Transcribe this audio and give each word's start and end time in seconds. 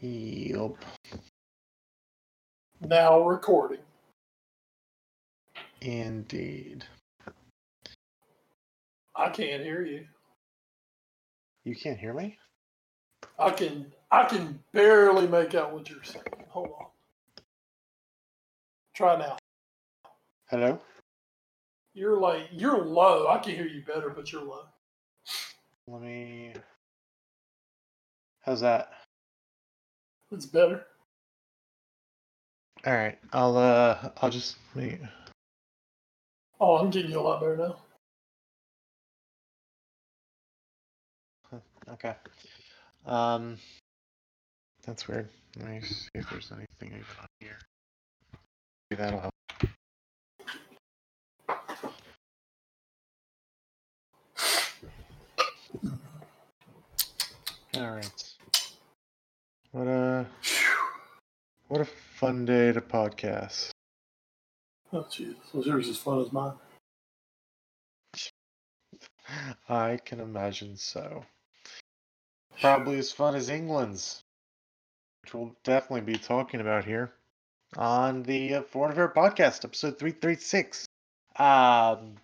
Yup. 0.00 0.76
Now 2.80 3.20
recording. 3.20 3.80
Indeed. 5.82 6.84
I 9.14 9.28
can't 9.28 9.62
hear 9.62 9.84
you. 9.84 10.06
You 11.64 11.76
can't 11.76 11.98
hear 11.98 12.14
me? 12.14 12.38
I 13.38 13.50
can 13.50 13.92
I 14.10 14.24
can 14.24 14.60
barely 14.72 15.26
make 15.26 15.54
out 15.54 15.74
what 15.74 15.90
you're 15.90 16.02
saying. 16.02 16.24
Hold 16.48 16.70
on. 16.80 16.86
Try 18.94 19.18
now. 19.18 19.36
Hello? 20.46 20.80
You're 21.92 22.18
like 22.18 22.48
you're 22.52 22.82
low. 22.82 23.28
I 23.28 23.38
can 23.38 23.54
hear 23.54 23.66
you 23.66 23.82
better, 23.86 24.08
but 24.08 24.32
you're 24.32 24.42
low. 24.42 24.64
Let 25.86 26.00
me. 26.00 26.54
How's 28.40 28.62
that? 28.62 28.90
It's 30.32 30.46
better. 30.46 30.86
All 32.86 32.94
right. 32.94 33.18
I'll 33.32 33.56
uh. 33.56 34.10
I'll 34.22 34.30
just 34.30 34.56
wait. 34.74 35.00
Oh, 36.60 36.76
I'm 36.76 36.90
getting 36.90 37.10
you 37.10 37.18
a 37.18 37.22
lot 37.22 37.40
better 37.40 37.56
now. 37.56 37.76
Okay. 41.92 42.14
Um. 43.06 43.58
That's 44.86 45.08
weird. 45.08 45.28
Let 45.58 45.68
me 45.68 45.80
see 45.82 46.08
if 46.14 46.30
there's 46.30 46.52
anything 46.52 46.68
even 46.96 47.04
on 47.20 47.26
here. 47.40 47.58
Maybe 48.90 49.02
that'll 49.02 49.20
help. 49.20 49.34
All 57.76 57.90
right. 57.90 58.29
What 59.72 59.86
a 59.86 60.26
what 61.68 61.80
a 61.80 61.84
fun 61.84 62.44
day 62.44 62.72
to 62.72 62.80
podcast. 62.80 63.70
Oh 64.92 65.02
jeez. 65.02 65.36
Was 65.52 65.64
yours 65.64 65.88
as 65.88 65.96
fun 65.96 66.20
as 66.20 66.32
mine? 66.32 66.54
I 69.68 69.98
can 70.04 70.18
imagine 70.18 70.76
so. 70.76 71.24
Probably 72.60 72.98
as 72.98 73.12
fun 73.12 73.36
as 73.36 73.48
England's, 73.48 74.24
which 75.22 75.34
we'll 75.34 75.54
definitely 75.62 76.00
be 76.00 76.18
talking 76.18 76.60
about 76.60 76.84
here 76.84 77.12
on 77.76 78.24
the 78.24 78.54
uh, 78.54 78.62
Foreign 78.62 78.90
Affair 78.90 79.12
podcast, 79.14 79.64
episode 79.64 80.00
336. 80.00 80.84
Um, 81.38 82.16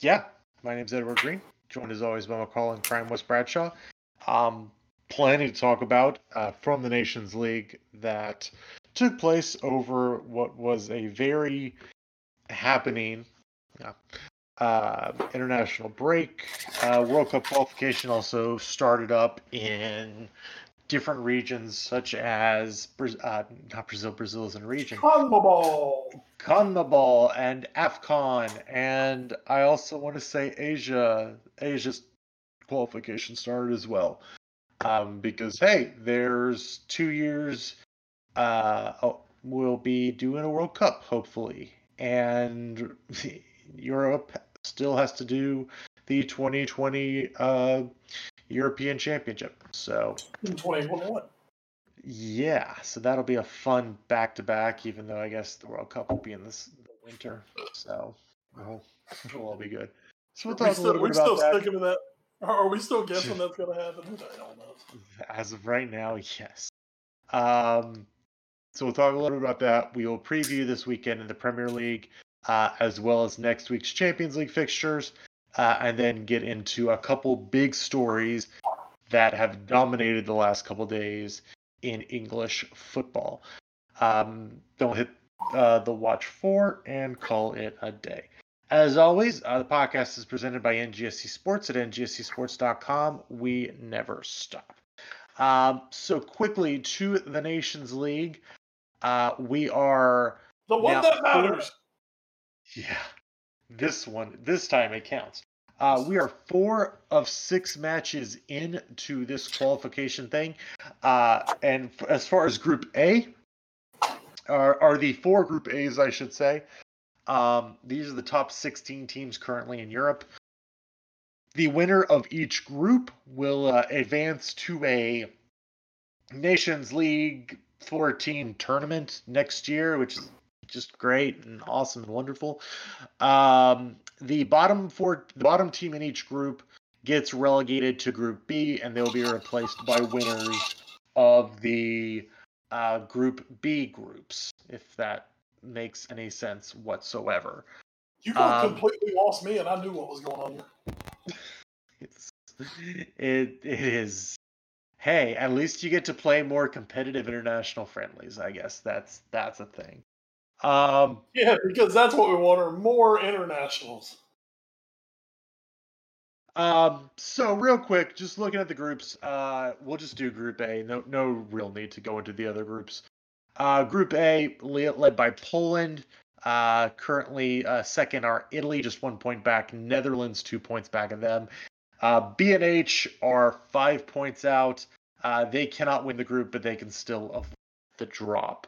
yeah, 0.00 0.24
my 0.62 0.74
name's 0.74 0.92
Edward 0.92 1.16
Greene, 1.16 1.40
joined 1.70 1.90
as 1.90 2.02
always 2.02 2.26
by 2.26 2.34
McCall 2.34 2.74
and 2.74 2.84
Crime 2.84 3.08
Wes 3.08 3.22
Bradshaw. 3.22 3.72
Um, 4.26 4.70
plenty 5.08 5.50
to 5.50 5.58
talk 5.58 5.82
about 5.82 6.18
uh, 6.34 6.52
from 6.62 6.82
the 6.82 6.88
Nations 6.88 7.34
League 7.34 7.78
that 7.94 8.50
took 8.94 9.18
place 9.18 9.56
over 9.62 10.18
what 10.18 10.56
was 10.56 10.90
a 10.90 11.06
very 11.08 11.74
happening 12.50 13.24
yeah, 13.80 13.92
uh, 14.58 15.12
international 15.34 15.88
break. 15.90 16.46
Uh, 16.82 17.04
World 17.06 17.30
Cup 17.30 17.44
qualification 17.44 18.10
also 18.10 18.56
started 18.56 19.12
up 19.12 19.40
in 19.52 20.28
different 20.88 21.20
regions, 21.20 21.76
such 21.76 22.14
as 22.14 22.88
uh, 23.22 23.42
not 23.72 23.88
Brazil. 23.88 24.12
Brazil 24.12 24.46
is 24.46 24.54
in 24.54 24.62
a 24.62 24.66
region. 24.66 24.98
CONMEBOL. 24.98 26.22
CONMEBOL 26.38 27.32
and 27.36 27.66
AFCON, 27.76 28.50
and 28.68 29.36
I 29.46 29.62
also 29.62 29.98
want 29.98 30.14
to 30.14 30.20
say 30.20 30.54
Asia. 30.56 31.34
Asia's 31.60 32.02
qualification 32.68 33.36
started 33.36 33.72
as 33.74 33.86
well, 33.86 34.20
um, 34.86 35.20
because 35.20 35.58
hey, 35.58 35.92
there's 35.98 36.78
two 36.88 37.08
years. 37.08 37.76
Uh, 38.36 38.92
oh, 39.02 39.20
we'll 39.42 39.76
be 39.76 40.10
doing 40.10 40.44
a 40.44 40.50
World 40.50 40.74
Cup 40.74 41.02
hopefully, 41.04 41.72
and 41.98 42.94
Europe 43.76 44.32
still 44.62 44.96
has 44.96 45.12
to 45.12 45.24
do 45.24 45.68
the 46.06 46.22
2020 46.22 47.30
uh, 47.38 47.82
European 48.48 48.98
Championship. 48.98 49.62
So 49.72 50.16
in 50.42 50.54
2021. 50.54 51.22
yeah, 52.04 52.74
so 52.82 53.00
that'll 53.00 53.24
be 53.24 53.36
a 53.36 53.42
fun 53.42 53.96
back 54.08 54.34
to 54.36 54.42
back. 54.42 54.86
Even 54.86 55.06
though 55.06 55.20
I 55.20 55.28
guess 55.28 55.56
the 55.56 55.66
World 55.66 55.90
Cup 55.90 56.10
will 56.10 56.18
be 56.18 56.32
in 56.32 56.44
this 56.44 56.70
the 56.84 56.92
winter, 57.04 57.42
so 57.72 58.14
it'll, 58.60 58.84
it'll 59.24 59.42
all 59.48 59.56
be 59.56 59.68
good. 59.68 59.88
So 60.34 60.50
we'll 60.50 60.56
we 60.56 60.58
talk 60.58 60.68
a 60.68 60.74
still, 60.74 60.84
little 60.84 61.02
we 61.02 61.08
bit 61.08 61.16
still 61.16 61.36
that. 61.36 61.54
sticking 61.54 61.72
to 61.72 61.78
that. 61.80 61.98
Are 62.42 62.68
we 62.68 62.78
still 62.78 63.04
guessing 63.04 63.38
that's 63.38 63.56
going 63.56 63.74
to 63.74 63.82
happen? 63.82 64.02
I 64.04 64.36
don't 64.36 64.58
know. 64.58 65.00
As 65.28 65.52
of 65.52 65.66
right 65.66 65.90
now, 65.90 66.16
yes. 66.16 66.68
Um, 67.32 68.06
so 68.74 68.84
we'll 68.84 68.94
talk 68.94 69.14
a 69.14 69.16
little 69.16 69.38
bit 69.38 69.44
about 69.44 69.58
that. 69.60 69.94
We 69.94 70.06
will 70.06 70.18
preview 70.18 70.66
this 70.66 70.86
weekend 70.86 71.20
in 71.20 71.26
the 71.26 71.34
Premier 71.34 71.68
League, 71.68 72.10
uh, 72.46 72.70
as 72.78 73.00
well 73.00 73.24
as 73.24 73.38
next 73.38 73.70
week's 73.70 73.90
Champions 73.90 74.36
League 74.36 74.50
fixtures, 74.50 75.12
uh, 75.56 75.78
and 75.80 75.98
then 75.98 76.26
get 76.26 76.42
into 76.42 76.90
a 76.90 76.98
couple 76.98 77.36
big 77.36 77.74
stories 77.74 78.48
that 79.10 79.32
have 79.32 79.66
dominated 79.66 80.26
the 80.26 80.34
last 80.34 80.66
couple 80.66 80.84
days 80.84 81.42
in 81.82 82.02
English 82.02 82.66
football. 82.74 83.42
Um, 84.00 84.52
don't 84.78 84.96
hit 84.96 85.08
uh, 85.54 85.78
the 85.78 85.92
watch 85.92 86.26
for 86.26 86.82
and 86.84 87.18
call 87.18 87.54
it 87.54 87.76
a 87.80 87.92
day. 87.92 88.28
As 88.70 88.96
always, 88.96 89.42
uh, 89.44 89.58
the 89.58 89.64
podcast 89.64 90.18
is 90.18 90.24
presented 90.24 90.62
by 90.62 90.74
NGSC 90.74 91.28
Sports 91.28 91.70
at 91.70 91.76
ngscsports.com. 91.76 93.20
We 93.28 93.70
never 93.80 94.20
stop. 94.24 94.74
Um, 95.38 95.82
so 95.90 96.18
quickly 96.18 96.78
to 96.80 97.18
the 97.18 97.40
Nations 97.40 97.92
League, 97.92 98.40
uh, 99.02 99.32
we 99.38 99.68
are 99.70 100.38
The 100.68 100.78
one 100.78 101.02
that 101.02 101.22
matters. 101.22 101.70
yeah, 102.74 102.96
this 103.70 104.06
one 104.06 104.38
this 104.42 104.66
time 104.66 104.92
it 104.94 105.04
counts. 105.04 105.42
Uh, 105.78 106.02
we 106.08 106.18
are 106.18 106.32
four 106.48 106.98
of 107.10 107.28
six 107.28 107.76
matches 107.76 108.38
into 108.48 109.26
this 109.26 109.46
qualification 109.46 110.26
thing, 110.28 110.54
uh, 111.02 111.42
and 111.62 111.90
f- 112.00 112.08
as 112.08 112.26
far 112.26 112.46
as 112.46 112.56
Group 112.56 112.90
A, 112.96 113.28
are, 114.48 114.80
are 114.82 114.96
the 114.96 115.12
four 115.12 115.44
Group 115.44 115.68
A's, 115.72 115.98
I 115.98 116.08
should 116.08 116.32
say. 116.32 116.62
Um, 117.26 117.76
these 117.84 118.08
are 118.08 118.14
the 118.14 118.22
top 118.22 118.52
16 118.52 119.06
teams 119.06 119.38
currently 119.38 119.80
in 119.80 119.90
Europe. 119.90 120.24
The 121.54 121.68
winner 121.68 122.02
of 122.02 122.26
each 122.30 122.64
group 122.64 123.10
will 123.26 123.66
uh, 123.66 123.84
advance 123.90 124.54
to 124.54 124.84
a 124.84 125.26
Nations 126.32 126.92
League 126.92 127.58
14 127.80 128.54
tournament 128.58 129.22
next 129.26 129.68
year, 129.68 129.96
which 129.98 130.18
is 130.18 130.30
just 130.66 130.98
great 130.98 131.44
and 131.44 131.62
awesome 131.66 132.02
and 132.02 132.12
wonderful. 132.12 132.60
Um, 133.20 133.96
the 134.20 134.44
bottom 134.44 134.88
four, 134.88 135.26
the 135.36 135.44
bottom 135.44 135.70
team 135.70 135.94
in 135.94 136.02
each 136.02 136.28
group 136.28 136.62
gets 137.04 137.32
relegated 137.32 137.98
to 138.00 138.12
Group 138.12 138.46
B, 138.46 138.80
and 138.82 138.94
they'll 138.94 139.12
be 139.12 139.24
replaced 139.24 139.84
by 139.86 140.00
winners 140.00 140.74
of 141.14 141.60
the 141.60 142.28
uh, 142.70 142.98
Group 143.00 143.46
B 143.60 143.86
groups, 143.86 144.52
if 144.68 144.96
that 144.96 145.28
makes 145.62 146.06
any 146.10 146.30
sense 146.30 146.74
whatsoever. 146.74 147.64
You 148.22 148.34
Um, 148.34 148.70
completely 148.70 149.12
lost 149.14 149.44
me, 149.44 149.58
and 149.58 149.68
I 149.68 149.82
knew 149.82 149.92
what 149.92 150.08
was 150.08 150.20
going 150.20 150.40
on 150.40 150.52
here. 150.52 150.96
It's, 151.98 152.30
it 153.16 153.58
it 153.62 153.80
is 153.80 154.36
hey, 155.06 155.36
at 155.36 155.52
least 155.52 155.84
you 155.84 155.88
get 155.88 156.04
to 156.06 156.12
play 156.14 156.42
more 156.42 156.68
competitive 156.68 157.28
international 157.28 157.86
friendlies. 157.86 158.40
I 158.40 158.50
guess 158.50 158.80
that's 158.80 159.22
that's 159.30 159.60
a 159.60 159.66
thing. 159.66 160.02
Um, 160.64 161.20
yeah, 161.32 161.56
because 161.66 161.94
that's 161.94 162.14
what 162.14 162.28
we 162.28 162.34
want 162.34 162.60
are 162.60 162.72
more 162.72 163.20
internationals. 163.20 164.16
Um, 166.56 167.10
so 167.16 167.54
real 167.54 167.78
quick, 167.78 168.16
just 168.16 168.38
looking 168.38 168.58
at 168.58 168.66
the 168.66 168.74
groups, 168.74 169.16
uh, 169.22 169.74
we'll 169.82 169.98
just 169.98 170.16
do 170.16 170.30
Group 170.30 170.60
A. 170.60 170.82
No, 170.82 171.04
no 171.06 171.26
real 171.50 171.70
need 171.70 171.92
to 171.92 172.00
go 172.00 172.18
into 172.18 172.32
the 172.32 172.46
other 172.46 172.64
groups. 172.64 173.02
Uh, 173.58 173.84
group 173.84 174.12
A, 174.14 174.56
led 174.60 175.16
by 175.16 175.30
Poland. 175.30 176.04
Uh, 176.44 176.90
currently, 176.90 177.66
uh, 177.66 177.82
second 177.82 178.24
are 178.24 178.46
Italy, 178.52 178.80
just 178.80 179.02
one 179.02 179.18
point 179.18 179.42
back. 179.42 179.72
Netherlands, 179.72 180.42
two 180.42 180.60
points 180.60 180.88
back 180.88 181.10
of 181.10 181.20
them. 181.20 181.48
Uh, 182.00 182.20
B 182.36 182.52
and 182.52 182.62
H 182.62 183.08
are 183.22 183.60
five 183.72 184.06
points 184.06 184.44
out. 184.44 184.84
Uh, 185.24 185.44
they 185.44 185.66
cannot 185.66 186.04
win 186.04 186.16
the 186.16 186.24
group, 186.24 186.52
but 186.52 186.62
they 186.62 186.76
can 186.76 186.90
still 186.90 187.30
avoid 187.32 187.54
the 187.98 188.06
drop. 188.06 188.66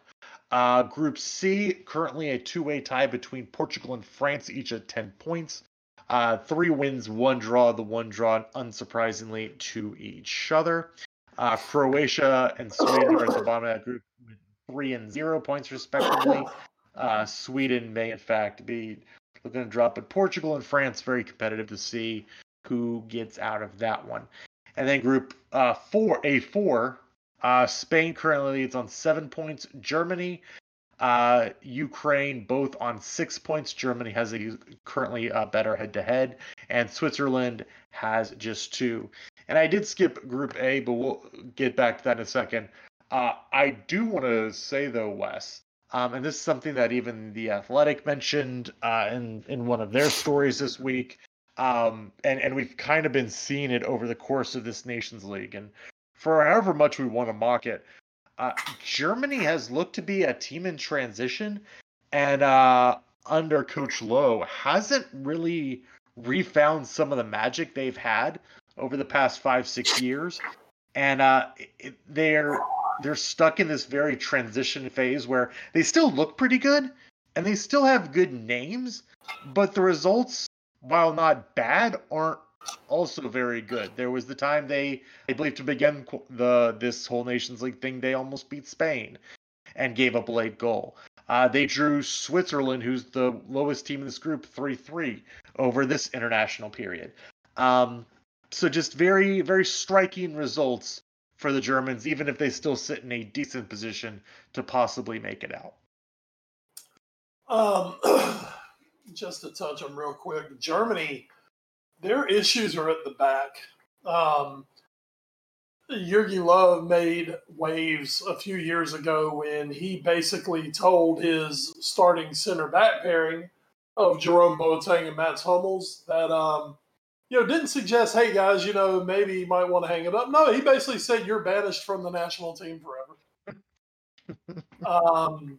Uh, 0.51 0.83
group 0.83 1.19
C, 1.19 1.75
currently 1.85 2.31
a 2.31 2.39
two-way 2.39 2.81
tie 2.81 3.07
between 3.07 3.47
Portugal 3.47 3.95
and 3.95 4.05
France, 4.05 4.49
each 4.49 4.73
at 4.73 4.89
10 4.89 5.13
points. 5.19 5.63
Uh, 6.09 6.39
three 6.39 6.71
wins, 6.71 7.09
one 7.09 7.39
draw. 7.39 7.71
The 7.73 7.83
one 7.83 8.09
draw, 8.09 8.43
unsurprisingly, 8.57 9.57
to 9.59 9.95
each 9.99 10.51
other. 10.51 10.91
Uh, 11.37 11.57
Croatia 11.57 12.55
and 12.59 12.73
Sweden 12.73 13.15
are 13.15 13.27
at 13.27 13.35
the 13.35 13.43
bottom 13.45 13.69
of 13.69 13.75
that 13.75 13.85
group 13.85 14.03
with 14.27 14.39
three 14.71 14.95
and 14.95 15.11
zero 15.11 15.41
points, 15.41 15.71
respectively. 15.73 16.45
Uh, 16.95 17.25
Sweden 17.25 17.93
may, 17.93 18.11
in 18.11 18.19
fact, 18.19 18.67
be 18.67 18.99
looking 19.45 19.63
to 19.63 19.69
drop, 19.69 19.95
but 19.95 20.09
Portugal 20.09 20.57
and 20.57 20.65
France 20.65 21.01
very 21.01 21.23
competitive 21.25 21.69
to 21.69 21.77
see 21.77 22.27
who 22.67 23.05
gets 23.09 23.39
out 23.39 23.63
of 23.63 23.79
that 23.79 24.07
one. 24.07 24.23
And 24.77 24.89
then 24.89 25.01
Group 25.01 25.35
uh, 25.53 25.75
Four, 25.75 26.21
A 26.25 26.41
four, 26.41 27.01
uh, 27.43 27.67
Spain 27.67 28.15
currently 28.15 28.63
leads 28.63 28.75
on 28.75 28.89
seven 28.89 29.29
points. 29.29 29.67
Germany 29.81 30.43
uh, 31.01 31.51
Ukraine 31.63 32.45
both 32.45 32.75
on 32.81 33.01
six 33.01 33.39
points. 33.39 33.73
Germany 33.73 34.11
has 34.11 34.35
a 34.35 34.57
currently 34.85 35.29
a 35.29 35.47
better 35.47 35.77
head 35.77 35.93
to 35.95 36.03
head, 36.03 36.39
and 36.69 36.91
Switzerland 36.91 37.65
has 37.91 38.31
just 38.33 38.75
two. 38.75 39.09
And 39.49 39.57
I 39.57 39.67
did 39.67 39.87
skip 39.87 40.27
Group 40.29 40.61
A, 40.61 40.81
but 40.81 40.93
we'll 40.95 41.23
get 41.55 41.77
back 41.77 41.99
to 41.99 42.05
that 42.05 42.17
in 42.17 42.23
a 42.23 42.27
second. 42.27 42.69
Uh, 43.11 43.33
I 43.53 43.71
do 43.71 44.05
want 44.05 44.25
to 44.25 44.53
say 44.53 44.87
though, 44.89 45.11
Wes, 45.11 45.63
um, 45.93 46.15
and 46.15 46.25
this 46.25 46.35
is 46.35 46.41
something 46.41 46.75
that 46.75 46.93
even 46.93 47.33
the 47.33 47.51
Athletic 47.51 48.05
mentioned 48.05 48.73
uh, 48.83 49.09
in 49.13 49.45
in 49.49 49.67
one 49.67 49.81
of 49.81 49.93
their 49.93 50.11
stories 50.11 50.59
this 50.59 50.79
week, 50.79 51.19
um, 51.57 52.13
and 52.25 52.41
and 52.41 52.55
we've 52.55 52.77
kind 52.77 53.07
of 53.07 53.13
been 53.13 53.31
seeing 53.31 53.71
it 53.71 53.83
over 53.85 54.07
the 54.07 54.15
course 54.15 54.55
of 54.55 54.65
this 54.65 54.85
Nations 54.85 55.25
League, 55.25 55.55
and 55.55 55.71
for 56.15 56.45
however 56.45 56.75
much 56.75 56.99
we 56.99 57.07
want 57.07 57.31
to 57.31 57.33
mock 57.33 57.65
it, 57.65 57.87
uh, 58.37 58.53
Germany 58.85 59.39
has 59.39 59.71
looked 59.71 59.95
to 59.95 60.03
be 60.03 60.25
a 60.25 60.35
team 60.35 60.67
in 60.67 60.77
transition, 60.77 61.61
and 62.13 62.43
uh, 62.43 62.99
under 63.25 63.65
Coach 63.65 64.03
Low 64.03 64.45
hasn't 64.45 65.07
really 65.15 65.83
refound 66.17 66.87
some 66.87 67.11
of 67.11 67.17
the 67.17 67.25
magic 67.25 67.75
they've 67.75 67.97
had 67.97 68.39
over 68.77 68.99
the 68.99 69.05
past 69.05 69.41
five 69.41 69.67
six 69.67 70.03
years, 70.03 70.41
and 70.95 71.23
uh, 71.23 71.47
they're 72.09 72.59
they're 73.03 73.15
stuck 73.15 73.61
in 73.61 73.69
this 73.69 73.85
very 73.85 74.17
transition 74.17 74.89
phase 74.91 75.27
where 75.27 75.51
they 75.73 75.83
still 75.83 76.11
look 76.11 76.37
pretty 76.37 76.59
good 76.59 76.91
and 77.37 77.47
they 77.47 77.55
still 77.55 77.85
have 77.85 78.13
good 78.13 78.33
names, 78.33 79.05
but 79.47 79.75
the 79.75 79.81
results, 79.81 80.49
while 80.81 81.13
not 81.13 81.55
bad, 81.55 81.97
aren't 82.11 82.41
also 82.89 83.29
very 83.29 83.61
good. 83.61 83.91
There 83.97 84.11
was 84.11 84.27
the 84.27 84.35
time 84.35 84.67
they, 84.67 85.03
I 85.29 85.33
believe, 85.33 85.55
to 85.57 85.65
begin 85.65 86.07
the 86.31 86.77
this 86.79 87.07
whole 87.07 87.25
Nations 87.25 87.63
League 87.63 87.81
thing, 87.81 88.01
they 88.01 88.15
almost 88.15 88.51
beat 88.51 88.67
Spain 88.67 89.19
and 89.77 89.95
gave 89.95 90.17
up 90.17 90.29
a 90.29 90.33
late 90.33 90.59
goal. 90.59 90.97
Uh, 91.29 91.47
they 91.47 91.67
drew 91.67 92.03
Switzerland, 92.03 92.83
who's 92.83 93.05
the 93.05 93.39
lowest 93.49 93.87
team 93.87 94.01
in 94.01 94.07
this 94.07 94.19
group, 94.19 94.47
3 94.47 94.75
3 94.75 95.23
over 95.59 95.85
this 95.85 96.11
international 96.15 96.71
period. 96.71 97.13
Um, 97.57 98.07
so 98.51 98.69
just 98.69 98.95
very, 98.95 99.43
very 99.43 99.65
striking 99.65 100.35
results 100.35 101.03
for 101.39 101.53
the 101.53 101.61
Germans, 101.61 102.07
even 102.07 102.29
if 102.29 102.37
they 102.37 102.51
still 102.51 102.77
sit 102.77 103.05
in 103.05 103.13
a 103.13 103.25
decent 103.25 103.69
position 103.69 104.21
to 104.53 104.63
possibly 104.63 105.19
make 105.19 105.43
it 105.43 105.55
out. 105.55 105.75
Um, 107.49 107.95
just 109.15 109.41
to 109.41 109.51
touch 109.51 109.83
on 109.83 109.97
real 109.97 110.13
quick, 110.13 110.61
Germany 110.61 111.29
their 112.01 112.27
issues 112.27 112.77
are 112.77 112.91
at 112.91 113.05
the 113.05 113.11
back. 113.11 113.57
Um, 114.05 114.67
Low 115.91 116.83
made 116.83 117.35
waves 117.57 118.23
a 118.27 118.35
few 118.35 118.57
years 118.57 118.93
ago 118.93 119.35
when 119.35 119.71
he 119.71 119.97
basically 119.97 120.71
told 120.71 121.23
his 121.23 121.75
starting 121.81 122.35
center 122.35 122.69
back 122.69 123.03
pairing 123.03 123.49
of 123.97 124.21
Jerome 124.21 124.59
Boateng 124.59 125.09
and 125.09 125.17
Mats 125.17 125.43
Hummels 125.43 126.05
that, 126.07 126.31
um, 126.31 126.77
you 127.31 127.41
know, 127.41 127.47
didn't 127.47 127.69
suggest, 127.69 128.15
hey 128.15 128.33
guys, 128.33 128.65
you 128.65 128.73
know, 128.73 129.05
maybe 129.05 129.41
you 129.41 129.47
might 129.47 129.69
want 129.69 129.85
to 129.85 129.91
hang 129.91 130.05
it 130.05 130.15
up. 130.15 130.31
No, 130.31 130.53
he 130.53 130.61
basically 130.61 130.99
said 130.99 131.27
you're 131.27 131.43
banished 131.43 131.85
from 131.85 132.03
the 132.03 132.11
national 132.11 132.55
team 132.55 132.81
forever. 132.81 133.63
um, 134.87 135.59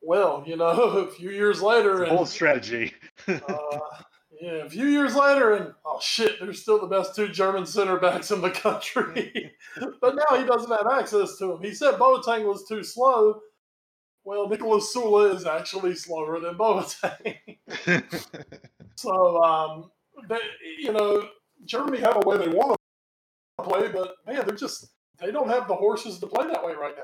well, 0.00 0.44
you 0.46 0.56
know, 0.56 0.70
a 1.08 1.10
few 1.10 1.30
years 1.30 1.60
later, 1.60 2.04
whole 2.04 2.26
strategy. 2.26 2.94
uh, 3.26 3.40
yeah, 4.40 4.64
a 4.64 4.70
few 4.70 4.86
years 4.86 5.16
later, 5.16 5.54
and 5.54 5.74
oh 5.84 5.98
shit, 6.00 6.38
they're 6.40 6.52
still 6.52 6.80
the 6.80 6.86
best 6.86 7.16
two 7.16 7.28
German 7.28 7.66
center 7.66 7.98
backs 7.98 8.30
in 8.30 8.40
the 8.40 8.50
country. 8.50 9.52
but 10.00 10.16
now 10.16 10.36
he 10.36 10.44
doesn't 10.44 10.70
have 10.70 10.86
access 10.92 11.36
to 11.38 11.46
them. 11.46 11.62
He 11.62 11.74
said 11.74 11.94
Boateng 11.94 12.46
was 12.46 12.66
too 12.66 12.84
slow. 12.84 13.40
Well, 14.24 14.48
Niklas 14.48 14.84
Süle 14.94 15.34
is 15.34 15.46
actually 15.46 15.96
slower 15.96 16.38
than 16.38 16.54
Boateng. 16.54 17.38
so, 18.94 19.42
um, 19.42 19.90
they, 20.28 20.38
you 20.78 20.92
know, 20.92 21.28
Germany 21.64 21.98
have 22.00 22.16
a 22.16 22.28
way 22.28 22.38
they 22.38 22.48
want 22.48 22.76
to 23.58 23.64
play, 23.64 23.88
but 23.88 24.14
man, 24.26 24.42
they're 24.46 24.56
just 24.56 24.88
they 25.20 25.30
don't 25.30 25.48
have 25.48 25.68
the 25.68 25.74
horses 25.74 26.18
to 26.18 26.26
play 26.26 26.46
that 26.46 26.64
way 26.64 26.74
right 26.74 26.94
now. 26.96 27.02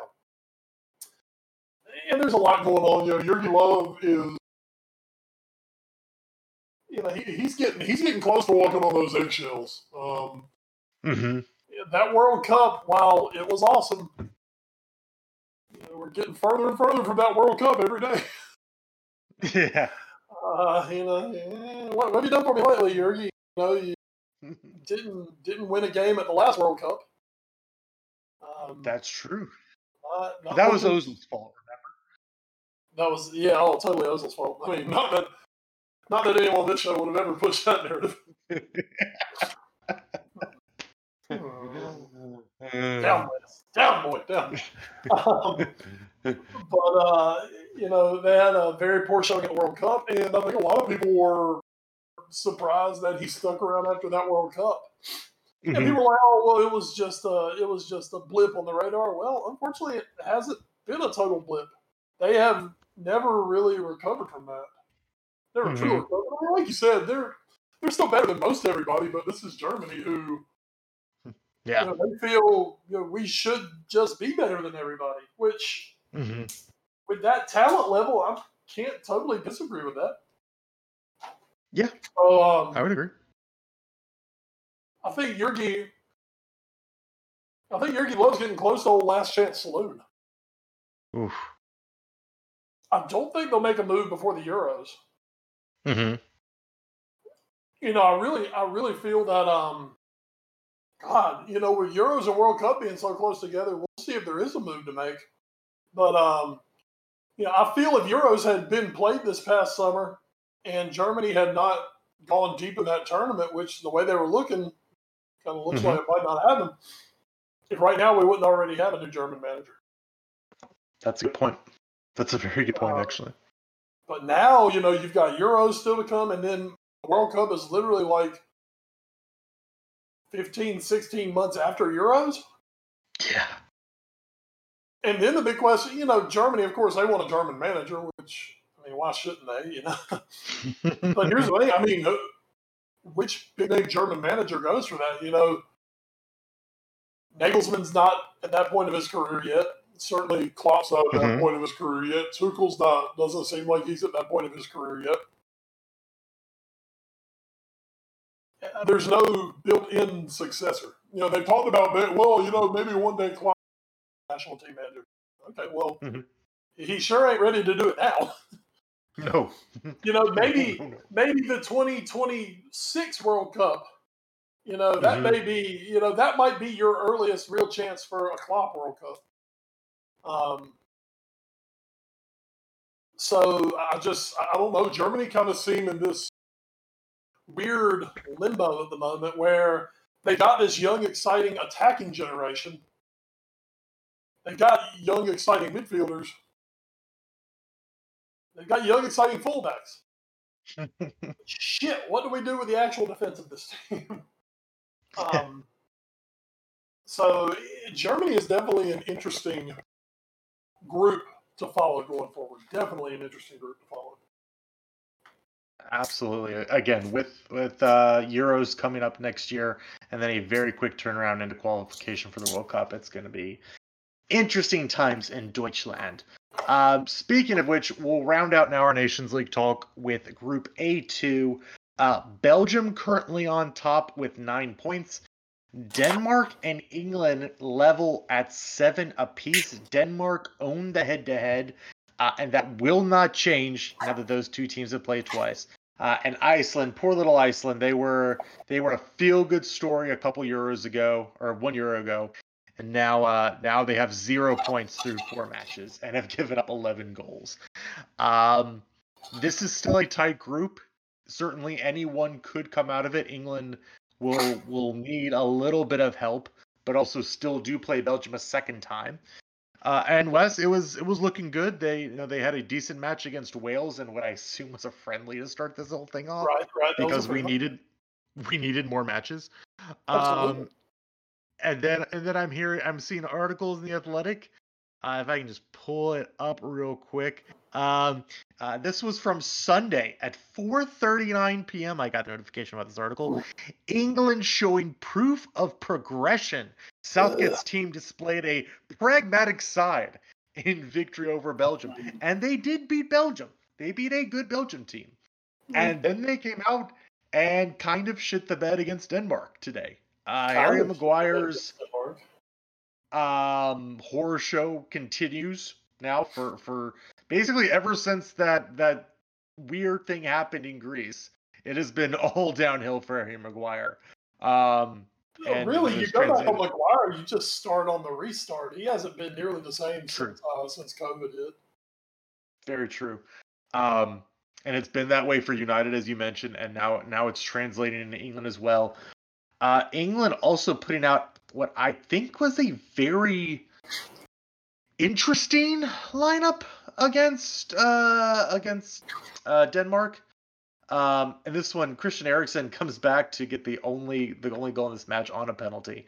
And 2.10 2.20
there's 2.20 2.32
a 2.32 2.38
lot 2.38 2.64
going 2.64 2.82
on. 2.82 3.06
You 3.06 3.12
know, 3.12 3.22
Jurgen 3.22 3.52
Low 3.52 3.98
is 4.02 4.38
you 6.98 7.02
know, 7.02 7.10
he, 7.10 7.22
he's 7.22 7.54
getting 7.54 7.80
he's 7.80 8.02
getting 8.02 8.20
close 8.20 8.46
to 8.46 8.52
walking 8.52 8.82
on 8.82 8.94
those 8.94 9.14
eggshells. 9.14 9.84
Um, 9.96 10.44
mm-hmm. 11.04 11.40
That 11.92 12.14
World 12.14 12.44
Cup, 12.44 12.84
while 12.86 13.30
it 13.34 13.48
was 13.48 13.62
awesome, 13.62 14.10
you 14.18 15.80
know, 15.82 15.98
we're 15.98 16.10
getting 16.10 16.34
further 16.34 16.68
and 16.68 16.78
further 16.78 17.04
from 17.04 17.16
that 17.18 17.36
World 17.36 17.58
Cup 17.58 17.80
every 17.80 18.00
day. 18.00 18.22
yeah. 19.74 19.90
Uh, 20.44 20.88
you 20.90 21.04
know, 21.04 21.90
what, 21.92 22.12
what, 22.12 22.14
have 22.14 22.24
you 22.24 22.30
done 22.30 22.44
for 22.44 22.54
me 22.54 22.62
lately, 22.62 22.94
Jurgen? 22.94 23.24
You 23.24 23.30
know, 23.56 23.74
you 23.74 23.94
didn't 24.86 25.42
didn't 25.42 25.68
win 25.68 25.84
a 25.84 25.90
game 25.90 26.18
at 26.18 26.26
the 26.26 26.32
last 26.32 26.58
World 26.58 26.80
Cup. 26.80 27.00
Um, 28.42 28.82
That's 28.82 29.08
true. 29.08 29.48
Not, 30.02 30.32
not 30.44 30.56
that 30.56 30.72
was 30.72 30.84
Ozil's 30.84 31.24
fault. 31.24 31.54
Remember? 31.62 31.90
That 32.96 33.10
was 33.10 33.32
yeah, 33.34 33.56
oh, 33.56 33.78
totally 33.78 34.06
Ozil's 34.06 34.34
fault. 34.34 34.60
I 34.66 34.76
mean, 34.76 34.90
not 34.90 35.10
that 35.10 35.26
not 36.10 36.24
that 36.24 36.36
anyone 36.36 36.60
on 36.60 36.68
this 36.68 36.80
show 36.80 36.98
would 36.98 37.14
have 37.14 37.26
ever 37.26 37.34
pushed 37.34 37.64
that 37.64 37.84
narrative. 37.84 38.16
down, 43.02 43.28
down, 43.74 44.10
boy, 44.10 44.22
down. 44.26 44.58
Um, 45.10 45.66
but 46.70 46.78
uh, 46.78 47.46
you 47.76 47.88
know, 47.88 48.20
they 48.20 48.36
had 48.36 48.54
a 48.54 48.76
very 48.78 49.06
poor 49.06 49.22
showing 49.22 49.44
at 49.44 49.50
the 49.50 49.60
World 49.60 49.76
Cup, 49.76 50.08
and 50.08 50.34
I 50.34 50.40
think 50.40 50.54
a 50.54 50.58
lot 50.58 50.78
of 50.78 50.88
people 50.88 51.12
were 51.12 51.60
surprised 52.30 53.02
that 53.02 53.20
he 53.20 53.26
stuck 53.26 53.62
around 53.62 53.86
after 53.86 54.10
that 54.10 54.28
World 54.28 54.54
Cup. 54.54 54.82
Mm-hmm. 55.64 55.76
And 55.76 55.86
people 55.86 56.04
were 56.04 56.10
like, 56.10 56.20
"Oh, 56.22 56.44
well, 56.46 56.66
it 56.66 56.72
was 56.72 56.94
just 56.94 57.24
a, 57.24 57.56
it 57.60 57.68
was 57.68 57.88
just 57.88 58.12
a 58.12 58.18
blip 58.18 58.56
on 58.56 58.64
the 58.64 58.74
radar." 58.74 59.16
Well, 59.16 59.46
unfortunately, 59.48 59.98
it 59.98 60.06
hasn't 60.24 60.58
been 60.86 61.02
a 61.02 61.12
total 61.12 61.40
blip. 61.40 61.66
They 62.20 62.36
have 62.36 62.70
never 62.96 63.44
really 63.44 63.78
recovered 63.78 64.28
from 64.28 64.46
that. 64.46 64.64
They're 65.54 65.64
mm-hmm. 65.64 66.54
like 66.54 66.66
you 66.66 66.74
said, 66.74 67.06
they're 67.06 67.36
they're 67.80 67.90
still 67.90 68.08
better 68.08 68.26
than 68.26 68.38
most 68.38 68.66
everybody, 68.66 69.08
but 69.08 69.26
this 69.26 69.42
is 69.44 69.56
Germany 69.56 70.02
who 70.02 70.44
yeah. 71.68 71.84
You 71.84 71.86
know, 71.90 71.96
they 71.96 72.28
feel 72.28 72.78
you 72.88 72.98
know, 72.98 73.02
we 73.02 73.26
should 73.26 73.66
just 73.88 74.18
be 74.18 74.32
better 74.32 74.62
than 74.62 74.74
everybody, 74.74 75.20
which 75.36 75.96
mm-hmm. 76.14 76.42
with 77.08 77.22
that 77.22 77.48
talent 77.48 77.90
level, 77.90 78.20
I 78.20 78.40
can't 78.72 79.02
totally 79.04 79.38
disagree 79.38 79.84
with 79.84 79.94
that. 79.94 80.16
Yeah. 81.72 81.88
Um, 82.20 82.72
I 82.74 82.82
would 82.82 82.92
agree. 82.92 83.08
I 85.04 85.10
think 85.10 85.36
Jogi 85.36 85.86
I 87.72 87.78
think 87.78 87.94
Jogi 87.94 88.16
Low's 88.16 88.38
getting 88.38 88.56
close 88.56 88.82
to 88.84 88.90
old 88.90 89.04
last 89.04 89.34
chance 89.34 89.60
saloon. 89.60 90.00
Oof. 91.16 91.34
I 92.90 93.04
don't 93.08 93.32
think 93.32 93.50
they'll 93.50 93.60
make 93.60 93.78
a 93.78 93.82
move 93.82 94.08
before 94.08 94.34
the 94.34 94.40
Euros. 94.40 94.88
Mm-hmm. 95.86 96.14
You 97.82 97.92
know, 97.92 98.00
I 98.00 98.18
really, 98.18 98.48
I 98.48 98.64
really 98.64 98.94
feel 98.94 99.24
that 99.26 99.48
um, 99.48 99.96
God, 101.02 101.48
you 101.48 101.60
know, 101.60 101.72
with 101.72 101.94
Euros 101.94 102.26
and 102.26 102.36
World 102.36 102.58
Cup 102.58 102.80
being 102.80 102.96
so 102.96 103.14
close 103.14 103.40
together, 103.40 103.76
we'll 103.76 103.86
see 104.00 104.14
if 104.14 104.24
there 104.24 104.40
is 104.40 104.54
a 104.54 104.60
move 104.60 104.86
to 104.86 104.92
make. 104.92 105.16
But 105.94 106.14
um, 106.14 106.60
you 107.36 107.44
know, 107.44 107.52
I 107.56 107.72
feel 107.74 107.96
if 107.96 108.04
Euros 108.04 108.44
had 108.44 108.68
been 108.68 108.92
played 108.92 109.22
this 109.24 109.40
past 109.40 109.76
summer 109.76 110.18
and 110.64 110.92
Germany 110.92 111.32
had 111.32 111.54
not 111.54 111.78
gone 112.26 112.56
deep 112.56 112.78
in 112.78 112.84
that 112.84 113.06
tournament, 113.06 113.54
which 113.54 113.82
the 113.82 113.90
way 113.90 114.04
they 114.04 114.14
were 114.14 114.26
looking 114.26 114.70
kind 115.44 115.58
of 115.58 115.66
looks 115.66 115.80
mm-hmm. 115.80 115.88
like 115.88 116.00
it 116.00 116.06
might 116.08 116.24
not 116.24 116.48
happen. 116.48 116.70
If 117.70 117.80
right 117.80 117.98
now 117.98 118.18
we 118.18 118.24
wouldn't 118.24 118.44
already 118.44 118.74
have 118.76 118.94
a 118.94 119.00
new 119.00 119.10
German 119.10 119.40
manager. 119.40 119.72
That's 121.02 121.22
a 121.22 121.26
good 121.26 121.34
point. 121.34 121.56
That's 122.16 122.32
a 122.32 122.38
very 122.38 122.64
good 122.64 122.74
point, 122.74 122.96
uh, 122.96 123.00
actually. 123.00 123.32
But 124.08 124.24
now, 124.24 124.68
you 124.68 124.80
know, 124.80 124.92
you've 124.92 125.14
got 125.14 125.38
Euros 125.38 125.74
still 125.74 125.96
to 125.96 126.04
come, 126.04 126.32
and 126.32 126.42
then 126.42 126.74
World 127.06 127.32
Cup 127.32 127.52
is 127.52 127.70
literally 127.70 128.04
like 128.04 128.40
15, 130.32 130.80
16 130.80 131.32
months 131.32 131.56
after 131.56 131.86
Euros. 131.86 132.38
Yeah. 133.30 133.46
And 135.04 135.22
then 135.22 135.34
the 135.34 135.42
big 135.42 135.58
question, 135.58 135.96
you 135.96 136.06
know, 136.06 136.28
Germany, 136.28 136.64
of 136.64 136.74
course, 136.74 136.96
they 136.96 137.04
want 137.04 137.24
a 137.24 137.28
German 137.28 137.58
manager, 137.58 138.00
which, 138.16 138.56
I 138.78 138.88
mean, 138.88 138.98
why 138.98 139.12
shouldn't 139.12 139.46
they, 139.46 139.70
you 139.70 139.82
know? 139.82 139.96
but 141.14 141.28
here's 141.28 141.46
the 141.46 141.58
thing 141.58 141.70
I 141.74 141.82
mean, 141.82 142.06
which 143.02 143.52
big 143.56 143.70
name 143.70 143.86
German 143.88 144.20
manager 144.20 144.58
goes 144.58 144.86
for 144.86 144.96
that? 144.96 145.22
You 145.22 145.30
know, 145.30 145.62
Nagelsmann's 147.38 147.94
not 147.94 148.14
at 148.42 148.52
that 148.52 148.68
point 148.68 148.88
of 148.88 148.94
his 148.94 149.08
career 149.08 149.42
yet. 149.44 149.66
Certainly, 149.98 150.50
Klopp's 150.50 150.92
not 150.92 151.04
at 151.12 151.20
that 151.20 151.26
mm-hmm. 151.26 151.40
point 151.40 151.56
of 151.56 151.62
his 151.62 151.72
career 151.72 152.04
yet. 152.04 152.26
Tuchel's 152.32 152.78
not. 152.78 153.16
Doesn't 153.16 153.46
seem 153.46 153.66
like 153.66 153.86
he's 153.86 154.04
at 154.04 154.12
that 154.12 154.28
point 154.28 154.46
of 154.46 154.54
his 154.54 154.66
career 154.66 155.02
yet. 155.04 155.18
there's 158.86 159.08
no 159.08 159.54
built-in 159.64 160.28
successor. 160.28 160.94
You 161.12 161.20
know, 161.20 161.28
they 161.28 161.42
talked 161.42 161.68
about 161.68 161.94
that. 161.94 162.14
Well, 162.14 162.44
you 162.44 162.50
know, 162.50 162.70
maybe 162.70 162.92
one 162.94 163.16
day 163.16 163.30
Klopp 163.30 163.57
national 164.28 164.56
team 164.56 164.74
manager. 164.76 165.06
Okay, 165.50 165.70
well, 165.72 165.98
mm-hmm. 166.02 166.20
he 166.76 166.98
sure 166.98 167.28
ain't 167.28 167.40
ready 167.40 167.62
to 167.62 167.74
do 167.74 167.88
it 167.88 167.96
now. 167.98 168.34
No. 169.20 169.50
you 170.04 170.12
know, 170.12 170.30
maybe 170.36 170.80
maybe 171.10 171.40
the 171.40 171.56
2026 171.56 173.24
World 173.24 173.52
Cup. 173.52 173.84
You 174.64 174.76
know, 174.76 174.92
that 175.00 175.18
mm-hmm. 175.18 175.22
may 175.24 175.40
be. 175.40 175.88
You 175.90 175.98
know, 175.98 176.14
that 176.14 176.36
might 176.36 176.60
be 176.60 176.68
your 176.68 176.96
earliest 176.96 177.50
real 177.50 177.66
chance 177.66 178.04
for 178.04 178.28
a 178.28 178.36
Klopp 178.36 178.76
World 178.76 178.96
Cup. 179.00 179.24
Um. 180.24 180.74
So 183.16 183.76
I 183.92 183.98
just 183.98 184.34
I 184.38 184.56
don't 184.56 184.72
know. 184.72 184.88
Germany 184.88 185.26
kind 185.26 185.48
of 185.48 185.56
seem 185.56 185.88
in 185.88 185.98
this 185.98 186.30
weird 187.48 188.04
limbo 188.38 188.84
at 188.84 188.90
the 188.90 188.98
moment 188.98 189.36
where 189.36 189.90
they 190.22 190.36
got 190.36 190.60
this 190.60 190.78
young, 190.78 191.04
exciting 191.04 191.58
attacking 191.58 192.12
generation. 192.12 192.78
They 194.44 194.54
got 194.54 194.80
young, 195.00 195.28
exciting 195.28 195.70
midfielders. 195.70 196.28
They've 198.56 198.68
got 198.68 198.84
young, 198.84 199.04
exciting 199.04 199.40
fullbacks. 199.40 200.00
Shit, 201.46 202.02
what 202.08 202.24
do 202.24 202.30
we 202.30 202.42
do 202.42 202.58
with 202.58 202.68
the 202.68 202.76
actual 202.76 203.06
defense 203.06 203.38
of 203.38 203.48
this 203.48 203.72
team? 203.88 204.22
um, 205.32 205.64
so 207.06 207.54
Germany 207.94 208.36
is 208.36 208.46
definitely 208.46 208.92
an 208.92 209.02
interesting 209.06 209.72
group 210.86 211.22
to 211.58 211.66
follow 211.68 212.02
going 212.02 212.30
forward. 212.32 212.60
Definitely 212.72 213.14
an 213.14 213.22
interesting 213.22 213.58
group 213.58 213.78
to 213.80 213.86
follow. 213.86 214.18
Absolutely. 215.90 216.54
Again, 216.68 217.10
with 217.10 217.42
with 217.50 217.82
uh, 217.82 218.22
Euros 218.26 218.76
coming 218.76 219.02
up 219.02 219.20
next 219.20 219.50
year, 219.50 219.78
and 220.12 220.22
then 220.22 220.30
a 220.30 220.38
very 220.40 220.70
quick 220.70 220.98
turnaround 220.98 221.42
into 221.42 221.54
qualification 221.54 222.30
for 222.30 222.40
the 222.40 222.52
World 222.52 222.68
Cup, 222.68 222.92
it's 222.92 223.08
going 223.08 223.24
to 223.24 223.30
be 223.30 223.58
interesting 224.30 224.88
times 224.88 225.30
in 225.30 225.50
Deutschland. 225.50 226.24
Um, 226.66 227.06
speaking 227.06 227.58
of 227.58 227.68
which, 227.68 227.96
we'll 227.98 228.24
round 228.24 228.52
out 228.52 228.70
now 228.70 228.82
our 228.82 228.94
Nations 228.94 229.32
League 229.32 229.50
talk 229.50 229.88
with 229.96 230.34
Group 230.34 230.74
A2. 230.76 231.60
Uh, 231.98 232.22
Belgium 232.42 232.94
currently 232.94 233.46
on 233.46 233.72
top 233.72 234.16
with 234.16 234.38
nine 234.38 234.74
points. 234.74 235.22
Denmark 235.88 236.54
and 236.62 236.82
England 236.90 237.50
level 237.60 238.26
at 238.30 238.52
seven 238.52 239.12
apiece. 239.18 239.72
Denmark 239.90 240.52
own 240.60 240.92
the 240.92 241.04
head 241.04 241.26
to 241.26 241.38
head, 241.38 241.74
and 242.18 242.50
that 242.52 242.80
will 242.80 243.02
not 243.04 243.34
change 243.34 243.94
now 244.02 244.12
that 244.14 244.26
those 244.26 244.48
two 244.48 244.66
teams 244.66 244.92
have 244.92 245.04
played 245.04 245.26
twice. 245.26 245.66
Uh, 246.00 246.16
and 246.24 246.36
Iceland, 246.40 246.94
poor 246.96 247.12
little 247.12 247.36
Iceland, 247.36 247.82
they 247.82 247.92
were 247.92 248.38
they 248.68 248.80
were 248.80 248.92
a 248.92 248.98
feel 248.98 249.44
good 249.44 249.66
story 249.66 250.10
a 250.10 250.16
couple 250.16 250.42
euros 250.44 250.84
ago 250.84 251.28
or 251.40 251.52
one 251.54 251.74
year 251.74 251.96
ago, 251.96 252.30
and 252.78 252.92
now 252.92 253.24
uh, 253.24 253.56
now 253.62 253.84
they 253.84 253.94
have 253.94 254.14
zero 254.14 254.56
points 254.56 254.96
through 254.96 255.18
four 255.30 255.46
matches 255.46 255.98
and 256.02 256.14
have 256.14 256.28
given 256.36 256.58
up 256.58 256.70
11 256.70 257.14
goals. 257.14 257.58
Um, 258.18 258.82
this 259.40 259.62
is 259.62 259.74
still 259.74 259.98
a 259.98 260.06
tight 260.06 260.38
group. 260.38 260.80
Certainly, 261.26 261.80
anyone 261.82 262.40
could 262.40 262.70
come 262.70 262.88
out 262.88 263.04
of 263.04 263.14
it. 263.14 263.30
England 263.30 263.76
will 264.20 264.62
will 264.66 264.94
need 264.94 265.32
a 265.32 265.42
little 265.42 265.84
bit 265.84 266.00
of 266.00 266.14
help, 266.14 266.48
but 266.84 266.96
also 266.96 267.20
still 267.20 267.58
do 267.58 267.78
play 267.78 268.00
Belgium 268.00 268.34
a 268.34 268.38
second 268.38 268.80
time. 268.80 269.18
Uh, 269.82 270.02
and 270.08 270.32
Wes, 270.32 270.58
it 270.58 270.66
was 270.66 270.96
it 270.96 271.06
was 271.06 271.20
looking 271.20 271.50
good. 271.50 271.78
They 271.78 272.02
you 272.02 272.10
know 272.10 272.26
they 272.26 272.40
had 272.40 272.54
a 272.54 272.62
decent 272.62 272.98
match 272.98 273.26
against 273.26 273.54
Wales 273.54 273.98
and 273.98 274.12
what 274.12 274.24
I 274.24 274.28
assume 274.28 274.72
was 274.72 274.84
a 274.84 274.90
friendly 274.90 275.38
to 275.38 275.46
start 275.46 275.76
this 275.76 275.90
whole 275.90 276.06
thing 276.06 276.28
off. 276.28 276.46
Right, 276.46 276.66
right. 276.80 276.94
Because 276.96 277.28
we 277.28 277.42
needed 277.42 277.78
we 278.50 278.58
needed 278.58 278.88
more 278.88 279.04
matches. 279.04 279.50
Absolutely. 280.08 280.62
Um, 280.62 280.68
and 281.62 281.82
then 281.82 282.04
and 282.12 282.26
then 282.26 282.36
I'm 282.36 282.50
hearing 282.50 282.80
I'm 282.84 283.00
seeing 283.00 283.24
articles 283.24 283.80
in 283.80 283.86
the 283.86 283.94
Athletic. 283.94 284.50
Uh, 285.02 285.20
if 285.22 285.28
I 285.28 285.38
can 285.38 285.46
just 285.46 285.62
pull 285.70 286.14
it 286.14 286.32
up 286.40 286.58
real 286.62 286.96
quick. 286.96 287.44
Um, 287.72 288.24
uh, 288.60 288.78
this 288.78 289.00
was 289.02 289.18
from 289.18 289.40
Sunday 289.40 290.16
at 290.20 290.36
4:39 290.56 291.66
p.m. 291.66 292.00
I 292.00 292.08
got 292.08 292.24
the 292.24 292.32
notification 292.32 292.78
about 292.78 292.88
this 292.88 292.98
article. 292.98 293.42
England 293.86 294.44
showing 294.44 294.94
proof 295.00 295.46
of 295.54 295.78
progression. 295.78 296.68
Southgate's 297.04 297.62
team 297.62 297.92
displayed 297.92 298.44
a 298.44 298.66
pragmatic 298.98 299.62
side 299.62 300.18
in 300.56 300.82
victory 300.82 301.28
over 301.28 301.52
Belgium, 301.52 301.94
and 302.20 302.40
they 302.40 302.56
did 302.56 302.88
beat 302.88 303.08
Belgium. 303.08 303.50
They 303.78 303.92
beat 303.92 304.12
a 304.12 304.24
good 304.24 304.48
Belgium 304.48 304.84
team, 304.84 305.12
and 305.74 306.02
then 306.02 306.22
they 306.22 306.36
came 306.36 306.62
out 306.68 306.92
and 307.32 307.78
kind 307.78 308.08
of 308.08 308.20
shit 308.20 308.48
the 308.48 308.56
bed 308.56 308.80
against 308.80 309.10
Denmark 309.10 309.60
today. 309.60 309.98
Uh, 310.28 310.52
Harry 310.52 310.84
Maguire's 310.84 311.72
um, 313.12 313.98
horror 314.02 314.38
show 314.38 314.84
continues 314.90 315.76
now 316.02 316.22
for 316.22 316.58
for 316.58 316.94
basically 317.28 317.70
ever 317.70 317.94
since 317.94 318.32
that 318.32 318.76
that 318.76 319.14
weird 319.56 320.06
thing 320.06 320.22
happened 320.22 320.66
in 320.66 320.78
Greece. 320.78 321.30
It 321.64 321.78
has 321.78 321.90
been 321.90 322.14
all 322.34 322.52
downhill 322.52 323.00
for 323.00 323.24
Harry 323.24 323.38
Maguire. 323.38 323.96
Um, 324.42 325.06
no, 325.40 325.64
really, 325.64 325.98
you 325.98 326.06
go 326.08 326.20
back 326.20 326.46
on 326.46 326.58
Maguire, 326.58 327.16
you 327.16 327.22
just 327.24 327.52
start 327.52 327.88
on 327.88 328.02
the 328.02 328.10
restart. 328.10 328.76
He 328.76 328.84
hasn't 328.84 329.16
been 329.16 329.34
nearly 329.34 329.62
the 329.62 329.72
same 329.72 330.06
since, 330.08 330.40
uh, 330.56 330.68
since 330.68 330.94
COVID 330.94 331.32
hit. 331.32 331.54
Very 332.66 332.88
true. 332.88 333.18
Um, 333.72 334.22
and 334.66 334.76
it's 334.76 334.88
been 334.88 335.08
that 335.08 335.26
way 335.26 335.40
for 335.40 335.54
United, 335.54 335.94
as 335.94 336.06
you 336.06 336.16
mentioned, 336.16 336.56
and 336.56 336.74
now 336.74 337.02
now 337.08 337.28
it's 337.28 337.40
translating 337.40 338.02
into 338.02 338.18
England 338.18 338.46
as 338.46 338.58
well. 338.58 338.94
Uh, 339.60 339.84
England 339.92 340.34
also 340.34 340.74
putting 340.74 341.04
out 341.04 341.38
what 341.52 341.72
I 341.76 341.92
think 341.92 342.40
was 342.40 342.58
a 342.58 342.72
very 342.94 343.66
interesting 344.98 345.82
lineup 346.12 346.62
against 346.98 347.74
uh, 347.74 348.46
against 348.50 349.04
uh, 349.46 349.66
Denmark. 349.66 350.22
Um, 350.90 351.34
and 351.44 351.54
this 351.54 351.74
one, 351.74 351.96
Christian 351.96 352.26
Eriksen 352.26 352.70
comes 352.78 352.98
back 352.98 353.30
to 353.32 353.46
get 353.46 353.64
the 353.64 353.78
only 353.82 354.34
the 354.34 354.54
only 354.54 354.72
goal 354.72 354.86
in 354.88 354.94
this 354.94 355.08
match 355.08 355.30
on 355.30 355.48
a 355.48 355.54
penalty. 355.54 356.06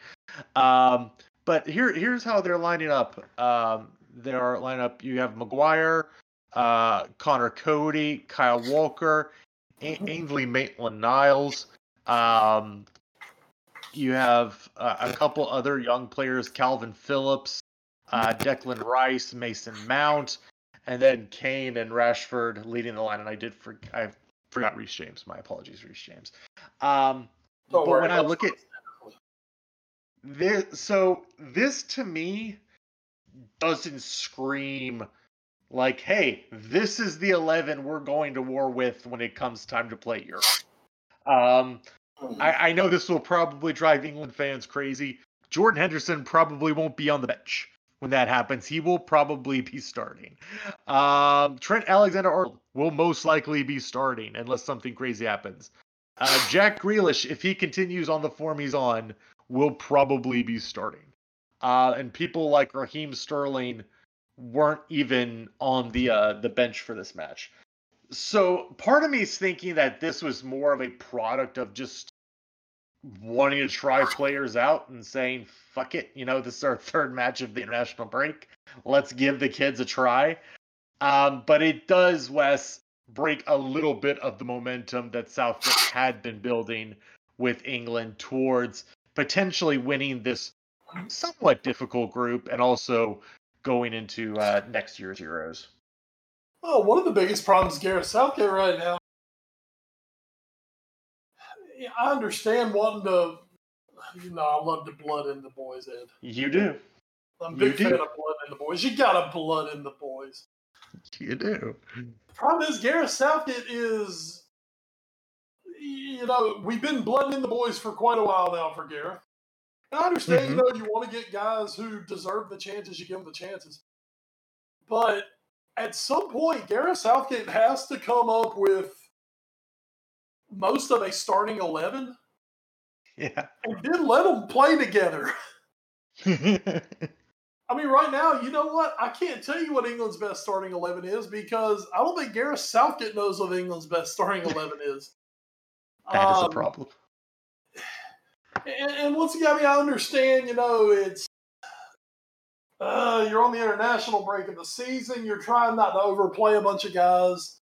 Um, 0.56 1.10
but 1.44 1.66
here 1.66 1.92
here's 1.92 2.24
how 2.24 2.40
they're 2.40 2.58
lining 2.58 2.90
up. 2.90 3.24
Um, 3.38 3.88
they're 4.14 4.58
lining 4.58 4.82
up. 4.82 5.02
You 5.02 5.20
have 5.20 5.36
Maguire, 5.36 6.08
uh, 6.52 7.04
Conor 7.18 7.50
Coady, 7.50 8.18
Kyle 8.28 8.62
Walker, 8.70 9.32
a- 9.82 10.10
Ainsley 10.10 10.46
Maitland-Niles, 10.46 11.66
um, 12.06 12.84
you 13.92 14.12
have 14.12 14.68
uh, 14.76 14.96
a 15.00 15.12
couple 15.12 15.48
other 15.48 15.78
young 15.78 16.06
players, 16.06 16.48
Kalvin 16.48 16.94
Phillips, 16.94 17.62
uh, 18.12 18.34
Declan 18.34 18.84
Rice, 18.84 19.34
Mason 19.34 19.74
Mount, 19.86 20.38
and 20.86 21.00
then 21.00 21.28
Kane 21.30 21.76
and 21.76 21.90
Rashford 21.90 22.66
leading 22.66 22.94
the 22.94 23.02
line. 23.02 23.20
And 23.20 23.28
I 23.28 23.34
did 23.34 23.54
for 23.54 23.78
I 23.92 24.08
forgot 24.50 24.76
Reece 24.76 24.92
James. 24.92 25.26
My 25.26 25.38
apologies, 25.38 25.84
Reece 25.84 26.02
James. 26.02 26.32
Um, 26.80 27.28
but 27.70 27.86
when 27.86 28.10
I 28.10 28.20
look 28.20 28.44
at 28.44 28.52
this, 30.22 30.80
so 30.80 31.24
this 31.38 31.82
to 31.84 32.04
me 32.04 32.58
doesn't 33.58 34.02
scream 34.02 35.06
like, 35.70 36.00
hey, 36.00 36.46
this 36.50 36.98
is 36.98 37.18
the 37.18 37.30
11 37.30 37.84
we're 37.84 38.00
going 38.00 38.34
to 38.34 38.42
war 38.42 38.70
with 38.70 39.06
when 39.06 39.20
it 39.20 39.34
comes 39.36 39.64
time 39.64 39.88
to 39.90 39.96
play 39.96 40.24
Europe. 40.26 40.44
Um, 41.26 41.80
I, 42.38 42.68
I 42.68 42.72
know 42.72 42.88
this 42.88 43.08
will 43.08 43.20
probably 43.20 43.72
drive 43.72 44.04
England 44.04 44.34
fans 44.34 44.66
crazy. 44.66 45.18
Jordan 45.50 45.80
Henderson 45.80 46.24
probably 46.24 46.72
won't 46.72 46.96
be 46.96 47.10
on 47.10 47.20
the 47.20 47.26
bench 47.26 47.68
when 47.98 48.10
that 48.10 48.28
happens. 48.28 48.66
He 48.66 48.80
will 48.80 48.98
probably 48.98 49.60
be 49.60 49.78
starting. 49.78 50.36
Um, 50.86 51.58
Trent 51.58 51.84
Alexander 51.88 52.30
Arnold 52.30 52.58
will 52.74 52.90
most 52.90 53.24
likely 53.24 53.62
be 53.62 53.78
starting 53.78 54.36
unless 54.36 54.62
something 54.62 54.94
crazy 54.94 55.26
happens. 55.26 55.70
Uh, 56.18 56.48
Jack 56.48 56.80
Grealish, 56.80 57.28
if 57.30 57.40
he 57.42 57.54
continues 57.54 58.08
on 58.08 58.22
the 58.22 58.30
form 58.30 58.58
he's 58.58 58.74
on, 58.74 59.14
will 59.48 59.70
probably 59.70 60.42
be 60.42 60.58
starting. 60.58 61.00
Uh, 61.62 61.94
and 61.96 62.12
people 62.12 62.50
like 62.50 62.74
Raheem 62.74 63.12
Sterling 63.14 63.82
weren't 64.38 64.80
even 64.88 65.48
on 65.60 65.90
the 65.90 66.10
uh, 66.10 66.32
the 66.34 66.48
bench 66.48 66.80
for 66.80 66.94
this 66.94 67.14
match. 67.14 67.52
So 68.10 68.74
part 68.78 69.04
of 69.04 69.10
me 69.10 69.20
is 69.22 69.36
thinking 69.36 69.74
that 69.74 70.00
this 70.00 70.22
was 70.22 70.42
more 70.42 70.72
of 70.72 70.80
a 70.80 70.88
product 70.88 71.58
of 71.58 71.74
just 71.74 72.09
wanting 73.22 73.60
to 73.60 73.68
try 73.68 74.04
players 74.04 74.56
out 74.56 74.88
and 74.90 75.04
saying, 75.04 75.46
fuck 75.72 75.94
it, 75.94 76.10
you 76.14 76.24
know, 76.24 76.40
this 76.40 76.56
is 76.56 76.64
our 76.64 76.76
third 76.76 77.14
match 77.14 77.40
of 77.40 77.54
the 77.54 77.62
international 77.62 78.06
break. 78.06 78.48
Let's 78.84 79.12
give 79.12 79.40
the 79.40 79.48
kids 79.48 79.80
a 79.80 79.84
try. 79.84 80.36
Um, 81.00 81.44
but 81.46 81.62
it 81.62 81.86
does, 81.86 82.30
Wes, 82.30 82.80
break 83.08 83.42
a 83.46 83.56
little 83.56 83.94
bit 83.94 84.18
of 84.20 84.38
the 84.38 84.44
momentum 84.44 85.10
that 85.12 85.30
Southgate 85.30 85.72
had 85.92 86.22
been 86.22 86.38
building 86.40 86.94
with 87.38 87.64
England 87.64 88.18
towards 88.18 88.84
potentially 89.14 89.78
winning 89.78 90.22
this 90.22 90.52
somewhat 91.08 91.62
difficult 91.62 92.12
group 92.12 92.48
and 92.52 92.60
also 92.60 93.20
going 93.62 93.94
into 93.94 94.36
uh, 94.38 94.62
next 94.70 94.98
year's 94.98 95.18
Euros. 95.18 95.66
Well, 96.62 96.84
one 96.84 96.98
of 96.98 97.04
the 97.06 97.12
biggest 97.12 97.44
problems 97.46 97.78
Gareth 97.78 98.06
Southgate 98.06 98.50
right 98.50 98.78
now. 98.78 98.99
I 101.98 102.10
understand 102.10 102.74
wanting 102.74 103.04
to, 103.04 103.38
you 104.22 104.30
know, 104.30 104.42
I 104.42 104.64
love 104.64 104.86
the 104.86 104.92
blood 104.92 105.26
in 105.28 105.42
the 105.42 105.50
boys' 105.50 105.86
head. 105.86 106.08
You 106.20 106.50
do. 106.50 106.74
I'm 107.40 107.54
a 107.54 107.56
big 107.56 107.76
fan 107.76 107.92
of 107.92 107.98
blood 107.98 108.36
in 108.46 108.50
the 108.50 108.56
boys. 108.56 108.84
You 108.84 108.96
got 108.96 109.28
a 109.28 109.32
blood 109.32 109.74
in 109.74 109.82
the 109.82 109.94
boys. 109.98 110.46
You 111.18 111.34
do. 111.34 111.76
The 111.96 112.34
problem 112.34 112.70
is 112.70 112.78
Gareth 112.78 113.10
Southgate 113.10 113.64
is, 113.68 114.44
you 115.80 116.26
know, 116.26 116.60
we've 116.64 116.82
been 116.82 117.02
blooding 117.02 117.32
in 117.32 117.42
the 117.42 117.48
boys 117.48 117.78
for 117.78 117.92
quite 117.92 118.18
a 118.18 118.24
while 118.24 118.52
now 118.52 118.72
for 118.74 118.86
Gareth. 118.86 119.20
And 119.92 120.00
I 120.00 120.06
understand, 120.06 120.50
you 120.50 120.56
mm-hmm. 120.56 120.78
know, 120.78 120.84
you 120.84 120.90
want 120.92 121.10
to 121.10 121.16
get 121.16 121.32
guys 121.32 121.74
who 121.74 122.00
deserve 122.02 122.50
the 122.50 122.56
chances, 122.56 123.00
you 123.00 123.06
give 123.06 123.16
them 123.16 123.26
the 123.26 123.32
chances. 123.32 123.82
But 124.88 125.24
at 125.76 125.94
some 125.94 126.30
point, 126.30 126.66
Gareth 126.66 126.98
Southgate 126.98 127.48
has 127.48 127.86
to 127.86 127.98
come 127.98 128.28
up 128.28 128.56
with 128.56 128.99
most 130.54 130.90
of 130.90 131.02
a 131.02 131.12
starting 131.12 131.58
11 131.58 132.16
Yeah. 133.16 133.46
and 133.64 133.76
then 133.82 134.06
let 134.06 134.24
them 134.24 134.46
play 134.48 134.76
together. 134.76 135.32
I 136.26 137.74
mean, 137.76 137.86
right 137.86 138.10
now, 138.10 138.40
you 138.40 138.50
know 138.50 138.66
what? 138.66 138.96
I 138.98 139.08
can't 139.10 139.42
tell 139.44 139.62
you 139.62 139.72
what 139.72 139.86
England's 139.86 140.16
best 140.16 140.42
starting 140.42 140.72
11 140.72 141.04
is 141.04 141.26
because 141.28 141.86
I 141.94 141.98
don't 141.98 142.18
think 142.18 142.32
Gareth 142.32 142.58
Southgate 142.60 143.14
knows 143.14 143.38
what 143.38 143.52
England's 143.56 143.86
best 143.86 144.12
starting 144.12 144.42
11 144.42 144.78
is. 144.84 145.14
that 146.12 146.30
is 146.32 146.42
a 146.42 146.46
Um, 146.46 146.50
problem. 146.50 146.88
And, 148.66 148.90
and 148.90 149.14
once 149.16 149.36
again, 149.36 149.52
I 149.52 149.56
mean, 149.56 149.66
I 149.66 149.76
understand, 149.78 150.48
you 150.48 150.54
know, 150.54 150.90
it's 150.90 151.26
uh, 152.80 153.26
you're 153.30 153.44
on 153.44 153.52
the 153.52 153.62
international 153.62 154.24
break 154.24 154.48
of 154.48 154.56
the 154.56 154.64
season. 154.64 155.24
You're 155.24 155.38
trying 155.40 155.76
not 155.76 155.92
to 155.92 156.00
overplay 156.00 156.56
a 156.56 156.60
bunch 156.60 156.84
of 156.84 156.92
guys, 156.94 157.60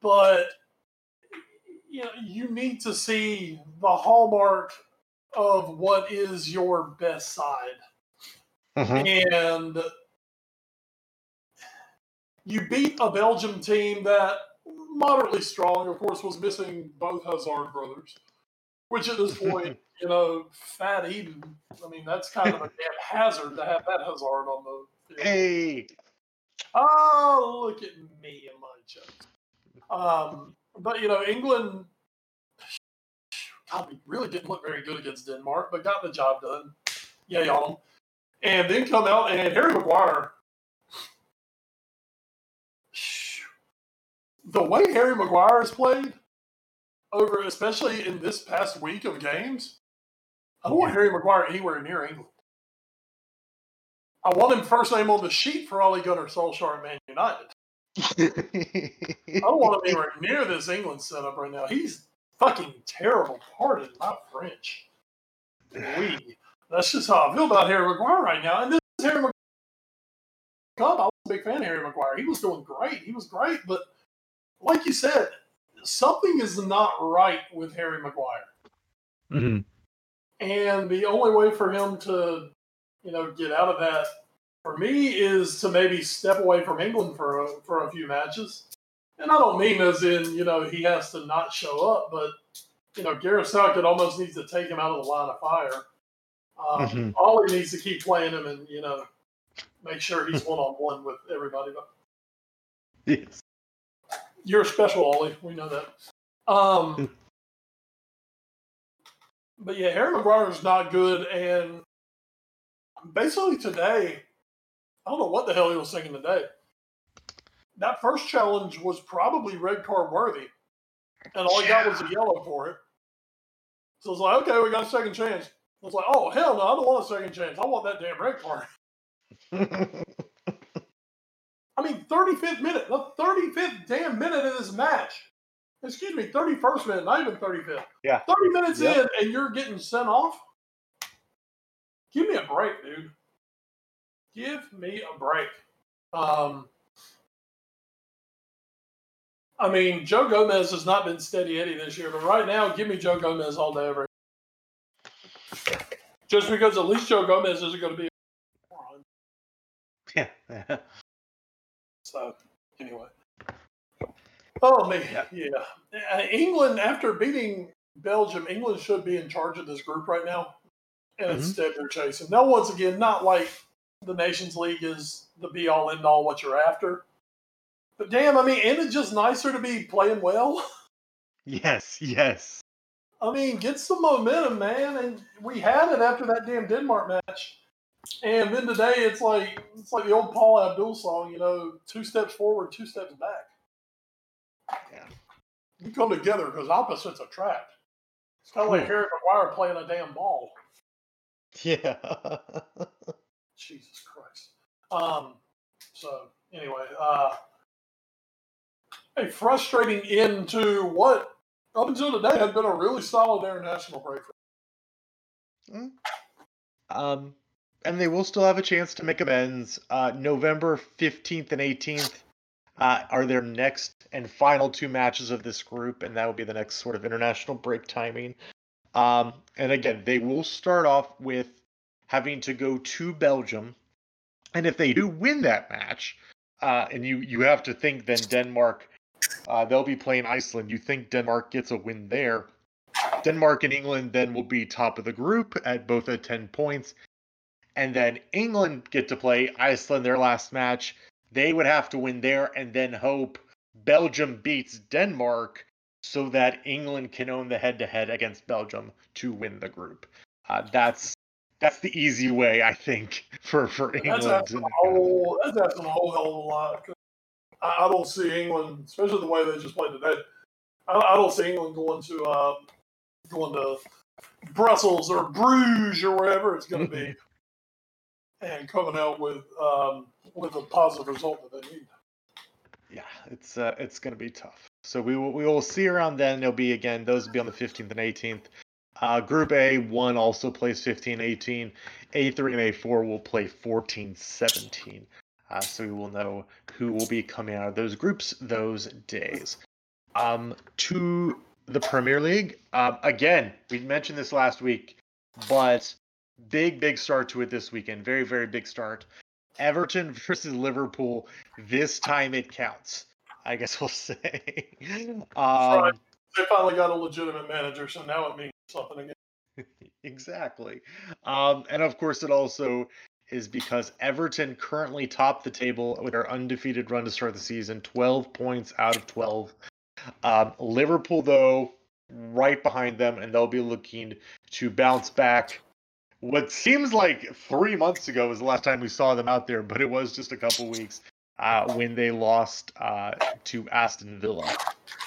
but 0.00 0.46
you 1.94 2.02
know, 2.02 2.10
you 2.26 2.50
need 2.50 2.80
to 2.80 2.92
see 2.92 3.60
the 3.80 3.86
hallmark 3.86 4.72
of 5.32 5.78
what 5.78 6.10
is 6.10 6.52
your 6.52 6.88
best 6.98 7.32
side. 7.32 7.78
Mhm. 8.76 9.32
and 9.32 9.84
you 12.44 12.66
beat 12.68 12.98
a 13.00 13.08
Belgium 13.12 13.60
team 13.60 14.02
that 14.02 14.38
moderately 14.66 15.40
strong, 15.40 15.86
of 15.86 16.00
course, 16.00 16.24
was 16.24 16.40
missing 16.40 16.90
both 16.98 17.22
Hazard 17.24 17.72
brothers, 17.72 18.18
which 18.88 19.08
at 19.08 19.16
this 19.16 19.38
point, 19.38 19.78
you 20.00 20.08
know, 20.08 20.46
Fat 20.50 21.08
Eden. 21.08 21.56
I 21.84 21.88
mean, 21.88 22.04
that's 22.04 22.28
kind 22.28 22.52
of 22.52 22.62
a 22.62 22.66
damn 22.80 23.20
hazard 23.20 23.54
to 23.54 23.64
have 23.64 23.86
that 23.86 24.00
Hazard 24.00 24.48
on 24.48 24.64
the 24.64 25.14
field. 25.14 25.28
Hey. 25.28 25.86
Oh, 26.74 27.66
look 27.68 27.80
at 27.84 27.96
me 28.20 28.50
and 28.50 28.60
my 28.60 28.80
jokes. 28.88 29.28
Um, 29.88 30.56
but 30.78 31.00
you 31.00 31.08
know, 31.08 31.22
England. 31.24 31.84
God, 33.70 33.96
really 34.06 34.28
didn't 34.28 34.48
look 34.48 34.64
very 34.64 34.82
good 34.82 35.00
against 35.00 35.26
Denmark, 35.26 35.70
but 35.72 35.82
got 35.82 36.02
the 36.02 36.12
job 36.12 36.42
done. 36.42 36.74
On 37.54 37.70
them. 37.70 37.76
And 38.42 38.70
then 38.70 38.86
come 38.86 39.06
out 39.06 39.30
and 39.30 39.52
Harry 39.52 39.72
Maguire. 39.72 40.32
The 44.44 44.62
way 44.62 44.92
Harry 44.92 45.16
Maguire 45.16 45.60
has 45.60 45.70
played 45.70 46.12
over, 47.12 47.42
especially 47.46 48.06
in 48.06 48.20
this 48.20 48.42
past 48.42 48.80
week 48.82 49.04
of 49.04 49.18
games, 49.18 49.78
I 50.62 50.68
don't 50.68 50.78
want 50.78 50.92
Harry 50.92 51.10
Maguire 51.10 51.46
anywhere 51.48 51.82
near 51.82 52.04
England. 52.04 52.28
I 54.24 54.30
want 54.30 54.58
him 54.58 54.64
first 54.64 54.92
name 54.92 55.10
on 55.10 55.22
the 55.22 55.30
sheet 55.30 55.68
for 55.68 55.82
Ole 55.82 56.00
Gunnar 56.00 56.26
Solskjaer 56.26 56.78
at 56.78 56.82
Man 56.82 56.98
United. 57.08 57.53
I 57.96 59.40
don't 59.40 59.58
want 59.60 59.86
him 59.86 59.90
anywhere 59.90 60.12
near 60.20 60.44
this 60.44 60.68
England 60.68 61.00
setup 61.00 61.36
right 61.36 61.50
now. 61.50 61.66
He's 61.66 62.06
fucking 62.38 62.74
terrible. 62.86 63.38
Pardon 63.56 63.88
my 64.00 64.16
French. 64.32 64.88
We. 65.72 66.36
That's 66.70 66.90
just 66.90 67.08
how 67.08 67.28
I 67.28 67.34
feel 67.34 67.44
about 67.46 67.68
Harry 67.68 67.86
Maguire 67.86 68.22
right 68.22 68.42
now. 68.42 68.62
And 68.62 68.72
this 68.72 68.80
is 68.98 69.04
Harry 69.04 69.16
Maguire. 69.16 69.30
Cup, 70.76 70.98
I 70.98 71.04
was 71.04 71.12
a 71.26 71.28
big 71.28 71.44
fan 71.44 71.58
of 71.58 71.62
Harry 71.62 71.82
Maguire. 71.82 72.16
He 72.16 72.24
was 72.24 72.40
doing 72.40 72.64
great. 72.64 72.98
He 73.02 73.12
was 73.12 73.28
great, 73.28 73.60
but 73.66 73.80
like 74.60 74.84
you 74.86 74.92
said, 74.92 75.28
something 75.84 76.40
is 76.40 76.58
not 76.58 76.94
right 77.00 77.40
with 77.52 77.76
Harry 77.76 78.02
Maguire. 78.02 78.44
Mhm. 79.30 79.64
And 80.40 80.90
the 80.90 81.04
only 81.04 81.30
way 81.30 81.54
for 81.54 81.70
him 81.72 81.98
to, 81.98 82.50
you 83.04 83.12
know, 83.12 83.30
get 83.32 83.52
out 83.52 83.68
of 83.68 83.78
that 83.78 84.06
for 84.64 84.78
me 84.78 85.08
is 85.08 85.60
to 85.60 85.68
maybe 85.68 86.02
step 86.02 86.38
away 86.40 86.64
from 86.64 86.80
England 86.80 87.16
for 87.16 87.44
a, 87.44 87.48
for 87.64 87.86
a 87.86 87.90
few 87.92 88.08
matches. 88.08 88.64
And 89.18 89.30
I 89.30 89.38
don't 89.38 89.58
mean 89.60 89.80
as 89.80 90.02
in, 90.02 90.34
you 90.34 90.42
know, 90.44 90.64
he 90.64 90.82
has 90.84 91.12
to 91.12 91.26
not 91.26 91.52
show 91.52 91.86
up, 91.88 92.08
but, 92.10 92.30
you 92.96 93.04
know, 93.04 93.14
Gareth 93.14 93.46
Southgate 93.46 93.84
almost 93.84 94.18
needs 94.18 94.34
to 94.34 94.46
take 94.48 94.68
him 94.68 94.80
out 94.80 94.90
of 94.90 95.04
the 95.04 95.08
line 95.10 95.28
of 95.28 95.38
fire. 95.38 95.82
Um, 96.58 96.88
Mhm. 96.88 97.14
All 97.16 97.46
he 97.46 97.54
needs 97.54 97.70
to 97.72 97.78
keep 97.78 98.02
playing 98.02 98.32
him 98.32 98.46
and, 98.46 98.66
you 98.68 98.80
know, 98.80 99.06
make 99.84 100.00
sure 100.00 100.26
he's 100.26 100.44
one 100.44 100.58
on 100.58 100.74
one 100.74 101.04
with 101.04 101.18
everybody. 101.32 101.72
But 101.72 101.90
Yes. 103.04 103.42
you're 104.44 104.64
special, 104.64 105.04
Ollie. 105.04 105.36
We 105.42 105.54
know 105.54 105.68
that. 105.68 105.94
Um, 106.48 107.14
but 109.58 109.76
yeah, 109.76 109.90
Harry 109.90 110.12
Maguire 110.16 110.50
is 110.50 110.62
not 110.62 110.90
good, 110.90 111.26
and 111.28 111.82
basically 113.12 113.58
today, 113.58 114.23
I 115.06 115.10
don't 115.10 115.18
know 115.18 115.26
what 115.26 115.46
the 115.46 115.54
hell 115.54 115.70
he 115.70 115.76
was 115.76 115.90
thinking 115.90 116.12
today. 116.12 116.44
That 117.78 118.00
first 118.00 118.28
challenge 118.28 118.78
was 118.80 119.00
probably 119.00 119.56
red 119.56 119.84
card 119.84 120.12
worthy, 120.12 120.46
and 121.34 121.46
all 121.46 121.60
he 121.60 121.68
got 121.68 121.86
was 121.86 122.00
a 122.00 122.08
yellow 122.10 122.42
for 122.44 122.68
it. 122.70 122.76
So 124.00 124.12
it's 124.12 124.20
like, 124.20 124.42
okay, 124.42 124.60
we 124.62 124.70
got 124.70 124.86
a 124.86 124.90
second 124.90 125.14
chance. 125.14 125.46
I 125.46 125.86
was 125.86 125.94
like, 125.94 126.04
oh 126.08 126.30
hell 126.30 126.54
no, 126.56 126.62
I 126.62 126.74
don't 126.76 126.86
want 126.86 127.04
a 127.04 127.08
second 127.08 127.32
chance. 127.32 127.58
I 127.58 127.66
want 127.66 127.84
that 127.84 128.00
damn 128.00 128.20
red 128.20 128.38
card. 128.38 128.66
I 131.76 131.82
mean, 131.82 132.06
35th 132.08 132.60
minute, 132.60 132.86
the 132.88 133.06
35th 133.18 133.86
damn 133.86 134.18
minute 134.18 134.44
of 134.44 134.58
this 134.58 134.72
match. 134.72 135.12
Excuse 135.82 136.14
me, 136.14 136.28
31st 136.28 136.86
minute, 136.86 137.04
not 137.04 137.20
even 137.20 137.36
35th. 137.36 137.84
Yeah. 138.04 138.20
30 138.20 138.48
minutes 138.50 138.80
Yep. 138.80 138.96
in 138.96 139.08
and 139.20 139.32
you're 139.32 139.50
getting 139.50 139.78
sent 139.78 140.08
off? 140.08 140.40
Give 142.12 142.28
me 142.28 142.36
a 142.36 142.44
break, 142.44 142.82
dude. 142.82 143.10
Give 144.34 144.72
me 144.72 145.02
a 145.02 145.18
break. 145.18 145.48
Um, 146.12 146.68
I 149.58 149.68
mean, 149.70 150.04
Joe 150.04 150.28
Gomez 150.28 150.70
has 150.72 150.84
not 150.84 151.04
been 151.04 151.18
steady 151.20 151.60
Eddie 151.60 151.74
this 151.76 151.96
year, 151.96 152.10
but 152.10 152.22
right 152.24 152.46
now, 152.46 152.74
give 152.74 152.88
me 152.88 152.96
Joe 152.96 153.18
Gomez 153.18 153.56
all 153.56 153.72
day, 153.72 153.86
every 153.86 154.06
Just 156.28 156.50
because 156.50 156.76
at 156.76 156.86
least 156.86 157.08
Joe 157.08 157.26
Gomez 157.26 157.62
isn't 157.62 157.80
going 157.80 157.96
to 157.96 158.02
be. 158.02 158.08
yeah. 160.16 160.76
So 162.06 162.34
anyway, 162.78 163.06
oh 164.62 164.88
man, 164.88 165.02
Yeah. 165.10 165.24
yeah. 165.32 165.98
Uh, 166.12 166.20
England 166.30 166.78
after 166.78 167.12
beating 167.12 167.72
Belgium, 167.96 168.46
England 168.48 168.78
should 168.80 169.04
be 169.04 169.16
in 169.16 169.28
charge 169.28 169.58
of 169.58 169.66
this 169.66 169.82
group 169.82 170.06
right 170.06 170.24
now, 170.24 170.54
and 171.18 171.30
Mhm. 171.30 171.34
instead 171.36 171.72
they're 171.76 171.88
chasing. 171.88 172.28
Now, 172.30 172.44
once 172.44 172.70
again, 172.72 173.00
not 173.00 173.24
like 173.24 173.48
the 174.06 174.14
Nations 174.14 174.56
League 174.56 174.82
is 174.82 175.26
the 175.40 175.48
be 175.48 175.68
all 175.68 175.90
end 175.90 176.04
all 176.04 176.24
what 176.24 176.42
you're 176.42 176.60
after, 176.60 177.04
but 177.98 178.10
damn, 178.10 178.36
I 178.36 178.44
mean, 178.44 178.58
ain't 178.62 178.78
it 178.78 178.90
just 178.90 179.12
nicer 179.12 179.52
to 179.52 179.58
be 179.58 179.84
playing 179.84 180.20
well? 180.20 180.64
Yes, 181.46 182.00
yes. 182.00 182.62
I 183.20 183.30
mean, 183.30 183.58
get 183.58 183.78
some 183.78 184.00
momentum, 184.00 184.58
man. 184.58 184.96
And 184.96 185.22
we 185.42 185.60
had 185.60 185.92
it 185.92 186.00
after 186.00 186.24
that 186.24 186.46
damn 186.46 186.66
Denmark 186.66 187.08
match. 187.08 187.58
And 188.22 188.54
then 188.54 188.66
today 188.66 188.94
it's 188.96 189.20
like 189.20 189.62
it's 189.76 189.92
like 189.92 190.04
the 190.04 190.12
old 190.12 190.32
Paula 190.32 190.70
Abdul 190.70 190.94
song, 190.94 191.32
you 191.32 191.38
know, 191.38 191.74
two 191.86 192.04
steps 192.04 192.32
forward, 192.32 192.72
two 192.72 192.86
steps 192.86 193.12
back. 193.14 194.78
Yeah. 194.90 195.04
You 195.78 195.92
come 195.92 196.10
together 196.10 196.46
because 196.46 196.68
opposites 196.68 197.20
attract. 197.20 197.72
It's 198.42 198.50
kind 198.50 198.64
of 198.64 198.70
like 198.70 198.86
Harry 198.86 199.04
Maguire 199.04 199.52
playing 199.52 199.76
a 199.76 199.86
damn 199.86 200.12
ball. 200.14 200.50
Yeah. 201.62 201.96
Jesus 203.66 204.02
Christ. 204.04 204.50
Um. 204.90 205.34
So 205.92 206.28
anyway, 206.52 206.86
uh, 207.00 207.30
a 209.16 209.28
frustrating 209.28 210.00
end 210.06 210.48
to 210.50 210.82
what 210.84 211.30
up 211.74 211.88
until 211.88 212.12
today 212.12 212.38
had 212.38 212.54
been 212.54 212.64
a 212.64 212.74
really 212.74 213.02
solid 213.02 213.48
international 213.48 214.00
break. 214.00 214.22
um, 216.90 217.34
and 217.84 218.00
they 218.00 218.08
will 218.08 218.24
still 218.24 218.44
have 218.44 218.58
a 218.58 218.62
chance 218.62 218.94
to 218.94 219.04
make 219.04 219.20
amends. 219.20 219.78
Uh, 219.90 220.12
November 220.16 220.80
15th 220.98 221.52
and 221.52 221.60
18th 221.60 222.14
uh, 222.78 223.02
are 223.10 223.26
their 223.26 223.42
next 223.42 224.06
and 224.12 224.30
final 224.30 224.70
two 224.70 224.88
matches 224.88 225.30
of 225.30 225.42
this 225.42 225.62
group, 225.62 226.02
and 226.02 226.16
that 226.16 226.26
will 226.26 226.32
be 226.32 226.44
the 226.44 226.54
next 226.54 226.76
sort 226.76 226.96
of 226.96 227.04
international 227.04 227.56
break 227.56 227.86
timing. 227.86 228.34
Um, 228.94 229.32
and 229.56 229.72
again, 229.72 230.02
they 230.04 230.18
will 230.18 230.44
start 230.44 230.86
off 230.86 231.08
with 231.20 231.48
having 232.06 232.40
to 232.40 232.54
go 232.54 232.78
to 232.78 233.12
Belgium, 233.12 233.74
and 234.54 234.66
if 234.66 234.76
they 234.76 234.92
do 234.92 235.08
win 235.08 235.42
that 235.42 235.70
match, 235.70 236.16
uh, 236.62 236.86
and 236.92 237.04
you 237.04 237.18
you 237.18 237.40
have 237.40 237.62
to 237.62 237.74
think 237.74 238.06
then 238.06 238.18
Denmark, 238.28 238.88
uh, 239.48 239.64
they'll 239.64 239.82
be 239.82 239.96
playing 239.96 240.26
Iceland. 240.26 240.70
You 240.70 240.78
think 240.78 241.10
Denmark 241.10 241.50
gets 241.50 241.70
a 241.70 241.76
win 241.76 242.08
there? 242.08 242.46
Denmark 243.24 243.64
and 243.64 243.72
England 243.72 244.12
then 244.12 244.34
will 244.34 244.44
be 244.44 244.64
top 244.64 244.98
of 244.98 245.04
the 245.04 245.12
group 245.12 245.60
at 245.64 245.86
both 245.86 246.08
at 246.08 246.22
ten 246.22 246.48
points, 246.48 246.94
and 247.76 247.94
then 247.94 248.18
England 248.32 248.88
get 248.90 249.08
to 249.08 249.16
play 249.16 249.50
Iceland 249.58 250.04
their 250.04 250.18
last 250.18 250.52
match. 250.52 250.94
They 251.32 251.52
would 251.52 251.66
have 251.66 251.88
to 251.90 251.98
win 251.98 252.20
there 252.20 252.52
and 252.56 252.72
then 252.72 252.92
hope 252.92 253.38
Belgium 253.84 254.40
beats 254.42 254.78
Denmark 254.78 255.66
so 256.02 256.28
that 256.28 256.60
England 256.64 257.10
can 257.10 257.28
own 257.28 257.48
the 257.48 257.58
head-to-head 257.58 258.10
against 258.10 258.46
Belgium 258.46 258.92
to 259.14 259.32
win 259.32 259.58
the 259.58 259.68
group. 259.68 260.06
Uh, 260.48 260.62
that's 260.70 261.14
that's 261.60 261.78
the 261.80 261.98
easy 261.98 262.30
way, 262.30 262.62
I 262.62 262.74
think, 262.74 263.26
for 263.40 263.66
for 263.68 263.94
England. 263.94 264.22
That's 264.22 264.52
asking, 264.52 264.62
a 264.62 264.68
whole, 264.82 265.38
that's 265.44 265.56
asking 265.56 265.86
a 265.86 265.88
whole 265.88 266.12
hell 266.12 266.26
of 266.26 266.34
a 266.34 266.38
lot. 266.38 266.88
I, 267.62 267.86
I, 267.86 267.88
don't 267.88 268.06
see 268.06 268.42
England, 268.42 268.84
especially 268.86 269.20
the 269.20 269.26
way 269.26 269.44
they 269.44 269.58
just 269.62 269.76
played 269.76 269.92
today. 269.92 270.20
I, 270.88 270.98
I 270.98 271.14
don't 271.16 271.32
see 271.32 271.50
England 271.50 271.74
going 271.74 272.02
to 272.02 272.22
uh, 272.24 272.54
going 273.30 273.54
to 273.54 273.76
Brussels 274.52 275.10
or 275.10 275.30
Bruges 275.30 276.04
or 276.04 276.16
wherever 276.16 276.56
it's 276.56 276.66
going 276.66 276.88
to 276.88 276.94
be, 276.94 277.14
and 278.40 278.68
coming 278.68 278.96
out 278.96 279.20
with 279.20 279.44
um, 279.60 280.06
with 280.34 280.54
a 280.56 280.62
positive 280.62 281.08
result 281.08 281.50
that 281.50 281.62
they 281.62 281.68
need. 281.68 281.86
Yeah, 282.90 283.02
it's 283.30 283.58
uh, 283.58 283.74
it's 283.78 283.98
going 283.98 284.12
to 284.14 284.18
be 284.18 284.30
tough. 284.30 284.68
So 284.82 285.00
we 285.00 285.16
will 285.16 285.32
we 285.32 285.46
will 285.46 285.62
see 285.62 285.88
around 285.88 286.16
then. 286.16 286.40
It'll 286.40 286.52
be 286.52 286.72
again 286.72 287.04
those 287.04 287.26
will 287.26 287.32
be 287.32 287.40
on 287.40 287.46
the 287.46 287.52
15th 287.52 287.90
and 287.90 288.00
18th. 288.00 288.42
Uh, 289.00 289.20
group 289.20 289.52
A 289.52 289.78
one 289.78 290.16
also 290.16 290.50
plays 290.50 290.82
15 290.82 291.20
18. 291.20 291.72
A3 292.14 292.38
and 292.38 292.74
A4 292.74 293.06
will 293.06 293.18
play 293.18 293.46
14 293.46 294.14
17. 294.14 295.06
Uh, 295.50 295.60
so 295.60 295.84
we 295.84 295.92
will 295.92 296.10
know 296.10 296.44
who 296.76 296.92
will 296.92 297.06
be 297.06 297.22
coming 297.22 297.54
out 297.54 297.68
of 297.68 297.74
those 297.74 297.94
groups 297.94 298.34
those 298.40 298.86
days. 299.06 299.58
Um, 300.14 300.54
to 300.78 301.40
the 301.66 301.80
Premier 301.80 302.20
League. 302.20 302.58
Um, 302.72 302.98
again, 303.02 303.52
we 303.70 303.80
mentioned 303.80 304.18
this 304.18 304.32
last 304.32 304.62
week, 304.62 304.98
but 305.48 305.92
big, 306.50 306.80
big 306.80 306.98
start 306.98 307.28
to 307.30 307.42
it 307.42 307.50
this 307.50 307.72
weekend. 307.72 308.04
Very, 308.04 308.22
very 308.22 308.46
big 308.46 308.66
start. 308.66 309.06
Everton 309.58 310.12
versus 310.26 310.54
Liverpool. 310.54 311.28
This 311.58 311.98
time 311.98 312.34
it 312.34 312.50
counts. 312.50 313.06
I 313.44 313.56
guess 313.56 313.80
we'll 313.80 313.88
say. 313.88 314.68
um, 315.36 315.80
right. 315.80 315.94
They 316.36 316.44
finally 316.48 316.74
got 316.74 316.90
a 316.90 316.94
legitimate 316.94 317.48
manager, 317.48 317.88
so 317.88 318.04
now 318.04 318.26
it 318.26 318.36
means 318.36 318.53
something 318.68 319.00
again. 319.00 319.66
exactly. 320.04 320.80
Um, 321.24 321.64
and 321.70 321.82
of 321.82 321.98
course, 321.98 322.22
it 322.22 322.30
also 322.30 322.88
is 323.30 323.48
because 323.48 323.92
Everton 324.00 324.54
currently 324.56 325.06
top 325.06 325.42
the 325.42 325.50
table 325.50 325.98
with 326.02 326.12
their 326.12 326.30
undefeated 326.30 326.90
run 326.90 327.04
to 327.04 327.10
start 327.10 327.34
the 327.34 327.40
season, 327.40 327.80
12 327.80 328.32
points 328.32 328.72
out 328.78 328.96
of 328.96 329.06
12. 329.06 329.54
Um, 330.22 330.52
Liverpool, 330.58 331.22
though, 331.22 331.72
right 332.10 332.62
behind 332.62 332.98
them, 332.98 333.18
and 333.18 333.32
they'll 333.32 333.46
be 333.46 333.60
looking 333.60 334.14
to 334.50 334.70
bounce 334.70 335.10
back. 335.10 335.60
What 336.20 336.52
seems 336.52 336.92
like 336.92 337.34
three 337.34 337.76
months 337.76 338.08
ago 338.08 338.28
was 338.28 338.38
the 338.38 338.44
last 338.44 338.64
time 338.64 338.80
we 338.80 338.88
saw 338.88 339.14
them 339.14 339.28
out 339.28 339.46
there, 339.46 339.62
but 339.62 339.80
it 339.80 339.88
was 339.88 340.14
just 340.14 340.32
a 340.32 340.36
couple 340.36 340.68
weeks 340.70 341.02
uh, 341.38 341.72
when 341.74 341.94
they 341.94 342.10
lost 342.10 342.72
uh, 342.80 343.12
to 343.44 343.68
Aston 343.68 344.20
Villa. 344.20 344.50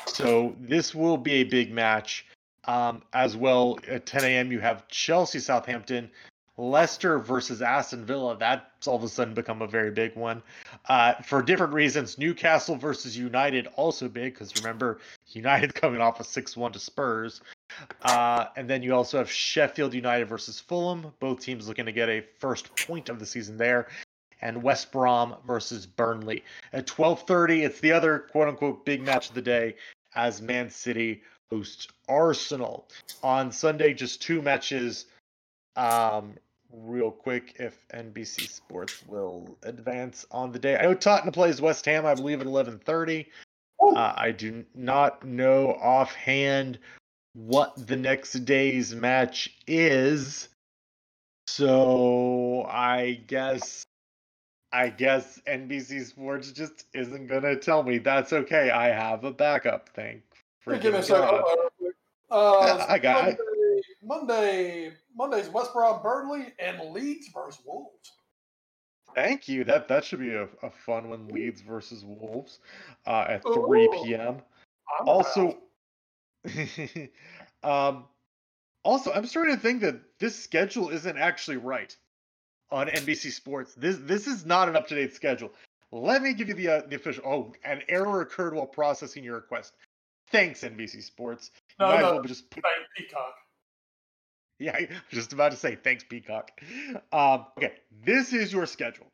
So 0.05 0.55
this 0.59 0.93
will 0.93 1.17
be 1.17 1.33
a 1.35 1.43
big 1.43 1.71
match. 1.71 2.26
Um, 2.67 3.01
as 3.13 3.37
well, 3.37 3.79
at 3.87 4.05
10 4.05 4.25
a.m., 4.25 4.51
you 4.51 4.59
have 4.59 4.87
Chelsea 4.89 5.39
Southampton, 5.39 6.09
Leicester 6.57 7.19
versus 7.19 7.61
Aston 7.61 8.03
Villa. 8.03 8.35
That's 8.37 8.87
all 8.87 8.95
of 8.95 9.03
a 9.03 9.07
sudden 9.07 9.33
become 9.33 9.61
a 9.61 9.67
very 9.67 9.91
big 9.91 10.15
one. 10.15 10.41
Uh, 10.89 11.13
for 11.21 11.41
different 11.41 11.73
reasons, 11.73 12.17
Newcastle 12.17 12.75
versus 12.75 13.15
United 13.15 13.67
also 13.75 14.09
big 14.09 14.33
because 14.33 14.55
remember 14.57 14.99
United 15.27 15.75
coming 15.81 16.01
off 16.01 16.19
a 16.19 16.23
six-one 16.23 16.71
to 16.73 16.79
Spurs, 16.79 17.41
uh, 18.01 18.45
and 18.55 18.67
then 18.67 18.81
you 18.81 18.95
also 18.95 19.19
have 19.19 19.31
Sheffield 19.31 19.93
United 19.93 20.27
versus 20.27 20.59
Fulham. 20.59 21.13
Both 21.19 21.41
teams 21.41 21.67
looking 21.67 21.85
to 21.85 21.91
get 21.91 22.09
a 22.09 22.25
first 22.39 22.75
point 22.87 23.09
of 23.09 23.19
the 23.19 23.25
season 23.25 23.57
there. 23.57 23.87
And 24.41 24.61
West 24.61 24.91
Brom 24.91 25.35
versus 25.47 25.87
Burnley 25.87 26.43
at 26.73 26.85
12:30. 26.85 27.63
It's 27.63 27.79
the 27.79 27.91
other 27.91 28.19
quote-unquote 28.31 28.85
big 28.85 29.01
match 29.01 29.29
of 29.29 29.35
the 29.35 29.41
day 29.41 29.75
as 30.15 30.41
Man 30.41 30.69
City 30.69 31.21
hosts 31.51 31.87
Arsenal 32.07 32.87
on 33.23 33.51
Sunday. 33.51 33.93
Just 33.93 34.21
two 34.21 34.41
matches. 34.41 35.05
Um, 35.75 36.35
real 36.71 37.11
quick, 37.11 37.55
if 37.59 37.87
NBC 37.89 38.49
Sports 38.49 39.03
will 39.07 39.57
advance 39.63 40.25
on 40.31 40.51
the 40.51 40.59
day. 40.59 40.77
I 40.77 40.83
know 40.83 40.93
Tottenham 40.93 41.33
plays 41.33 41.61
West 41.61 41.85
Ham, 41.85 42.05
I 42.05 42.15
believe, 42.15 42.41
at 42.41 42.47
11:30. 42.47 43.27
Uh, 43.79 44.13
I 44.15 44.31
do 44.31 44.65
not 44.73 45.23
know 45.23 45.73
offhand 45.73 46.79
what 47.33 47.87
the 47.87 47.95
next 47.95 48.33
day's 48.45 48.95
match 48.95 49.55
is. 49.67 50.49
So 51.47 52.63
I 52.69 53.21
guess 53.27 53.85
I 54.71 54.89
guess 54.89 55.39
NBC 55.47 56.05
Sports 56.05 56.51
just 56.51 56.85
isn't 56.93 57.27
gonna 57.27 57.55
tell 57.55 57.83
me. 57.83 57.99
That's 57.99 58.33
okay. 58.33 58.69
I 58.69 58.87
have 58.87 59.23
a 59.23 59.31
backup. 59.31 59.89
Thank. 59.89 60.23
Give 60.75 60.93
me 60.93 60.99
a 60.99 61.03
second. 61.03 61.43
Uh, 62.29 62.85
I 62.89 62.99
got 62.99 63.23
Monday, 63.23 63.37
it. 63.39 63.85
Monday, 64.03 64.91
Monday's 65.15 65.49
West 65.49 65.73
Brom 65.73 66.01
Burnley 66.01 66.53
and 66.59 66.91
Leeds 66.91 67.29
versus 67.33 67.61
Wolves. 67.65 68.11
Thank 69.15 69.47
you. 69.47 69.63
That 69.63 69.87
that 69.87 70.03
should 70.03 70.19
be 70.19 70.33
a, 70.33 70.43
a 70.61 70.69
fun 70.85 71.09
one. 71.09 71.27
Leeds 71.29 71.61
versus 71.61 72.03
Wolves 72.05 72.59
uh, 73.05 73.25
at 73.29 73.43
three 73.43 73.89
p.m. 74.03 74.41
I'm 74.99 75.07
Also, 75.07 75.57
um, 77.63 78.05
also, 78.83 79.11
I'm 79.11 79.25
starting 79.25 79.55
to 79.55 79.61
think 79.61 79.81
that 79.81 79.99
this 80.19 80.35
schedule 80.35 80.89
isn't 80.89 81.17
actually 81.17 81.57
right 81.57 81.95
on 82.71 82.87
NBC 82.87 83.31
Sports. 83.31 83.73
This 83.75 83.97
this 83.97 84.27
is 84.27 84.45
not 84.45 84.69
an 84.69 84.75
up 84.75 84.87
to 84.89 84.95
date 84.95 85.13
schedule. 85.13 85.51
Let 85.91 86.21
me 86.21 86.33
give 86.33 86.49
you 86.49 86.53
the 86.53 86.67
uh, 86.67 86.81
the 86.87 86.97
official. 86.97 87.23
Oh, 87.25 87.53
an 87.63 87.81
error 87.87 88.21
occurred 88.21 88.53
while 88.53 88.65
processing 88.65 89.23
your 89.23 89.35
request. 89.35 89.73
Thanks, 90.31 90.61
NBC 90.61 91.03
Sports. 91.03 91.51
No, 91.79 91.97
no. 91.97 92.13
well 92.13 92.23
just 92.23 92.49
put, 92.49 92.63
Thank 92.63 93.09
Peacock. 93.09 93.35
yeah, 94.59 94.75
I 94.75 94.87
was 94.89 94.99
just 95.11 95.33
about 95.33 95.51
to 95.51 95.57
say 95.57 95.75
thanks, 95.75 96.03
Peacock. 96.03 96.51
Um, 97.11 97.45
okay, 97.57 97.73
this 98.03 98.33
is 98.33 98.51
your 98.51 98.65
schedule: 98.65 99.07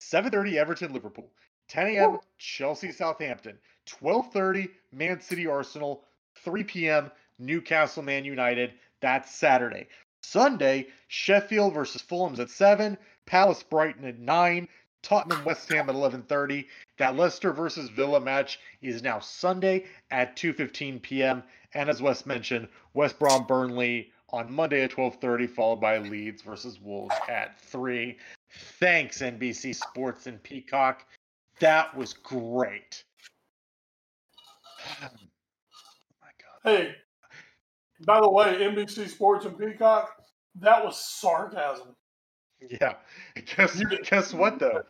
7:30 0.00 0.54
Everton 0.54 0.92
Liverpool, 0.92 1.30
10 1.68 1.88
a.m. 1.88 2.18
Chelsea 2.38 2.92
Southampton, 2.92 3.58
12:30 3.86 4.68
Man 4.92 5.20
City 5.20 5.46
Arsenal, 5.46 6.04
3 6.44 6.64
p.m. 6.64 7.10
Newcastle 7.38 8.02
Man 8.02 8.24
United. 8.24 8.74
That's 9.00 9.34
Saturday. 9.34 9.88
Sunday, 10.22 10.86
Sheffield 11.08 11.74
versus 11.74 12.00
Fulham's 12.00 12.40
at 12.40 12.48
7, 12.48 12.96
Palace 13.26 13.62
Brighton 13.62 14.06
at 14.06 14.18
9, 14.18 14.68
Tottenham 15.02 15.44
West 15.44 15.70
Ham 15.70 15.90
at 15.90 15.94
11:30. 15.94 16.66
That 16.98 17.16
Leicester 17.16 17.52
versus 17.52 17.90
Villa 17.90 18.20
match 18.20 18.60
is 18.80 19.02
now 19.02 19.18
Sunday 19.18 19.86
at 20.10 20.36
2:15 20.36 21.02
p.m. 21.02 21.42
And 21.74 21.90
as 21.90 22.00
Wes 22.00 22.24
mentioned, 22.26 22.68
West 22.92 23.18
Brom 23.18 23.46
Burnley 23.46 24.12
on 24.30 24.52
Monday 24.52 24.82
at 24.82 24.90
12:30, 24.92 25.48
followed 25.50 25.80
by 25.80 25.98
Leeds 25.98 26.42
versus 26.42 26.80
Wolves 26.80 27.14
at 27.28 27.58
3. 27.60 28.16
Thanks 28.78 29.20
NBC 29.22 29.74
Sports 29.74 30.26
and 30.26 30.42
Peacock. 30.42 31.06
That 31.60 31.96
was 31.96 32.12
great. 32.12 33.04
Oh 35.02 35.08
my 36.20 36.28
god. 36.72 36.78
Hey, 36.78 36.94
By 38.06 38.20
the 38.20 38.30
way, 38.30 38.56
NBC 38.58 39.08
Sports 39.08 39.46
and 39.46 39.58
Peacock, 39.58 40.10
that 40.56 40.84
was 40.84 40.98
sarcasm. 41.00 41.96
Yeah. 42.60 42.94
Guess 43.56 43.82
guess 44.08 44.32
what 44.34 44.58
though? 44.58 44.82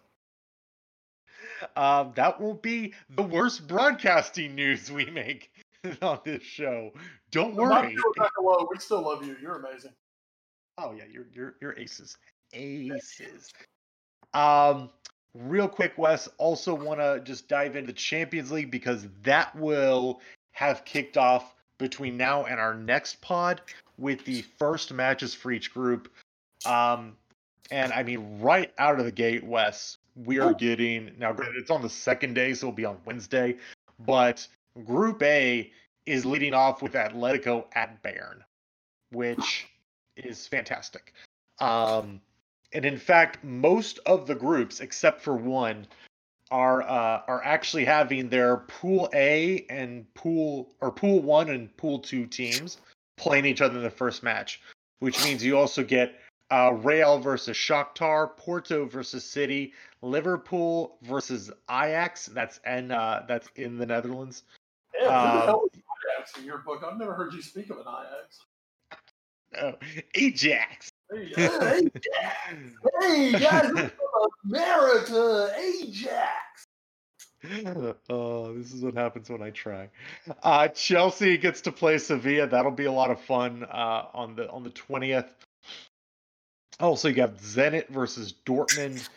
Um, 1.76 2.12
that 2.16 2.40
won't 2.40 2.62
be 2.62 2.94
the 3.10 3.22
worst 3.22 3.66
broadcasting 3.66 4.54
news 4.54 4.90
we 4.90 5.06
make 5.06 5.50
on 6.02 6.20
this 6.24 6.42
show. 6.42 6.92
Don't 7.30 7.54
worry. 7.54 7.96
We 8.70 8.78
still 8.78 9.02
love 9.02 9.26
you. 9.26 9.36
You're 9.40 9.56
amazing. 9.56 9.92
Oh 10.78 10.92
yeah, 10.92 11.04
you're 11.10 11.26
you're 11.32 11.54
you're 11.60 11.78
aces. 11.78 12.16
Aces. 12.52 13.52
Um 14.32 14.90
real 15.34 15.68
quick, 15.68 15.96
Wes, 15.96 16.28
also 16.38 16.74
wanna 16.74 17.20
just 17.20 17.48
dive 17.48 17.76
into 17.76 17.88
the 17.88 17.92
Champions 17.92 18.50
League 18.50 18.70
because 18.70 19.06
that 19.22 19.54
will 19.56 20.20
have 20.52 20.84
kicked 20.84 21.16
off 21.16 21.54
between 21.78 22.16
now 22.16 22.44
and 22.44 22.60
our 22.60 22.74
next 22.74 23.20
pod 23.20 23.60
with 23.98 24.24
the 24.24 24.42
first 24.58 24.92
matches 24.92 25.34
for 25.34 25.52
each 25.52 25.72
group. 25.72 26.10
Um 26.66 27.16
and 27.70 27.92
I 27.92 28.02
mean 28.02 28.40
right 28.40 28.72
out 28.78 28.98
of 28.98 29.04
the 29.04 29.12
gate, 29.12 29.44
Wes, 29.44 29.98
we 30.16 30.38
are 30.38 30.54
getting 30.54 31.12
now 31.18 31.32
granted 31.32 31.56
it's 31.56 31.70
on 31.70 31.82
the 31.82 31.88
second 31.88 32.34
day, 32.34 32.54
so 32.54 32.68
it'll 32.68 32.76
be 32.76 32.84
on 32.84 32.98
Wednesday, 33.04 33.56
but 34.06 34.46
group 34.84 35.22
A 35.22 35.70
is 36.06 36.24
leading 36.24 36.54
off 36.54 36.82
with 36.82 36.92
Atletico 36.92 37.64
at 37.74 38.02
Bayern, 38.02 38.40
which 39.10 39.66
is 40.16 40.46
fantastic. 40.46 41.12
Um, 41.60 42.20
and 42.72 42.84
in 42.84 42.98
fact, 42.98 43.42
most 43.44 43.98
of 44.06 44.26
the 44.26 44.34
groups, 44.34 44.80
except 44.80 45.20
for 45.20 45.36
one, 45.36 45.86
are 46.50 46.82
uh, 46.82 47.22
are 47.26 47.42
actually 47.44 47.84
having 47.84 48.28
their 48.28 48.58
Pool 48.58 49.08
A 49.14 49.64
and 49.70 50.12
Pool 50.14 50.74
or 50.80 50.90
Pool 50.90 51.20
One 51.20 51.50
and 51.50 51.74
Pool 51.76 51.98
Two 51.98 52.26
teams 52.26 52.78
playing 53.16 53.46
each 53.46 53.60
other 53.60 53.76
in 53.76 53.82
the 53.82 53.90
first 53.90 54.22
match, 54.22 54.60
which 54.98 55.22
means 55.24 55.44
you 55.44 55.56
also 55.56 55.82
get 55.82 56.20
uh, 56.54 56.70
Real 56.70 57.18
versus 57.18 57.56
Shakhtar, 57.56 58.36
Porto 58.36 58.86
versus 58.86 59.24
City, 59.24 59.72
Liverpool 60.02 60.98
versus 61.02 61.50
Ajax. 61.68 62.26
That's 62.26 62.60
and 62.64 62.92
uh, 62.92 63.22
that's 63.26 63.48
in 63.56 63.76
the 63.76 63.86
Netherlands. 63.86 64.44
Yeah, 64.96 65.08
the 65.08 65.40
hell 65.46 65.64
is 65.72 65.80
Ajax 65.80 66.38
in 66.38 66.44
your 66.44 66.58
book? 66.58 66.84
I've 66.86 66.96
never 66.96 67.12
heard 67.14 67.32
you 67.32 67.42
speak 67.42 67.70
of 67.70 67.78
an 67.78 67.86
Ajax. 67.88 68.38
No, 69.52 69.76
Ajax. 70.14 70.90
Hey, 71.12 71.30
Ajax. 71.36 72.00
hey 73.00 73.32
guys, 73.32 73.70
from 73.70 73.90
America, 74.46 75.52
Ajax. 75.58 76.66
oh, 78.08 78.54
this 78.56 78.72
is 78.72 78.82
what 78.82 78.94
happens 78.94 79.28
when 79.28 79.42
I 79.42 79.50
try. 79.50 79.90
Uh, 80.42 80.68
Chelsea 80.68 81.36
gets 81.36 81.60
to 81.62 81.72
play 81.72 81.98
Sevilla. 81.98 82.46
That'll 82.46 82.72
be 82.72 82.86
a 82.86 82.92
lot 82.92 83.10
of 83.10 83.20
fun 83.20 83.64
uh, 83.64 84.06
on 84.14 84.34
the 84.34 84.50
on 84.50 84.64
the 84.64 84.70
twentieth. 84.70 85.26
Also, 86.80 87.08
you 87.08 87.14
got 87.14 87.36
Zenit 87.38 87.88
versus 87.88 88.34
Dortmund, 88.44 89.08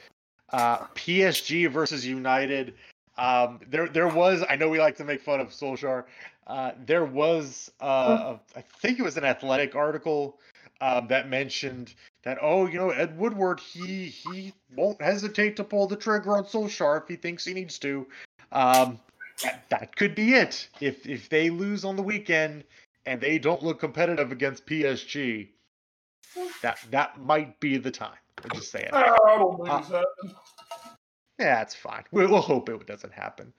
uh, 0.51 0.79
PSG 0.95 1.69
versus 1.69 2.05
United. 2.05 2.75
Um, 3.17 3.59
there, 3.67 3.87
there 3.87 4.07
was. 4.07 4.43
I 4.47 4.55
know 4.55 4.69
we 4.69 4.79
like 4.79 4.95
to 4.97 5.03
make 5.03 5.21
fun 5.21 5.39
of 5.39 5.49
Solskjaer. 5.49 6.05
Uh, 6.45 6.71
there 6.85 7.03
was, 7.03 7.71
uh, 7.81 8.37
I 8.55 8.61
think 8.79 8.99
it 8.99 9.03
was 9.03 9.17
an 9.17 9.25
athletic 9.25 9.75
article 9.75 10.39
um, 10.81 11.07
that 11.07 11.29
mentioned 11.29 11.93
that 12.23 12.37
oh, 12.41 12.67
you 12.67 12.77
know, 12.77 12.91
Ed 12.91 13.17
Woodward, 13.17 13.59
he 13.59 14.05
he 14.05 14.53
won't 14.75 15.01
hesitate 15.01 15.55
to 15.57 15.63
pull 15.63 15.87
the 15.87 15.95
trigger 15.95 16.37
on 16.37 16.45
Solskjaer 16.45 17.01
if 17.01 17.07
he 17.07 17.15
thinks 17.15 17.45
he 17.45 17.53
needs 17.53 17.79
to. 17.79 18.07
Um, 18.51 18.99
that, 19.43 19.65
that 19.69 19.95
could 19.95 20.15
be 20.15 20.33
it. 20.33 20.69
If 20.79 21.07
if 21.07 21.29
they 21.29 21.49
lose 21.49 21.83
on 21.83 21.95
the 21.95 22.03
weekend 22.03 22.63
and 23.05 23.19
they 23.19 23.39
don't 23.39 23.63
look 23.63 23.79
competitive 23.79 24.31
against 24.31 24.65
PSG, 24.65 25.47
that 26.61 26.79
that 26.91 27.19
might 27.19 27.59
be 27.59 27.77
the 27.77 27.91
time. 27.91 28.17
I'm 28.43 28.51
just 28.51 28.71
saying. 28.71 28.89
Think 28.91 29.79
it's. 29.79 29.91
Yeah, 31.39 31.61
it's 31.61 31.75
fine. 31.75 32.03
We'll, 32.11 32.29
we'll 32.29 32.41
hope 32.41 32.69
it 32.69 32.87
doesn't 32.87 33.13
happen. 33.13 33.53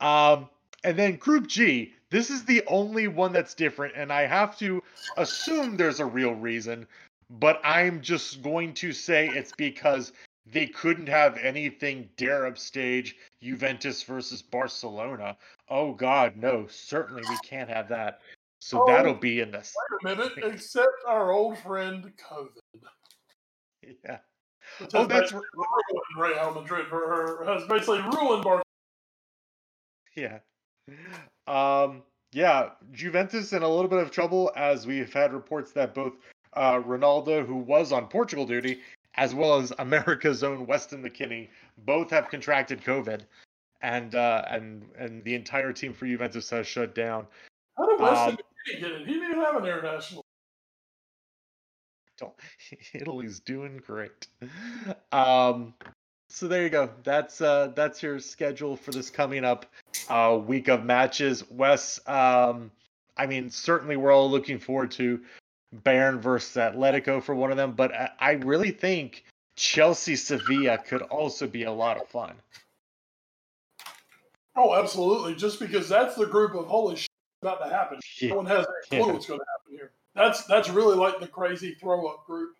Um, 0.00 0.48
and 0.84 0.98
then 0.98 1.16
Group 1.16 1.46
G. 1.46 1.92
This 2.10 2.30
is 2.30 2.44
the 2.44 2.62
only 2.68 3.06
one 3.06 3.32
that's 3.34 3.52
different, 3.54 3.94
and 3.94 4.10
I 4.10 4.22
have 4.22 4.56
to 4.58 4.82
assume 5.18 5.76
there's 5.76 6.00
a 6.00 6.06
real 6.06 6.32
reason, 6.34 6.86
but 7.28 7.60
I'm 7.62 8.00
just 8.00 8.42
going 8.42 8.72
to 8.74 8.92
say 8.92 9.28
it's 9.28 9.52
because 9.58 10.12
they 10.50 10.66
couldn't 10.66 11.08
have 11.08 11.36
anything 11.36 12.08
dare 12.16 12.46
upstage 12.46 13.16
Juventus 13.42 14.02
versus 14.02 14.40
Barcelona. 14.40 15.36
Oh 15.68 15.92
God, 15.92 16.36
no! 16.36 16.66
Certainly 16.70 17.24
we 17.28 17.36
can't 17.44 17.68
have 17.68 17.88
that. 17.88 18.20
So 18.60 18.82
Oh, 18.82 18.86
that'll 18.86 19.14
be 19.14 19.40
in 19.40 19.50
this. 19.50 19.74
Wait 20.02 20.12
a 20.12 20.16
minute, 20.16 20.32
except 20.54 20.92
our 21.06 21.30
old 21.32 21.58
friend 21.58 22.12
COVID. 22.30 22.82
Yeah. 24.04 24.18
which 24.78 24.90
Oh, 24.94 25.06
that's 25.06 25.32
ruined 25.32 25.44
Real 26.18 26.52
Madrid 26.54 26.86
for 26.88 26.98
her. 27.08 27.44
Has 27.44 27.66
basically 27.68 28.00
ruined 28.00 28.44
Barcelona. 28.44 28.62
Yeah. 30.16 30.38
Um, 31.46 32.02
yeah, 32.32 32.70
Juventus 32.92 33.52
in 33.52 33.62
a 33.62 33.68
little 33.68 33.88
bit 33.88 34.00
of 34.00 34.10
trouble 34.10 34.52
as 34.56 34.86
we've 34.86 35.12
had 35.12 35.32
reports 35.32 35.72
that 35.72 35.94
both 35.94 36.14
uh, 36.54 36.80
Ronaldo, 36.80 37.46
who 37.46 37.56
was 37.56 37.92
on 37.92 38.08
Portugal 38.08 38.44
duty, 38.46 38.80
as 39.14 39.34
well 39.34 39.58
as 39.58 39.72
America's 39.78 40.42
own 40.42 40.66
Weston 40.66 41.02
McKennie, 41.02 41.48
both 41.78 42.10
have 42.10 42.28
contracted 42.28 42.82
COVID, 42.82 43.22
and 43.80 44.14
uh, 44.14 44.42
and 44.50 44.84
and 44.98 45.22
the 45.24 45.34
entire 45.34 45.72
team 45.72 45.94
for 45.94 46.06
Juventus 46.06 46.50
has 46.50 46.66
shut 46.66 46.94
down. 46.94 47.26
How 47.76 47.86
did 47.86 48.00
Weston 48.00 48.30
Um, 48.30 48.38
Get 48.66 48.90
it? 48.90 49.06
He 49.06 49.14
didn't 49.14 49.40
have 49.40 49.56
an 49.56 49.64
international. 49.64 50.24
Don't 52.18 52.34
Italy's 52.94 53.40
doing 53.40 53.80
great. 53.84 54.26
Um, 55.12 55.74
so 56.28 56.48
there 56.48 56.62
you 56.62 56.68
go. 56.68 56.90
That's 57.04 57.40
uh, 57.40 57.72
that's 57.74 58.02
your 58.02 58.18
schedule 58.18 58.76
for 58.76 58.90
this 58.90 59.08
coming 59.08 59.44
up 59.44 59.66
uh, 60.08 60.38
week 60.44 60.68
of 60.68 60.84
matches. 60.84 61.48
Wes, 61.50 62.00
um, 62.06 62.70
I 63.16 63.26
mean, 63.26 63.50
certainly 63.50 63.96
we're 63.96 64.12
all 64.12 64.30
looking 64.30 64.58
forward 64.58 64.90
to 64.92 65.20
Bayern 65.84 66.20
versus 66.20 66.56
Atletico 66.56 67.22
for 67.22 67.34
one 67.34 67.50
of 67.50 67.56
them, 67.56 67.72
but 67.72 67.94
I, 67.94 68.10
I 68.18 68.30
really 68.32 68.70
think 68.70 69.24
Chelsea 69.56 70.16
Sevilla 70.16 70.78
could 70.78 71.02
also 71.02 71.46
be 71.46 71.64
a 71.64 71.72
lot 71.72 72.00
of 72.00 72.08
fun. 72.08 72.34
Oh, 74.54 74.74
absolutely. 74.74 75.34
Just 75.34 75.60
because 75.60 75.88
that's 75.88 76.16
the 76.16 76.26
group 76.26 76.54
of 76.54 76.66
holy 76.66 76.96
about 77.42 77.62
to 77.64 77.70
happen. 77.70 78.00
Yeah. 78.20 78.30
No 78.30 78.36
one 78.36 78.46
has 78.46 78.66
any 78.66 79.00
clue 79.02 79.06
Yeah. 79.08 79.12
what's 79.12 79.26
going 79.26 79.40
to 79.40 79.46
happen 79.58 79.76
here. 79.76 79.92
That's 80.14 80.44
that's 80.46 80.68
really 80.68 80.96
like 80.96 81.20
the 81.20 81.28
crazy 81.28 81.74
throw 81.74 82.06
up 82.08 82.26
group 82.26 82.56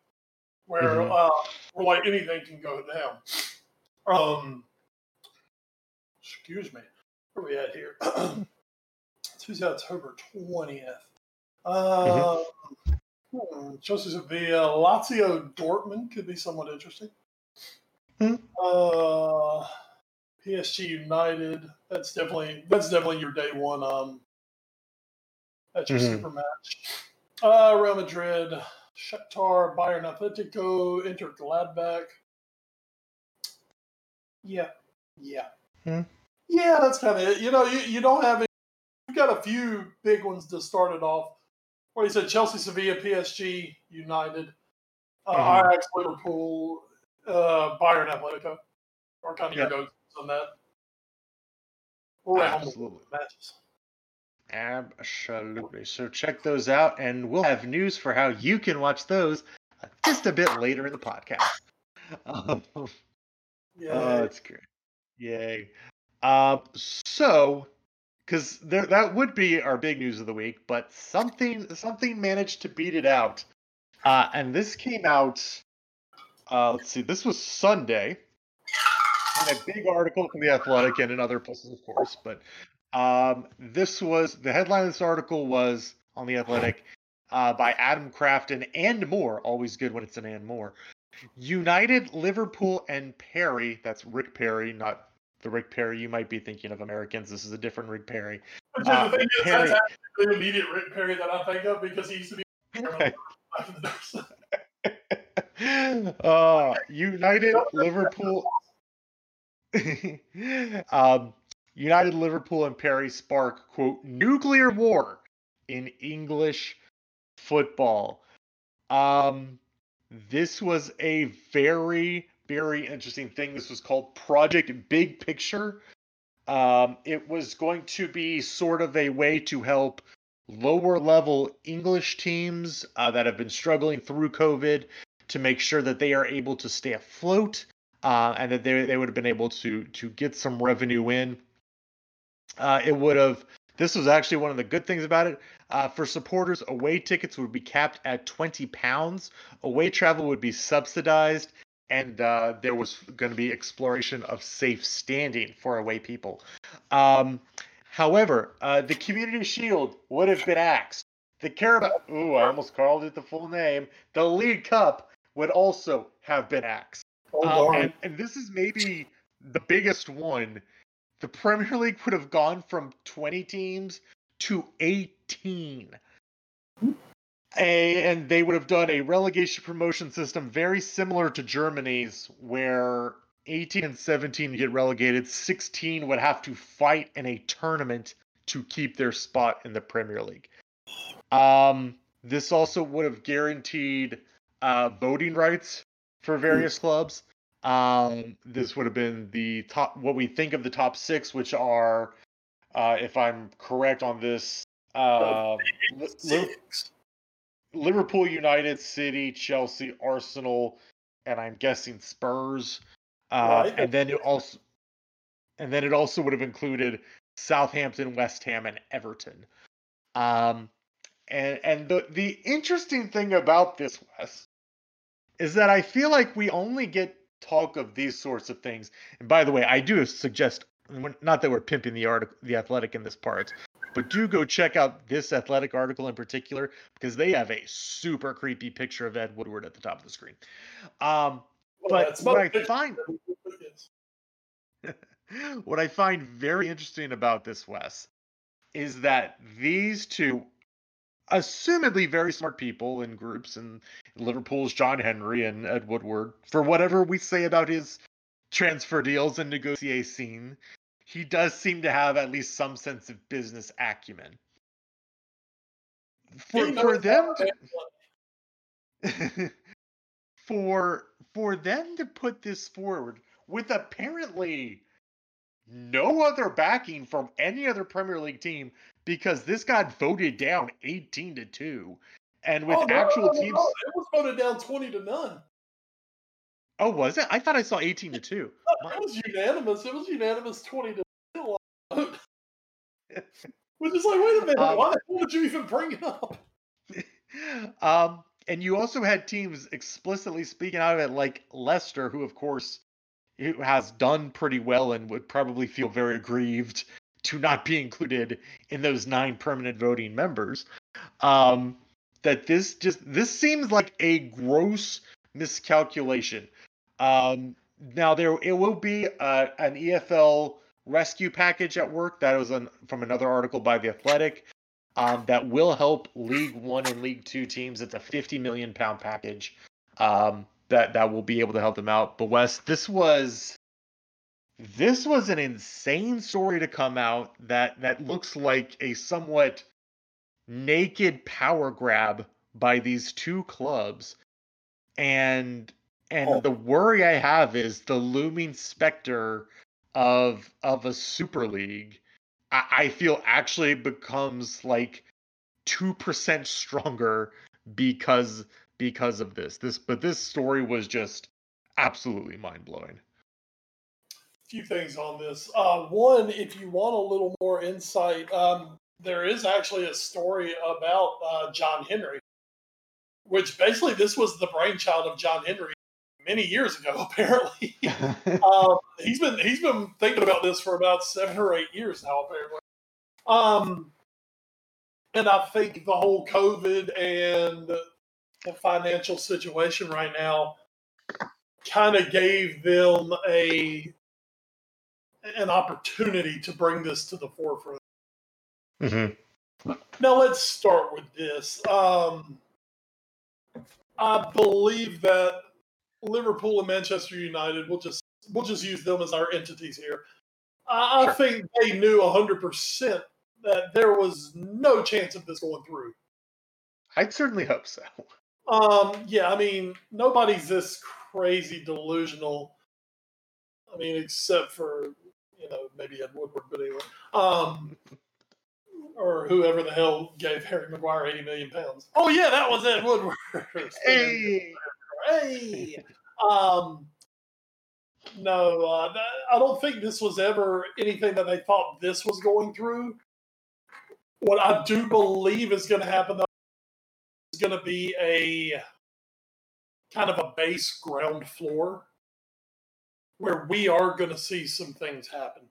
where 0.66 0.82
Mhm. 0.96 1.10
uh, 1.10 1.30
where 1.74 1.86
like 1.86 2.06
anything 2.06 2.44
can 2.46 2.60
go 2.60 2.82
down. 2.92 3.18
Um, 4.06 4.64
excuse 6.22 6.72
me. 6.72 6.80
Where 7.34 7.44
are 7.44 7.48
we 7.48 7.56
at 7.58 7.74
here? 7.74 7.96
Tuesday, 9.38 9.66
October 9.66 10.14
twentieth. 10.32 11.04
Uh, 11.64 12.42
hmm, 13.32 13.76
Chelsea 13.80 14.10
Sevilla, 14.10 14.68
Lazio 14.68 15.52
Dortmund 15.54 16.12
could 16.12 16.26
be 16.26 16.36
somewhat 16.36 16.72
interesting. 16.72 17.10
Hmm. 18.20 18.36
Uh, 18.62 19.66
PSG 20.44 20.88
United. 20.88 21.68
That's 21.90 22.12
definitely 22.12 22.64
that's 22.68 22.88
definitely 22.88 23.18
your 23.20 23.32
day 23.32 23.50
one. 23.52 23.82
Um, 23.82 24.20
that's 25.78 25.90
your 25.90 26.00
Mhm. 26.00 26.16
super 26.16 26.30
match. 26.30 27.04
Uh, 27.40 27.78
Real 27.80 27.94
Madrid, 27.94 28.52
Shakhtar, 28.96 29.76
Bayern, 29.76 30.02
Atletico, 30.02 31.04
Inter 31.06 31.30
Gladbach. 31.30 32.06
Yeah, 34.42 34.70
yeah, 35.16 35.50
Hmm. 35.84 36.02
yeah. 36.48 36.78
That's 36.80 36.98
kind 36.98 37.16
of 37.20 37.28
it. 37.28 37.38
You 37.40 37.50
know, 37.50 37.64
you, 37.64 37.78
you 37.80 38.00
don't 38.00 38.22
have. 38.24 38.38
Any, 38.38 38.46
you've 39.08 39.16
got 39.16 39.36
a 39.36 39.42
few 39.42 39.92
big 40.02 40.24
ones 40.24 40.46
to 40.48 40.60
start 40.60 40.94
it 40.94 41.02
off. 41.02 41.36
What 41.94 42.04
you 42.04 42.10
said: 42.10 42.28
Chelsea, 42.28 42.58
Sevilla, 42.58 42.96
PSG, 42.96 43.76
United, 43.88 44.52
uh, 45.26 45.34
Mhm. 45.36 45.68
Ajax, 45.70 45.86
Liverpool, 45.94 46.82
uh, 47.26 47.78
Bayern, 47.78 48.08
Atletico. 48.08 48.56
Are 49.24 49.34
kind 49.34 49.52
of 49.52 49.58
Yeah. 49.58 49.68
your 49.68 49.84
goes 49.84 49.88
on 50.18 50.26
that. 50.28 50.54
Or 52.24 52.42
Absolutely. 52.42 53.06
matches. 53.10 53.54
Absolutely. 54.52 55.84
So 55.84 56.08
check 56.08 56.42
those 56.42 56.68
out, 56.68 56.98
and 56.98 57.28
we'll 57.28 57.42
have 57.42 57.66
news 57.66 57.96
for 57.96 58.14
how 58.14 58.28
you 58.28 58.58
can 58.58 58.80
watch 58.80 59.06
those 59.06 59.44
uh, 59.82 59.86
just 60.04 60.26
a 60.26 60.32
bit 60.32 60.60
later 60.60 60.86
in 60.86 60.92
the 60.92 60.98
podcast. 60.98 61.42
Um, 62.24 62.62
Yeah. 63.76 63.90
Oh, 63.92 64.20
that's 64.22 64.40
great. 64.40 64.60
Yay. 65.18 65.68
Um, 66.22 66.62
so, 66.74 67.66
because 68.24 68.58
there 68.60 68.86
that 68.86 69.14
would 69.14 69.34
be 69.34 69.60
our 69.60 69.76
big 69.76 69.98
news 69.98 70.18
of 70.18 70.24
the 70.24 70.32
week, 70.32 70.60
but 70.66 70.90
something 70.90 71.74
something 71.74 72.18
managed 72.18 72.62
to 72.62 72.70
beat 72.70 72.94
it 72.94 73.04
out. 73.04 73.44
Uh, 74.04 74.28
and 74.32 74.54
this 74.54 74.74
came 74.74 75.04
out. 75.04 75.38
Uh, 76.50 76.72
let's 76.72 76.88
see. 76.90 77.02
This 77.02 77.26
was 77.26 77.38
Sunday. 77.42 78.16
And 79.40 79.56
a 79.56 79.60
big 79.66 79.86
article 79.86 80.28
from 80.30 80.40
the 80.40 80.50
Athletic 80.50 80.98
and 80.98 81.12
in 81.12 81.20
other 81.20 81.38
places, 81.38 81.72
of 81.72 81.84
course. 81.84 82.16
But 82.24 82.40
um, 82.92 83.46
this 83.58 84.00
was 84.00 84.34
the 84.34 84.52
headline 84.52 84.82
of 84.82 84.88
this 84.88 85.02
article 85.02 85.46
was 85.46 85.94
on 86.16 86.26
the 86.26 86.36
Athletic. 86.36 86.84
uh, 87.30 87.52
by 87.52 87.72
Adam 87.72 88.10
Crafton 88.10 88.66
and 88.74 89.06
more. 89.08 89.40
Always 89.42 89.76
good 89.76 89.92
when 89.92 90.02
it's 90.02 90.16
an 90.16 90.24
and 90.24 90.46
more. 90.46 90.74
United, 91.36 92.14
Liverpool, 92.14 92.84
and 92.88 93.16
Perry. 93.18 93.80
That's 93.82 94.04
Rick 94.04 94.34
Perry, 94.34 94.72
not 94.72 95.08
the 95.42 95.50
Rick 95.50 95.70
Perry 95.70 96.00
you 96.00 96.08
might 96.08 96.28
be 96.28 96.38
thinking 96.38 96.72
of 96.72 96.80
Americans. 96.80 97.30
This 97.30 97.44
is 97.44 97.52
a 97.52 97.58
different 97.58 97.90
Rick 97.90 98.06
Perry. 98.06 98.40
Uh, 98.86 99.08
the, 99.08 99.28
Perry. 99.42 99.70
the 100.16 100.30
immediate 100.32 100.66
Rick 100.74 100.94
Perry 100.94 101.14
that 101.14 101.30
I 101.30 101.44
think 101.44 101.64
of 101.64 101.82
because 101.82 102.08
he 102.10 102.18
used 102.18 102.30
to 102.30 102.36
be. 102.36 102.42
uh, 106.24 106.74
United, 106.88 107.54
Liverpool. 107.72 108.44
um, 110.90 111.34
United, 111.78 112.12
Liverpool, 112.12 112.64
and 112.64 112.76
Perry 112.76 113.08
spark 113.08 113.70
quote 113.70 114.02
nuclear 114.02 114.68
war 114.68 115.20
in 115.68 115.86
English 116.00 116.76
football. 117.36 118.24
Um, 118.90 119.60
this 120.28 120.60
was 120.60 120.90
a 120.98 121.26
very, 121.52 122.26
very 122.48 122.84
interesting 122.84 123.30
thing. 123.30 123.54
This 123.54 123.70
was 123.70 123.80
called 123.80 124.12
Project 124.16 124.72
Big 124.88 125.24
Picture. 125.24 125.82
Um, 126.48 126.96
it 127.04 127.28
was 127.28 127.54
going 127.54 127.84
to 127.84 128.08
be 128.08 128.40
sort 128.40 128.82
of 128.82 128.96
a 128.96 129.10
way 129.10 129.38
to 129.40 129.62
help 129.62 130.02
lower 130.48 130.98
level 130.98 131.50
English 131.62 132.16
teams 132.16 132.86
uh, 132.96 133.12
that 133.12 133.26
have 133.26 133.36
been 133.36 133.50
struggling 133.50 134.00
through 134.00 134.30
COVID 134.30 134.86
to 135.28 135.38
make 135.38 135.60
sure 135.60 135.82
that 135.82 136.00
they 136.00 136.12
are 136.12 136.26
able 136.26 136.56
to 136.56 136.68
stay 136.68 136.94
afloat 136.94 137.66
uh, 138.02 138.34
and 138.36 138.50
that 138.50 138.64
they, 138.64 138.84
they 138.84 138.96
would 138.96 139.08
have 139.08 139.14
been 139.14 139.26
able 139.26 139.48
to 139.48 139.84
to 139.84 140.10
get 140.10 140.34
some 140.34 140.60
revenue 140.60 141.10
in. 141.10 141.38
Uh, 142.58 142.80
it 142.84 142.96
would 142.96 143.16
have. 143.16 143.44
This 143.76 143.94
was 143.94 144.08
actually 144.08 144.38
one 144.38 144.50
of 144.50 144.56
the 144.56 144.64
good 144.64 144.86
things 144.86 145.04
about 145.04 145.28
it. 145.28 145.40
Uh, 145.70 145.86
for 145.88 146.06
supporters, 146.06 146.62
away 146.68 146.98
tickets 146.98 147.38
would 147.38 147.52
be 147.52 147.60
capped 147.60 148.00
at 148.04 148.26
20 148.26 148.66
pounds. 148.66 149.30
Away 149.62 149.90
travel 149.90 150.26
would 150.26 150.40
be 150.40 150.50
subsidized, 150.50 151.52
and 151.90 152.20
uh, 152.20 152.54
there 152.60 152.74
was 152.74 152.96
going 153.16 153.30
to 153.30 153.36
be 153.36 153.52
exploration 153.52 154.22
of 154.24 154.42
safe 154.42 154.84
standing 154.84 155.54
for 155.60 155.78
away 155.78 155.98
people. 155.98 156.42
Um, 156.90 157.38
however, 157.90 158.54
uh, 158.62 158.80
the 158.80 158.94
Community 158.94 159.44
Shield 159.44 159.96
would 160.08 160.28
have 160.28 160.44
been 160.44 160.58
axed. 160.58 161.04
The 161.40 161.50
Carabao, 161.50 162.00
ooh, 162.10 162.34
I 162.34 162.46
almost 162.46 162.74
called 162.74 163.04
it 163.04 163.14
the 163.14 163.22
full 163.22 163.46
name. 163.48 163.86
The 164.14 164.24
League 164.24 164.64
Cup 164.64 165.10
would 165.36 165.50
also 165.50 166.08
have 166.22 166.48
been 166.48 166.64
axed. 166.64 167.04
Oh, 167.32 167.68
um, 167.68 167.74
and, 167.76 167.92
and 168.02 168.18
this 168.18 168.36
is 168.36 168.50
maybe 168.50 169.06
the 169.52 169.60
biggest 169.60 170.08
one. 170.08 170.60
The 171.20 171.28
Premier 171.28 171.76
League 171.76 171.98
would 172.04 172.12
have 172.12 172.30
gone 172.30 172.62
from 172.68 172.92
20 173.04 173.44
teams 173.44 174.00
to 174.40 174.64
18. 174.80 175.90
A, 177.56 178.04
and 178.04 178.28
they 178.28 178.42
would 178.42 178.54
have 178.54 178.66
done 178.66 178.90
a 178.90 179.00
relegation 179.00 179.64
promotion 179.64 180.12
system 180.12 180.48
very 180.50 180.80
similar 180.80 181.30
to 181.30 181.42
Germany's, 181.42 182.30
where 182.40 183.14
18 183.46 183.84
and 183.84 183.98
17 183.98 184.56
get 184.56 184.70
relegated, 184.70 185.26
16 185.26 186.06
would 186.06 186.18
have 186.18 186.42
to 186.42 186.54
fight 186.54 187.10
in 187.16 187.26
a 187.26 187.38
tournament 187.38 188.14
to 188.46 188.62
keep 188.64 188.96
their 188.96 189.12
spot 189.12 189.60
in 189.64 189.72
the 189.72 189.80
Premier 189.80 190.22
League. 190.22 190.48
Um, 191.32 191.96
this 192.22 192.52
also 192.52 192.82
would 192.82 193.04
have 193.04 193.22
guaranteed 193.22 194.18
uh, 194.62 194.90
voting 194.90 195.34
rights 195.34 195.84
for 196.22 196.38
various 196.38 196.78
clubs. 196.78 197.22
Um, 197.64 198.36
this 198.44 198.76
would 198.76 198.86
have 198.86 198.94
been 198.94 199.28
the 199.32 199.62
top, 199.64 199.96
what 199.96 200.14
we 200.14 200.26
think 200.26 200.52
of 200.52 200.62
the 200.62 200.70
top 200.70 200.96
six, 200.96 201.34
which 201.34 201.54
are, 201.54 202.14
uh, 202.74 202.96
if 203.00 203.16
I'm 203.16 203.50
correct 203.58 204.02
on 204.02 204.20
this, 204.20 204.64
uh, 204.94 205.56
Liverpool, 207.74 208.26
United, 208.26 208.80
City, 208.80 209.32
Chelsea, 209.32 209.94
Arsenal, 210.02 210.78
and 211.26 211.40
I'm 211.40 211.56
guessing 211.58 212.00
Spurs. 212.00 212.80
Uh, 213.30 213.64
right. 213.64 213.74
And 213.78 213.92
then 213.92 214.08
it 214.08 214.20
also, 214.24 214.58
and 215.58 215.72
then 215.72 215.84
it 215.84 215.92
also 215.92 216.22
would 216.22 216.32
have 216.32 216.42
included 216.42 217.00
Southampton, 217.36 218.14
West 218.14 218.44
Ham, 218.44 218.66
and 218.66 218.80
Everton. 218.90 219.44
Um, 220.14 220.70
and 221.28 221.60
and 221.62 221.88
the 221.88 222.06
the 222.10 222.38
interesting 222.44 223.08
thing 223.08 223.34
about 223.34 223.76
this, 223.76 223.98
Wes, 224.18 224.46
is 225.38 225.54
that 225.54 225.68
I 225.68 225.82
feel 225.82 226.10
like 226.10 226.34
we 226.34 226.48
only 226.48 226.86
get 226.86 227.17
talk 227.40 227.76
of 227.76 227.94
these 227.94 228.18
sorts 228.18 228.50
of 228.50 228.60
things. 228.60 228.90
And 229.20 229.28
by 229.28 229.44
the 229.44 229.52
way, 229.52 229.64
I 229.64 229.80
do 229.80 230.04
suggest 230.06 230.64
not 231.20 231.42
that 231.42 231.50
we're 231.50 231.60
pimping 231.60 231.94
the 231.94 232.06
article, 232.06 232.36
the 232.42 232.56
athletic 232.56 232.94
in 232.94 233.02
this 233.02 233.16
part, 233.16 233.52
but 233.94 234.08
do 234.10 234.28
go 234.28 234.44
check 234.44 234.76
out 234.76 235.06
this 235.08 235.32
athletic 235.32 235.74
article 235.74 236.08
in 236.08 236.14
particular 236.14 236.70
because 236.94 237.16
they 237.16 237.32
have 237.32 237.50
a 237.50 237.62
super 237.66 238.32
creepy 238.32 238.70
picture 238.70 239.06
of 239.06 239.16
Ed 239.16 239.36
Woodward 239.36 239.64
at 239.64 239.74
the 239.74 239.80
top 239.80 239.98
of 239.98 240.04
the 240.04 240.10
screen. 240.10 240.34
Um, 241.00 241.42
but 241.88 242.18
what 242.22 242.38
I 242.38 242.64
find 242.64 242.96
what 245.64 245.78
I 245.78 245.88
find 245.88 246.22
very 246.22 246.68
interesting 246.68 247.12
about 247.12 247.44
this, 247.44 247.68
Wes, 247.68 248.08
is 248.74 249.00
that 249.00 249.38
these 249.58 250.06
two 250.06 250.44
assumedly 251.30 252.10
very 252.10 252.32
smart 252.32 252.56
people 252.56 253.02
in 253.02 253.14
groups 253.14 253.56
and 253.56 253.80
Liverpool's 254.20 254.72
John 254.72 254.98
Henry 254.98 255.44
and 255.44 255.66
Ed 255.66 255.86
Woodward, 255.88 256.32
for 256.50 256.62
whatever 256.62 257.02
we 257.02 257.18
say 257.18 257.44
about 257.44 257.68
his 257.68 257.98
transfer 258.50 259.02
deals 259.02 259.38
and 259.38 259.50
negotiating, 259.50 260.56
he 261.04 261.24
does 261.24 261.54
seem 261.54 261.82
to 261.82 261.90
have 261.90 262.16
at 262.16 262.30
least 262.30 262.54
some 262.54 262.76
sense 262.76 263.08
of 263.08 263.28
business 263.28 263.72
acumen. 263.78 264.38
For, 266.36 266.72
for 266.72 266.98
them 266.98 267.34
to, 269.02 269.50
for 270.46 271.06
for 271.34 271.56
them 271.56 271.96
to 271.96 272.04
put 272.04 272.42
this 272.42 272.68
forward 272.68 273.20
with 273.46 273.70
apparently 273.70 274.82
no 275.70 276.22
other 276.22 276.48
backing 276.48 277.04
from 277.04 277.28
any 277.38 277.66
other 277.66 277.84
Premier 277.84 278.20
League 278.20 278.40
team 278.40 278.70
because 279.04 279.42
this 279.42 279.64
got 279.64 279.98
voted 279.98 280.36
down 280.36 280.70
18 280.82 281.34
to 281.36 281.44
2. 281.44 281.96
And 282.48 282.66
with 282.66 282.78
oh, 282.78 282.84
no, 282.84 282.94
actual 282.94 283.22
no, 283.24 283.32
no, 283.32 283.40
teams. 283.40 283.58
It 283.58 283.92
was 283.94 284.06
voted 284.14 284.38
down 284.38 284.58
20 284.58 284.90
to 284.92 285.00
none. 285.00 285.42
Oh, 286.78 286.88
was 286.88 287.18
it? 287.18 287.26
I 287.30 287.38
thought 287.38 287.56
I 287.56 287.62
saw 287.62 287.78
18 287.78 288.12
to 288.12 288.20
2. 288.20 288.50
it 288.84 289.00
was 289.02 289.20
unanimous. 289.26 289.84
It 289.84 289.92
was 289.92 290.08
unanimous 290.08 290.62
20 290.62 290.94
to 290.94 291.02
2. 291.34 291.56
Which 293.78 293.94
is 293.94 294.04
like, 294.04 294.18
wait 294.18 294.42
a 294.42 294.46
minute, 294.46 294.58
um, 294.58 294.78
why 294.78 294.94
the 294.94 295.00
hell 295.08 295.18
did 295.26 295.32
you 295.34 295.44
even 295.44 295.66
bring 295.66 295.92
it 295.92 296.02
up? 296.02 296.38
um, 297.82 298.24
and 298.48 298.62
you 298.62 298.78
also 298.78 299.02
had 299.02 299.28
teams 299.28 299.68
explicitly 299.72 300.42
speaking 300.42 300.80
out 300.80 300.98
of 300.98 301.00
it, 301.00 301.12
like 301.12 301.44
Leicester, 301.52 302.08
who, 302.08 302.22
of 302.22 302.34
course, 302.34 302.80
has 303.62 303.90
done 303.90 304.30
pretty 304.30 304.58
well 304.58 304.92
and 304.92 305.10
would 305.10 305.28
probably 305.28 305.66
feel 305.66 305.90
very 305.90 306.16
aggrieved 306.16 306.84
to 307.24 307.38
not 307.38 307.66
be 307.66 307.78
included 307.78 308.38
in 308.70 308.80
those 308.80 309.06
nine 309.06 309.36
permanent 309.36 309.76
voting 309.76 310.14
members. 310.14 310.64
Um, 311.20 311.76
that 312.28 312.46
this 312.46 312.74
just 312.74 312.98
this 313.10 313.30
seems 313.30 313.72
like 313.72 313.94
a 314.00 314.18
gross 314.18 315.00
miscalculation. 315.34 316.46
Um, 316.98 317.56
now 317.94 318.14
there 318.14 318.36
it 318.42 318.52
will 318.52 318.74
be 318.74 319.08
uh, 319.18 319.46
an 319.58 319.76
EFL 319.76 320.56
rescue 320.84 321.30
package 321.30 321.78
at 321.78 321.90
work 321.90 322.20
that 322.20 322.36
was 322.36 322.52
from 322.86 323.02
another 323.02 323.26
article 323.26 323.60
by 323.60 323.78
the 323.78 323.88
Athletic 323.88 324.44
um, 324.96 325.24
that 325.26 325.48
will 325.48 325.74
help 325.74 326.08
League 326.14 326.54
One 326.54 326.86
and 326.86 327.00
League 327.00 327.24
Two 327.24 327.46
teams. 327.46 327.80
It's 327.80 327.94
a 327.94 328.00
50 328.00 328.38
million 328.38 328.74
pound 328.74 329.00
package 329.00 329.56
um, 329.96 330.44
that 330.68 330.92
that 330.92 331.10
will 331.10 331.22
be 331.22 331.40
able 331.40 331.54
to 331.54 331.60
help 331.60 331.76
them 331.76 331.88
out. 331.88 332.18
But 332.18 332.26
Wes, 332.26 332.58
this 332.58 332.90
was 332.90 333.56
this 334.58 335.06
was 335.06 335.30
an 335.30 335.38
insane 335.38 336.20
story 336.20 336.60
to 336.60 336.68
come 336.68 336.98
out 336.98 337.32
that 337.48 337.80
that 337.80 338.06
looks 338.06 338.36
like 338.36 338.76
a 338.82 338.92
somewhat 338.92 339.64
naked 340.48 341.24
power 341.26 341.70
grab 341.70 342.26
by 342.54 342.78
these 342.78 343.12
two 343.12 343.44
clubs 343.44 344.16
and 344.96 345.72
and 346.10 346.28
oh. 346.28 346.40
the 346.40 346.50
worry 346.50 347.04
i 347.04 347.12
have 347.12 347.54
is 347.54 347.82
the 347.82 347.94
looming 347.94 348.54
specter 348.54 349.46
of 349.94 350.50
of 350.62 350.86
a 350.86 350.92
super 350.92 351.46
league 351.46 352.00
i, 352.50 352.64
I 352.78 352.88
feel 352.88 353.22
actually 353.24 353.74
becomes 353.74 354.64
like 354.64 355.04
2% 355.66 356.46
stronger 356.46 357.32
because 357.74 358.46
because 358.78 359.20
of 359.20 359.34
this 359.34 359.58
this 359.58 359.76
but 359.76 360.00
this 360.00 360.18
story 360.18 360.62
was 360.62 360.88
just 360.88 361.28
absolutely 361.76 362.38
mind-blowing 362.38 362.98
few 364.48 364.64
things 364.64 364.96
on 364.96 365.18
this. 365.18 365.50
Uh, 365.54 365.82
one, 365.86 366.30
if 366.30 366.58
you 366.58 366.70
want 366.70 366.94
a 366.94 366.98
little 366.98 367.34
more 367.40 367.62
insight, 367.62 368.32
um, 368.32 368.78
there 369.00 369.24
is 369.24 369.44
actually 369.44 369.84
a 369.86 369.94
story 369.94 370.54
about 370.64 371.18
uh, 371.28 371.52
John 371.52 371.84
Henry, 371.84 372.20
which 373.24 373.58
basically 373.58 373.94
this 373.94 374.16
was 374.16 374.38
the 374.38 374.48
brainchild 374.48 375.06
of 375.06 375.18
John 375.18 375.44
Henry 375.44 375.74
many 376.26 376.44
years 376.44 376.78
ago. 376.78 377.06
Apparently, 377.10 377.76
um, 378.42 378.78
he's 378.98 379.20
been 379.20 379.38
he's 379.38 379.60
been 379.60 379.88
thinking 379.98 380.22
about 380.22 380.42
this 380.42 380.60
for 380.60 380.76
about 380.76 381.04
seven 381.04 381.38
or 381.38 381.54
eight 381.54 381.68
years 381.72 382.02
now. 382.02 382.22
Apparently, 382.22 382.58
um, 383.26 383.92
and 385.14 385.28
I 385.28 385.44
think 385.46 385.84
the 385.84 385.92
whole 385.92 386.26
COVID 386.26 386.90
and 386.98 387.68
the 388.44 388.52
financial 388.54 389.18
situation 389.18 389.90
right 389.90 390.12
now 390.18 390.56
kind 391.70 391.96
of 391.96 392.10
gave 392.10 392.62
them 392.62 393.12
a 393.28 393.92
an 395.36 395.50
opportunity 395.50 396.40
to 396.40 396.52
bring 396.52 396.82
this 396.82 397.06
to 397.06 397.16
the 397.16 397.28
forefront. 397.28 397.78
Mm-hmm. 398.80 399.72
Now 400.00 400.18
let's 400.18 400.40
start 400.40 400.92
with 400.92 401.12
this. 401.14 401.60
Um, 401.66 402.38
I 403.98 404.30
believe 404.34 405.00
that 405.00 405.34
Liverpool 406.02 406.58
and 406.60 406.68
Manchester 406.68 407.16
United. 407.16 407.68
We'll 407.68 407.80
just 407.80 408.02
we'll 408.32 408.44
just 408.44 408.64
use 408.64 408.84
them 408.84 409.02
as 409.02 409.12
our 409.12 409.30
entities 409.32 409.76
here. 409.76 410.04
I, 410.68 411.02
Sure. 411.02 411.10
I 411.10 411.14
think 411.14 411.44
they 411.60 411.78
knew 411.78 412.00
hundred 412.02 412.40
percent 412.40 413.02
that 413.42 413.74
there 413.74 413.92
was 413.92 414.32
no 414.34 414.82
chance 414.82 415.14
of 415.14 415.24
this 415.26 415.40
going 415.40 415.62
through. 415.64 415.92
I'd 416.96 417.12
certainly 417.12 417.44
hope 417.44 417.66
so. 417.66 417.82
Um, 418.48 418.96
yeah, 419.06 419.32
I 419.32 419.36
mean, 419.36 419.74
nobody's 419.92 420.48
this 420.48 420.80
crazy 421.12 421.62
delusional. 421.64 422.54
I 423.72 423.76
mean, 423.76 423.96
except 423.96 424.52
for 424.52 424.88
you 425.38 425.48
know 425.48 425.68
maybe 425.76 426.02
Ed 426.02 426.10
Woodward, 426.14 426.44
but 426.50 426.60
anyway, 426.60 426.78
um, 427.14 427.76
or 428.98 429.28
whoever 429.28 429.62
the 429.62 429.70
hell 429.70 430.14
gave 430.18 430.44
Harry 430.44 430.68
Maguire 430.70 431.06
eighty 431.06 431.22
million 431.22 431.50
pounds. 431.50 431.88
Oh 431.94 432.08
yeah, 432.08 432.30
that 432.30 432.50
was 432.50 432.66
Ed 432.66 432.84
Woodward. 432.84 433.16
Hey, 433.84 434.52
hey. 435.08 435.84
Um, 436.28 436.86
no, 438.18 438.64
uh, 438.64 438.92
I 439.32 439.38
don't 439.38 439.60
think 439.60 439.80
this 439.80 440.00
was 440.00 440.18
ever 440.18 440.64
anything 440.78 441.14
that 441.14 441.26
they 441.26 441.38
thought 441.46 441.80
this 441.80 442.04
was 442.04 442.20
going 442.20 442.52
through. 442.54 442.96
What 444.20 444.40
I 444.40 444.64
do 444.64 444.88
believe 444.88 445.52
is 445.52 445.66
going 445.66 445.80
to 445.80 445.86
happen 445.86 446.16
though 446.16 446.24
is 447.32 447.40
going 447.40 447.56
to 447.56 447.64
be 447.64 447.94
a 448.00 448.60
kind 449.94 450.10
of 450.10 450.18
a 450.18 450.32
base 450.36 450.78
ground 450.82 451.28
floor 451.28 451.86
where 453.18 453.46
we 453.48 453.68
are 453.68 453.96
going 453.96 454.10
to 454.10 454.18
see 454.18 454.46
some 454.46 454.72
things 454.74 455.06
happen. 455.08 455.42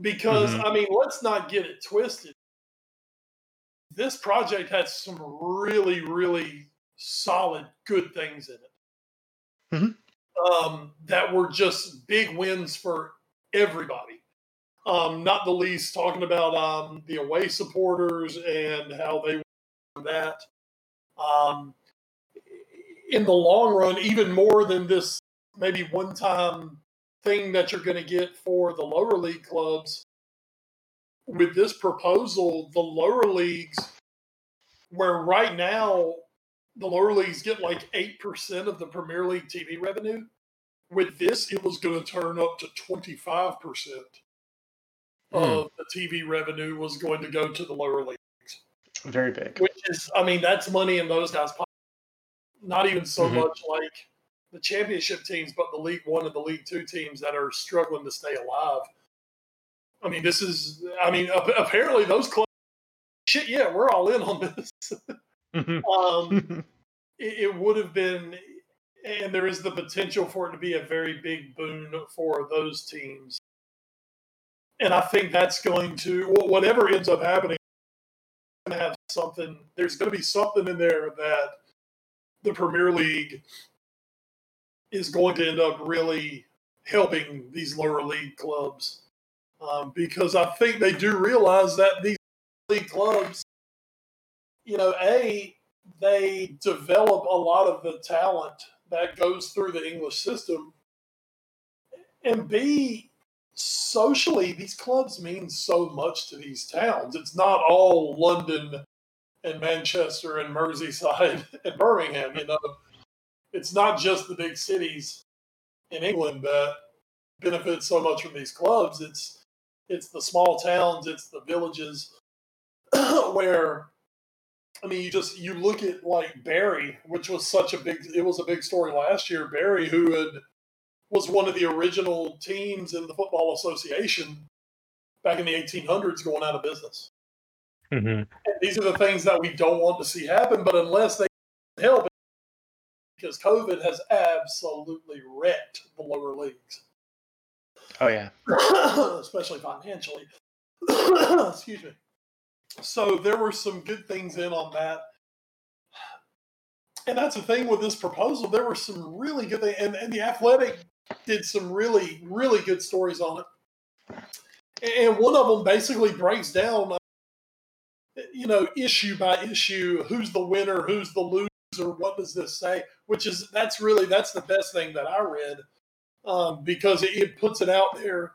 Because 0.00 0.50
Mhm. 0.54 0.64
I 0.64 0.72
mean, 0.72 0.86
let's 0.90 1.22
not 1.22 1.48
get 1.48 1.66
it 1.66 1.82
twisted. 1.84 2.34
This 4.00 4.16
project 4.16 4.70
has 4.70 4.96
some 4.96 5.18
really, 5.20 6.00
really 6.00 6.68
solid, 6.96 7.66
good 7.86 8.14
things 8.14 8.48
in 8.48 8.54
it. 8.54 9.74
Mhm. 9.74 9.98
Um, 10.42 10.94
that 11.04 11.30
were 11.34 11.48
just 11.48 12.06
big 12.06 12.34
wins 12.34 12.74
for 12.74 13.12
everybody. 13.52 14.22
Um, 14.86 15.22
not 15.22 15.44
the 15.44 15.50
least 15.50 15.92
talking 15.92 16.22
about 16.22 16.54
um, 16.54 17.02
the 17.08 17.16
away 17.16 17.48
supporters 17.48 18.38
and 18.38 18.90
how 18.90 19.20
they 19.20 19.36
were 19.36 20.02
that. 20.04 20.40
Um, 21.18 21.74
in 23.10 23.26
the 23.26 23.34
long 23.34 23.74
run, 23.74 23.98
even 23.98 24.32
more 24.32 24.64
than 24.64 24.86
this 24.86 25.20
maybe 25.58 25.82
one 25.90 26.14
time 26.14 26.80
thing 27.22 27.52
that 27.52 27.70
you're 27.70 27.82
going 27.82 28.02
to 28.02 28.10
get 28.18 28.34
for 28.34 28.72
the 28.72 28.82
lower 28.82 29.18
league 29.18 29.44
clubs. 29.44 30.06
With 31.30 31.54
this 31.54 31.72
proposal, 31.78 32.70
the 32.74 32.80
lower 32.80 33.22
leagues, 33.22 33.76
where 34.90 35.18
right 35.18 35.56
now 35.56 36.14
the 36.76 36.86
lower 36.86 37.12
leagues 37.12 37.42
get 37.42 37.60
like 37.60 37.90
8% 37.92 38.66
of 38.66 38.78
the 38.78 38.86
Premier 38.86 39.24
League 39.26 39.48
TV 39.48 39.80
revenue, 39.80 40.24
with 40.90 41.18
this, 41.18 41.52
it 41.52 41.62
was 41.62 41.78
going 41.78 42.02
to 42.02 42.04
turn 42.04 42.38
up 42.40 42.58
to 42.58 42.66
25% 42.88 43.90
of 45.32 45.70
the 45.78 45.84
TV 45.94 46.26
revenue 46.26 46.76
was 46.76 46.96
going 46.96 47.22
to 47.22 47.30
go 47.30 47.52
to 47.52 47.64
the 47.64 47.72
lower 47.72 48.04
leagues 48.04 48.16
very 49.04 49.30
big. 49.30 49.58
which 49.60 49.80
is, 49.88 50.10
I 50.16 50.24
mean, 50.24 50.40
that's 50.40 50.68
money 50.68 50.98
in 50.98 51.06
those 51.08 51.30
guys' 51.30 51.52
pockets. 51.52 51.70
Not 52.60 52.86
even 52.86 53.06
so 53.06 53.28
Mhm. 53.30 53.34
much 53.34 53.62
like 53.68 54.08
the 54.52 54.58
championship 54.60 55.22
teams, 55.22 55.52
but 55.56 55.70
the 55.70 55.78
League 55.78 56.02
One 56.04 56.26
and 56.26 56.34
the 56.34 56.40
League 56.40 56.66
Two 56.66 56.84
teams 56.84 57.20
that 57.20 57.36
are 57.36 57.52
struggling 57.52 58.04
to 58.04 58.10
stay 58.10 58.34
alive. 58.34 58.82
I 60.02 60.08
mean, 60.08 60.22
this 60.22 60.42
is, 60.42 60.84
I 61.02 61.10
mean, 61.10 61.28
apparently 61.58 62.04
those 62.04 62.28
clubs, 62.28 62.50
shit, 63.26 63.48
yeah, 63.48 63.72
we're 63.72 63.90
all 63.90 64.08
in 64.08 64.22
on 64.22 64.40
this. 64.40 64.70
Mhm. 65.54 65.82
um, 65.92 66.64
it, 67.18 67.38
it 67.40 67.54
would 67.54 67.76
have 67.76 67.92
been, 67.92 68.36
and 69.04 69.34
there 69.34 69.46
is 69.48 69.62
the 69.62 69.70
potential 69.70 70.24
for 70.24 70.48
it 70.48 70.52
to 70.52 70.58
be 70.58 70.74
a 70.74 70.82
very 70.84 71.20
big 71.22 71.56
boon 71.56 71.92
for 72.14 72.46
those 72.50 72.84
teams. 72.84 73.40
And 74.78 74.94
I 74.94 75.00
think 75.00 75.32
that's 75.32 75.60
going 75.60 75.96
to, 75.96 76.26
whatever 76.46 76.88
ends 76.88 77.08
up 77.08 77.22
happening, 77.22 77.56
going 78.66 78.78
to 78.78 78.84
have 78.84 78.96
something, 79.10 79.58
there's 79.76 79.96
going 79.96 80.10
to 80.10 80.16
be 80.16 80.22
something 80.22 80.68
in 80.68 80.78
there 80.78 81.10
that 81.16 81.48
the 82.42 82.54
Premier 82.54 82.90
League 82.92 83.42
is 84.92 85.10
going 85.10 85.34
to 85.36 85.48
end 85.48 85.60
up 85.60 85.78
really 85.82 86.46
helping 86.84 87.44
these 87.52 87.76
lower 87.76 88.02
league 88.02 88.36
clubs. 88.36 89.02
Um, 89.60 89.92
because 89.94 90.34
I 90.34 90.46
think 90.52 90.78
they 90.78 90.92
do 90.92 91.18
realize 91.18 91.76
that 91.76 92.02
these 92.02 92.16
clubs, 92.88 93.42
you 94.64 94.78
know, 94.78 94.94
A, 95.02 95.54
they 96.00 96.56
develop 96.62 97.24
a 97.24 97.36
lot 97.36 97.66
of 97.66 97.82
the 97.82 97.98
talent 98.02 98.54
that 98.90 99.16
goes 99.16 99.50
through 99.50 99.72
the 99.72 99.86
English 99.86 100.22
system. 100.22 100.72
And 102.24 102.48
B, 102.48 103.10
socially, 103.54 104.52
these 104.52 104.74
clubs 104.74 105.22
mean 105.22 105.50
so 105.50 105.90
much 105.90 106.28
to 106.30 106.36
these 106.36 106.66
towns. 106.66 107.14
It's 107.14 107.36
not 107.36 107.62
all 107.68 108.16
London 108.18 108.84
and 109.44 109.60
Manchester 109.60 110.38
and 110.38 110.54
Merseyside 110.54 111.44
and 111.64 111.78
Birmingham, 111.78 112.36
you 112.36 112.46
know. 112.46 112.58
It's 113.52 113.74
not 113.74 113.98
just 113.98 114.28
the 114.28 114.34
big 114.34 114.56
cities 114.56 115.24
in 115.90 116.02
England 116.02 116.42
that 116.42 116.74
benefit 117.40 117.82
so 117.82 118.00
much 118.00 118.22
from 118.22 118.34
these 118.34 118.52
clubs. 118.52 119.00
It's 119.00 119.39
it's 119.90 120.08
the 120.08 120.22
small 120.22 120.56
towns, 120.58 121.06
it's 121.06 121.28
the 121.28 121.42
villages 121.46 122.14
where 123.32 123.90
I 124.82 124.86
mean, 124.86 125.02
you 125.02 125.10
just 125.10 125.38
you 125.38 125.54
look 125.54 125.82
at 125.82 126.04
like 126.04 126.42
Bury, 126.42 126.98
which 127.04 127.28
was 127.28 127.46
such 127.46 127.74
a 127.74 127.78
big. 127.78 127.98
It 128.14 128.24
was 128.24 128.40
a 128.40 128.44
big 128.44 128.62
story 128.62 128.92
last 128.92 129.28
year. 129.28 129.48
Bury, 129.48 129.88
who 129.88 130.12
had 130.12 130.28
was 131.10 131.28
one 131.28 131.48
of 131.48 131.54
the 131.54 131.66
original 131.66 132.38
teams 132.38 132.94
in 132.94 133.06
the 133.06 133.14
Football 133.14 133.52
Association 133.54 134.46
back 135.24 135.38
in 135.38 135.44
the 135.44 135.54
1800s, 135.54 136.24
going 136.24 136.42
out 136.42 136.54
of 136.54 136.62
business. 136.62 137.10
Mhm. 137.92 138.26
These 138.62 138.78
are 138.78 138.84
the 138.84 138.96
things 138.96 139.24
that 139.24 139.40
we 139.40 139.52
don't 139.52 139.80
want 139.80 139.98
to 139.98 140.04
see 140.04 140.24
happen. 140.24 140.62
But 140.62 140.76
unless 140.76 141.18
they 141.18 141.26
help, 141.78 142.06
because 143.16 143.38
COVID 143.38 143.82
has 143.82 144.00
absolutely 144.10 145.20
wrecked 145.26 145.82
the 145.96 146.02
lower 146.02 146.34
leagues, 146.34 146.84
Oh 148.00 148.08
yeah. 148.08 148.30
especially 149.20 149.60
financially. 149.60 150.24
Excuse 150.88 151.82
me. 151.82 151.90
So 152.80 153.16
there 153.16 153.36
were 153.36 153.52
some 153.52 153.80
good 153.80 154.06
things 154.06 154.36
in 154.36 154.52
on 154.52 154.72
that. 154.72 155.00
And 157.06 157.16
that's 157.16 157.34
the 157.34 157.42
thing 157.42 157.66
with 157.66 157.80
this 157.80 157.96
proposal. 157.96 158.48
There 158.48 158.64
were 158.64 158.74
some 158.74 159.16
really 159.16 159.46
good 159.46 159.62
things, 159.62 159.76
and, 159.78 159.94
and 159.94 160.12
the 160.12 160.20
athletic 160.20 160.78
did 161.26 161.44
some 161.44 161.72
really, 161.72 162.20
really 162.24 162.60
good 162.62 162.82
stories 162.82 163.20
on 163.20 163.40
it. 163.40 164.16
And 164.82 165.18
one 165.18 165.34
of 165.34 165.46
them 165.48 165.64
basically 165.64 166.12
breaks 166.12 166.52
down, 166.52 166.92
uh, 166.92 166.98
you 168.32 168.46
know, 168.46 168.68
issue 168.76 169.16
by 169.16 169.42
issue, 169.42 170.04
who's 170.04 170.32
the 170.32 170.44
winner, 170.44 170.82
who's 170.82 171.12
the 171.12 171.20
loser, 171.20 171.48
what 171.90 172.16
does 172.16 172.34
this 172.34 172.58
say? 172.58 172.84
Which 173.06 173.26
is 173.26 173.48
that's 173.52 173.80
really 173.80 174.06
that's 174.06 174.32
the 174.32 174.42
best 174.42 174.72
thing 174.72 174.92
that 174.94 175.06
I 175.08 175.22
read 175.22 175.58
um, 176.24 176.64
because 176.64 177.02
it, 177.02 177.16
it 177.16 177.38
puts 177.38 177.60
it 177.60 177.68
out 177.68 177.96
there 177.96 178.32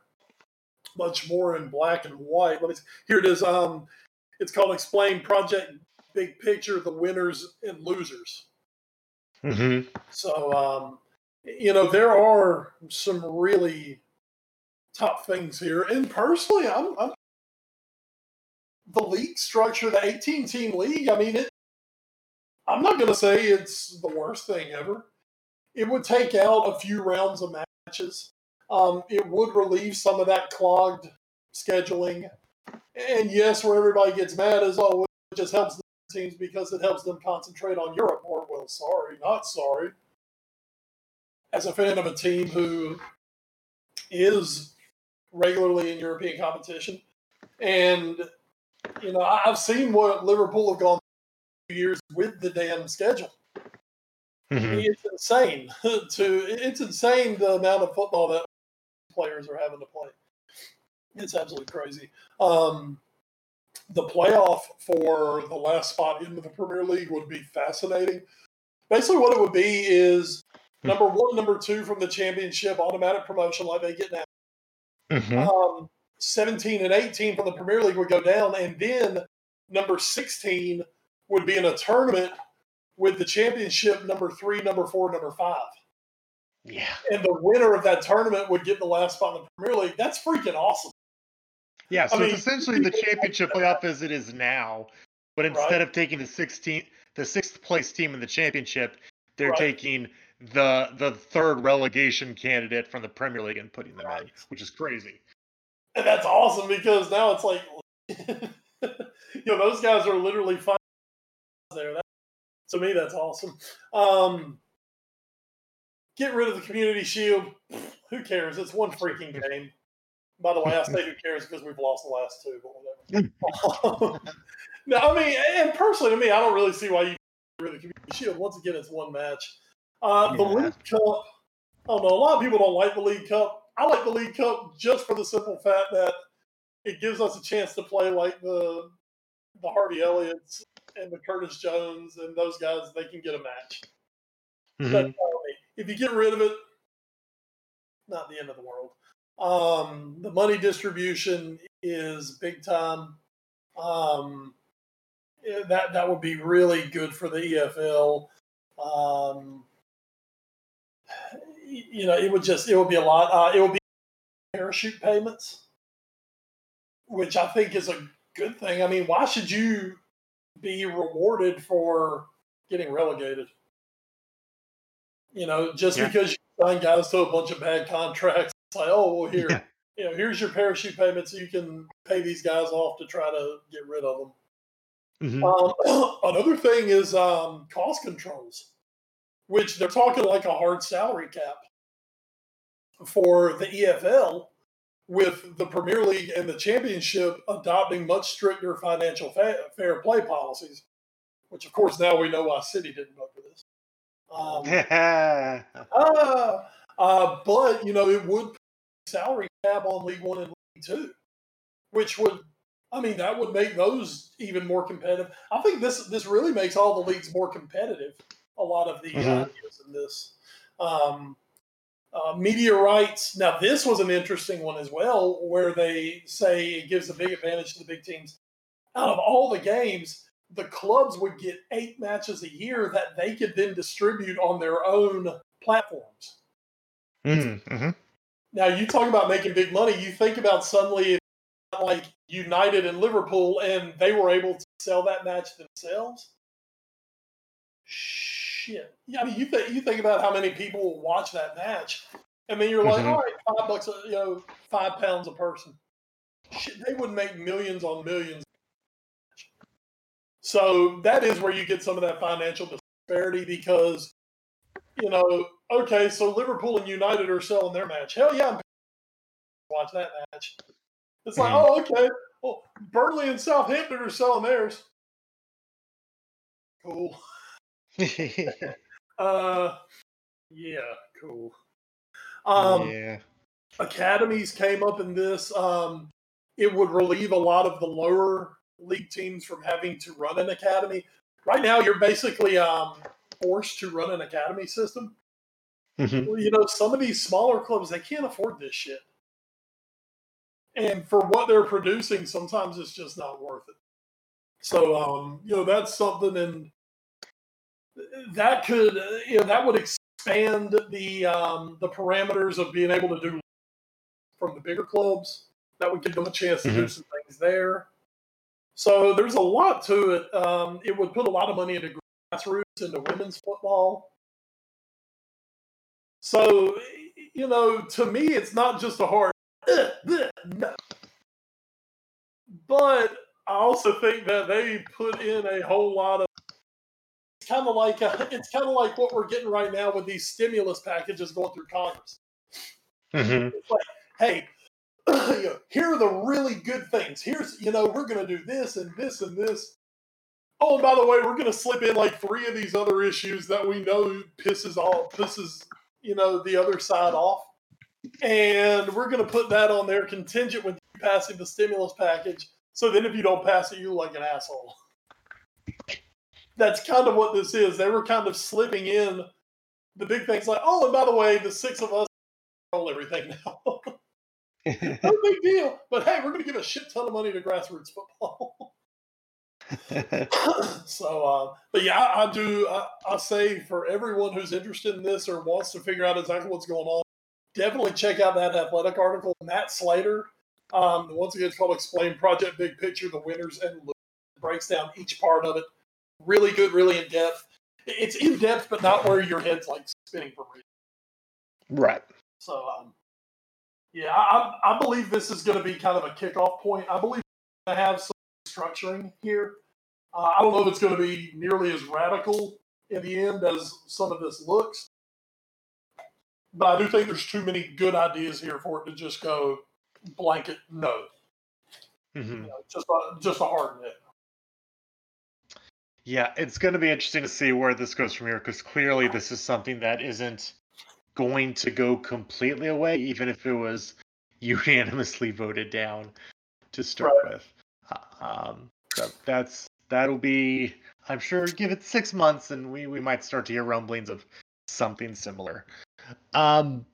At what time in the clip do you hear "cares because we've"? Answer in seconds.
121.23-121.79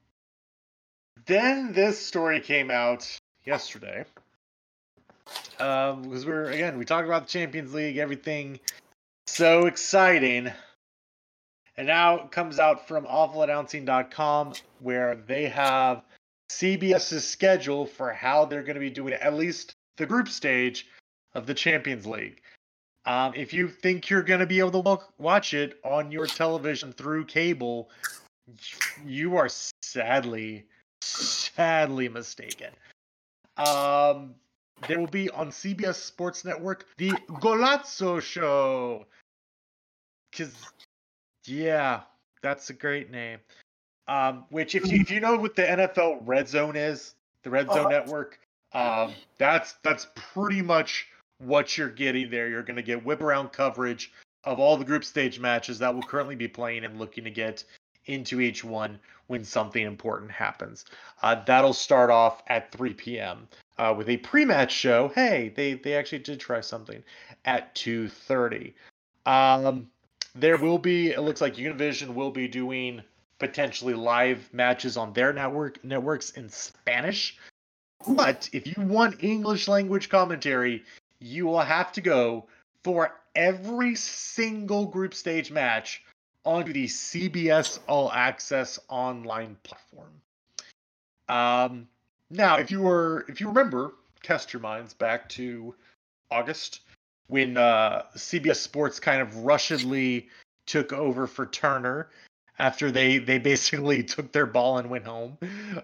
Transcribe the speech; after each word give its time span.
then 1.25 1.73
this 1.73 1.99
story 1.99 2.39
came 2.39 2.71
out 2.71 3.05
yesterday. 3.43 4.05
Um, 5.59 6.03
because 6.03 6.25
we're 6.25 6.45
again 6.45 6.77
we 6.77 6.85
talked 6.85 7.07
about 7.07 7.27
the 7.27 7.31
Champions 7.31 7.73
League, 7.73 7.97
everything 7.97 8.59
so 9.33 9.65
exciting. 9.65 10.51
And 11.77 11.87
now 11.87 12.15
it 12.17 12.31
comes 12.31 12.59
out 12.59 12.87
from 12.87 13.05
awfulannouncing.com 13.05 14.53
where 14.79 15.15
they 15.15 15.47
have 15.47 16.03
CBS's 16.51 17.27
schedule 17.27 17.85
for 17.85 18.11
how 18.11 18.45
they're 18.45 18.63
going 18.63 18.75
to 18.75 18.81
be 18.81 18.89
doing 18.89 19.13
at 19.13 19.33
least 19.33 19.73
the 19.97 20.05
group 20.05 20.27
stage 20.27 20.87
of 21.33 21.45
the 21.47 21.53
Champions 21.53 22.05
League. 22.05 22.41
Um, 23.05 23.33
if 23.35 23.53
you 23.53 23.67
think 23.67 24.09
you're 24.09 24.21
going 24.21 24.41
to 24.41 24.45
be 24.45 24.59
able 24.59 24.83
to 24.83 24.99
watch 25.17 25.53
it 25.53 25.79
on 25.83 26.11
your 26.11 26.27
television 26.27 26.91
through 26.93 27.25
cable, 27.25 27.89
you 29.05 29.37
are 29.37 29.49
sadly, 29.81 30.65
sadly 31.01 32.09
mistaken. 32.09 32.71
Um, 33.57 34.35
there 34.87 34.99
will 34.99 35.07
be 35.07 35.29
on 35.29 35.49
CBS 35.51 35.95
Sports 35.95 36.43
Network 36.43 36.85
the 36.97 37.11
Golazo 37.11 38.21
Show. 38.21 39.05
Because, 40.31 40.55
yeah, 41.45 42.01
that's 42.41 42.69
a 42.69 42.73
great 42.73 43.11
name. 43.11 43.39
Um, 44.07 44.45
which, 44.49 44.75
if 44.75 44.91
you 44.91 44.99
if 44.99 45.11
you 45.11 45.19
know 45.19 45.37
what 45.37 45.55
the 45.55 45.63
NFL 45.63 46.21
Red 46.25 46.47
Zone 46.49 46.75
is, 46.75 47.15
the 47.43 47.49
Red 47.49 47.67
Zone 47.67 47.79
uh-huh. 47.79 47.89
Network, 47.89 48.39
um, 48.73 49.13
that's 49.37 49.75
that's 49.83 50.07
pretty 50.15 50.61
much 50.61 51.07
what 51.37 51.77
you're 51.77 51.89
getting 51.89 52.29
there. 52.29 52.49
You're 52.49 52.63
going 52.63 52.77
to 52.77 52.81
get 52.81 53.05
whip 53.05 53.21
around 53.21 53.51
coverage 53.51 54.11
of 54.43 54.59
all 54.59 54.77
the 54.77 54.85
group 54.85 55.03
stage 55.03 55.39
matches 55.39 55.79
that 55.79 55.93
will 55.93 56.03
currently 56.03 56.35
be 56.35 56.47
playing 56.47 56.83
and 56.83 56.99
looking 56.99 57.23
to 57.23 57.29
get 57.29 57.63
into 58.05 58.41
each 58.41 58.63
one 58.63 58.99
when 59.27 59.43
something 59.43 59.83
important 59.83 60.31
happens. 60.31 60.85
Uh, 61.21 61.41
that'll 61.45 61.73
start 61.73 62.09
off 62.09 62.41
at 62.47 62.71
3 62.71 62.93
p.m. 62.95 63.47
Uh, 63.77 63.93
with 63.95 64.09
a 64.09 64.17
pre-match 64.17 64.71
show. 64.71 65.09
Hey, 65.09 65.53
they 65.55 65.73
they 65.73 65.93
actually 65.93 66.19
did 66.19 66.39
try 66.39 66.61
something 66.61 67.03
at 67.45 67.73
2:30. 67.75 68.73
Um, 69.25 69.87
there 70.35 70.57
will 70.57 70.77
be. 70.77 71.11
It 71.11 71.21
looks 71.21 71.41
like 71.41 71.55
Univision 71.55 72.13
will 72.13 72.31
be 72.31 72.47
doing 72.47 73.01
potentially 73.39 73.93
live 73.93 74.49
matches 74.53 74.97
on 74.97 75.13
their 75.13 75.33
network 75.33 75.83
networks 75.83 76.31
in 76.31 76.49
Spanish. 76.49 77.37
But 78.07 78.49
if 78.53 78.65
you 78.65 78.83
want 78.83 79.23
English 79.23 79.67
language 79.67 80.09
commentary, 80.09 80.83
you 81.19 81.45
will 81.45 81.59
have 81.61 81.91
to 81.93 82.01
go 82.01 82.47
for 82.83 83.13
every 83.35 83.95
single 83.95 84.85
group 84.85 85.13
stage 85.13 85.51
match 85.51 86.03
onto 86.45 86.73
the 86.73 86.85
CBS 86.85 87.79
All 87.87 88.11
Access 88.11 88.79
online 88.89 89.57
platform. 89.63 90.21
Um, 91.29 91.87
now, 92.29 92.57
if 92.57 92.71
you 92.71 92.81
were, 92.81 93.25
if 93.27 93.39
you 93.39 93.47
remember, 93.47 93.93
test 94.23 94.53
your 94.53 94.61
minds 94.61 94.93
back 94.93 95.29
to 95.29 95.75
August 96.29 96.81
when 97.31 97.55
uh, 97.55 98.03
CBS 98.15 98.57
Sports 98.57 98.99
kind 98.99 99.21
of 99.21 99.37
rushedly 99.37 100.27
took 100.67 100.91
over 100.91 101.27
for 101.27 101.45
Turner 101.45 102.09
after 102.59 102.91
they 102.91 103.17
they 103.17 103.39
basically 103.39 104.03
took 104.15 104.31
their 104.33 104.45
ball 104.45 104.77
and 104.77 104.89
went 104.89 105.05
home 105.05 105.37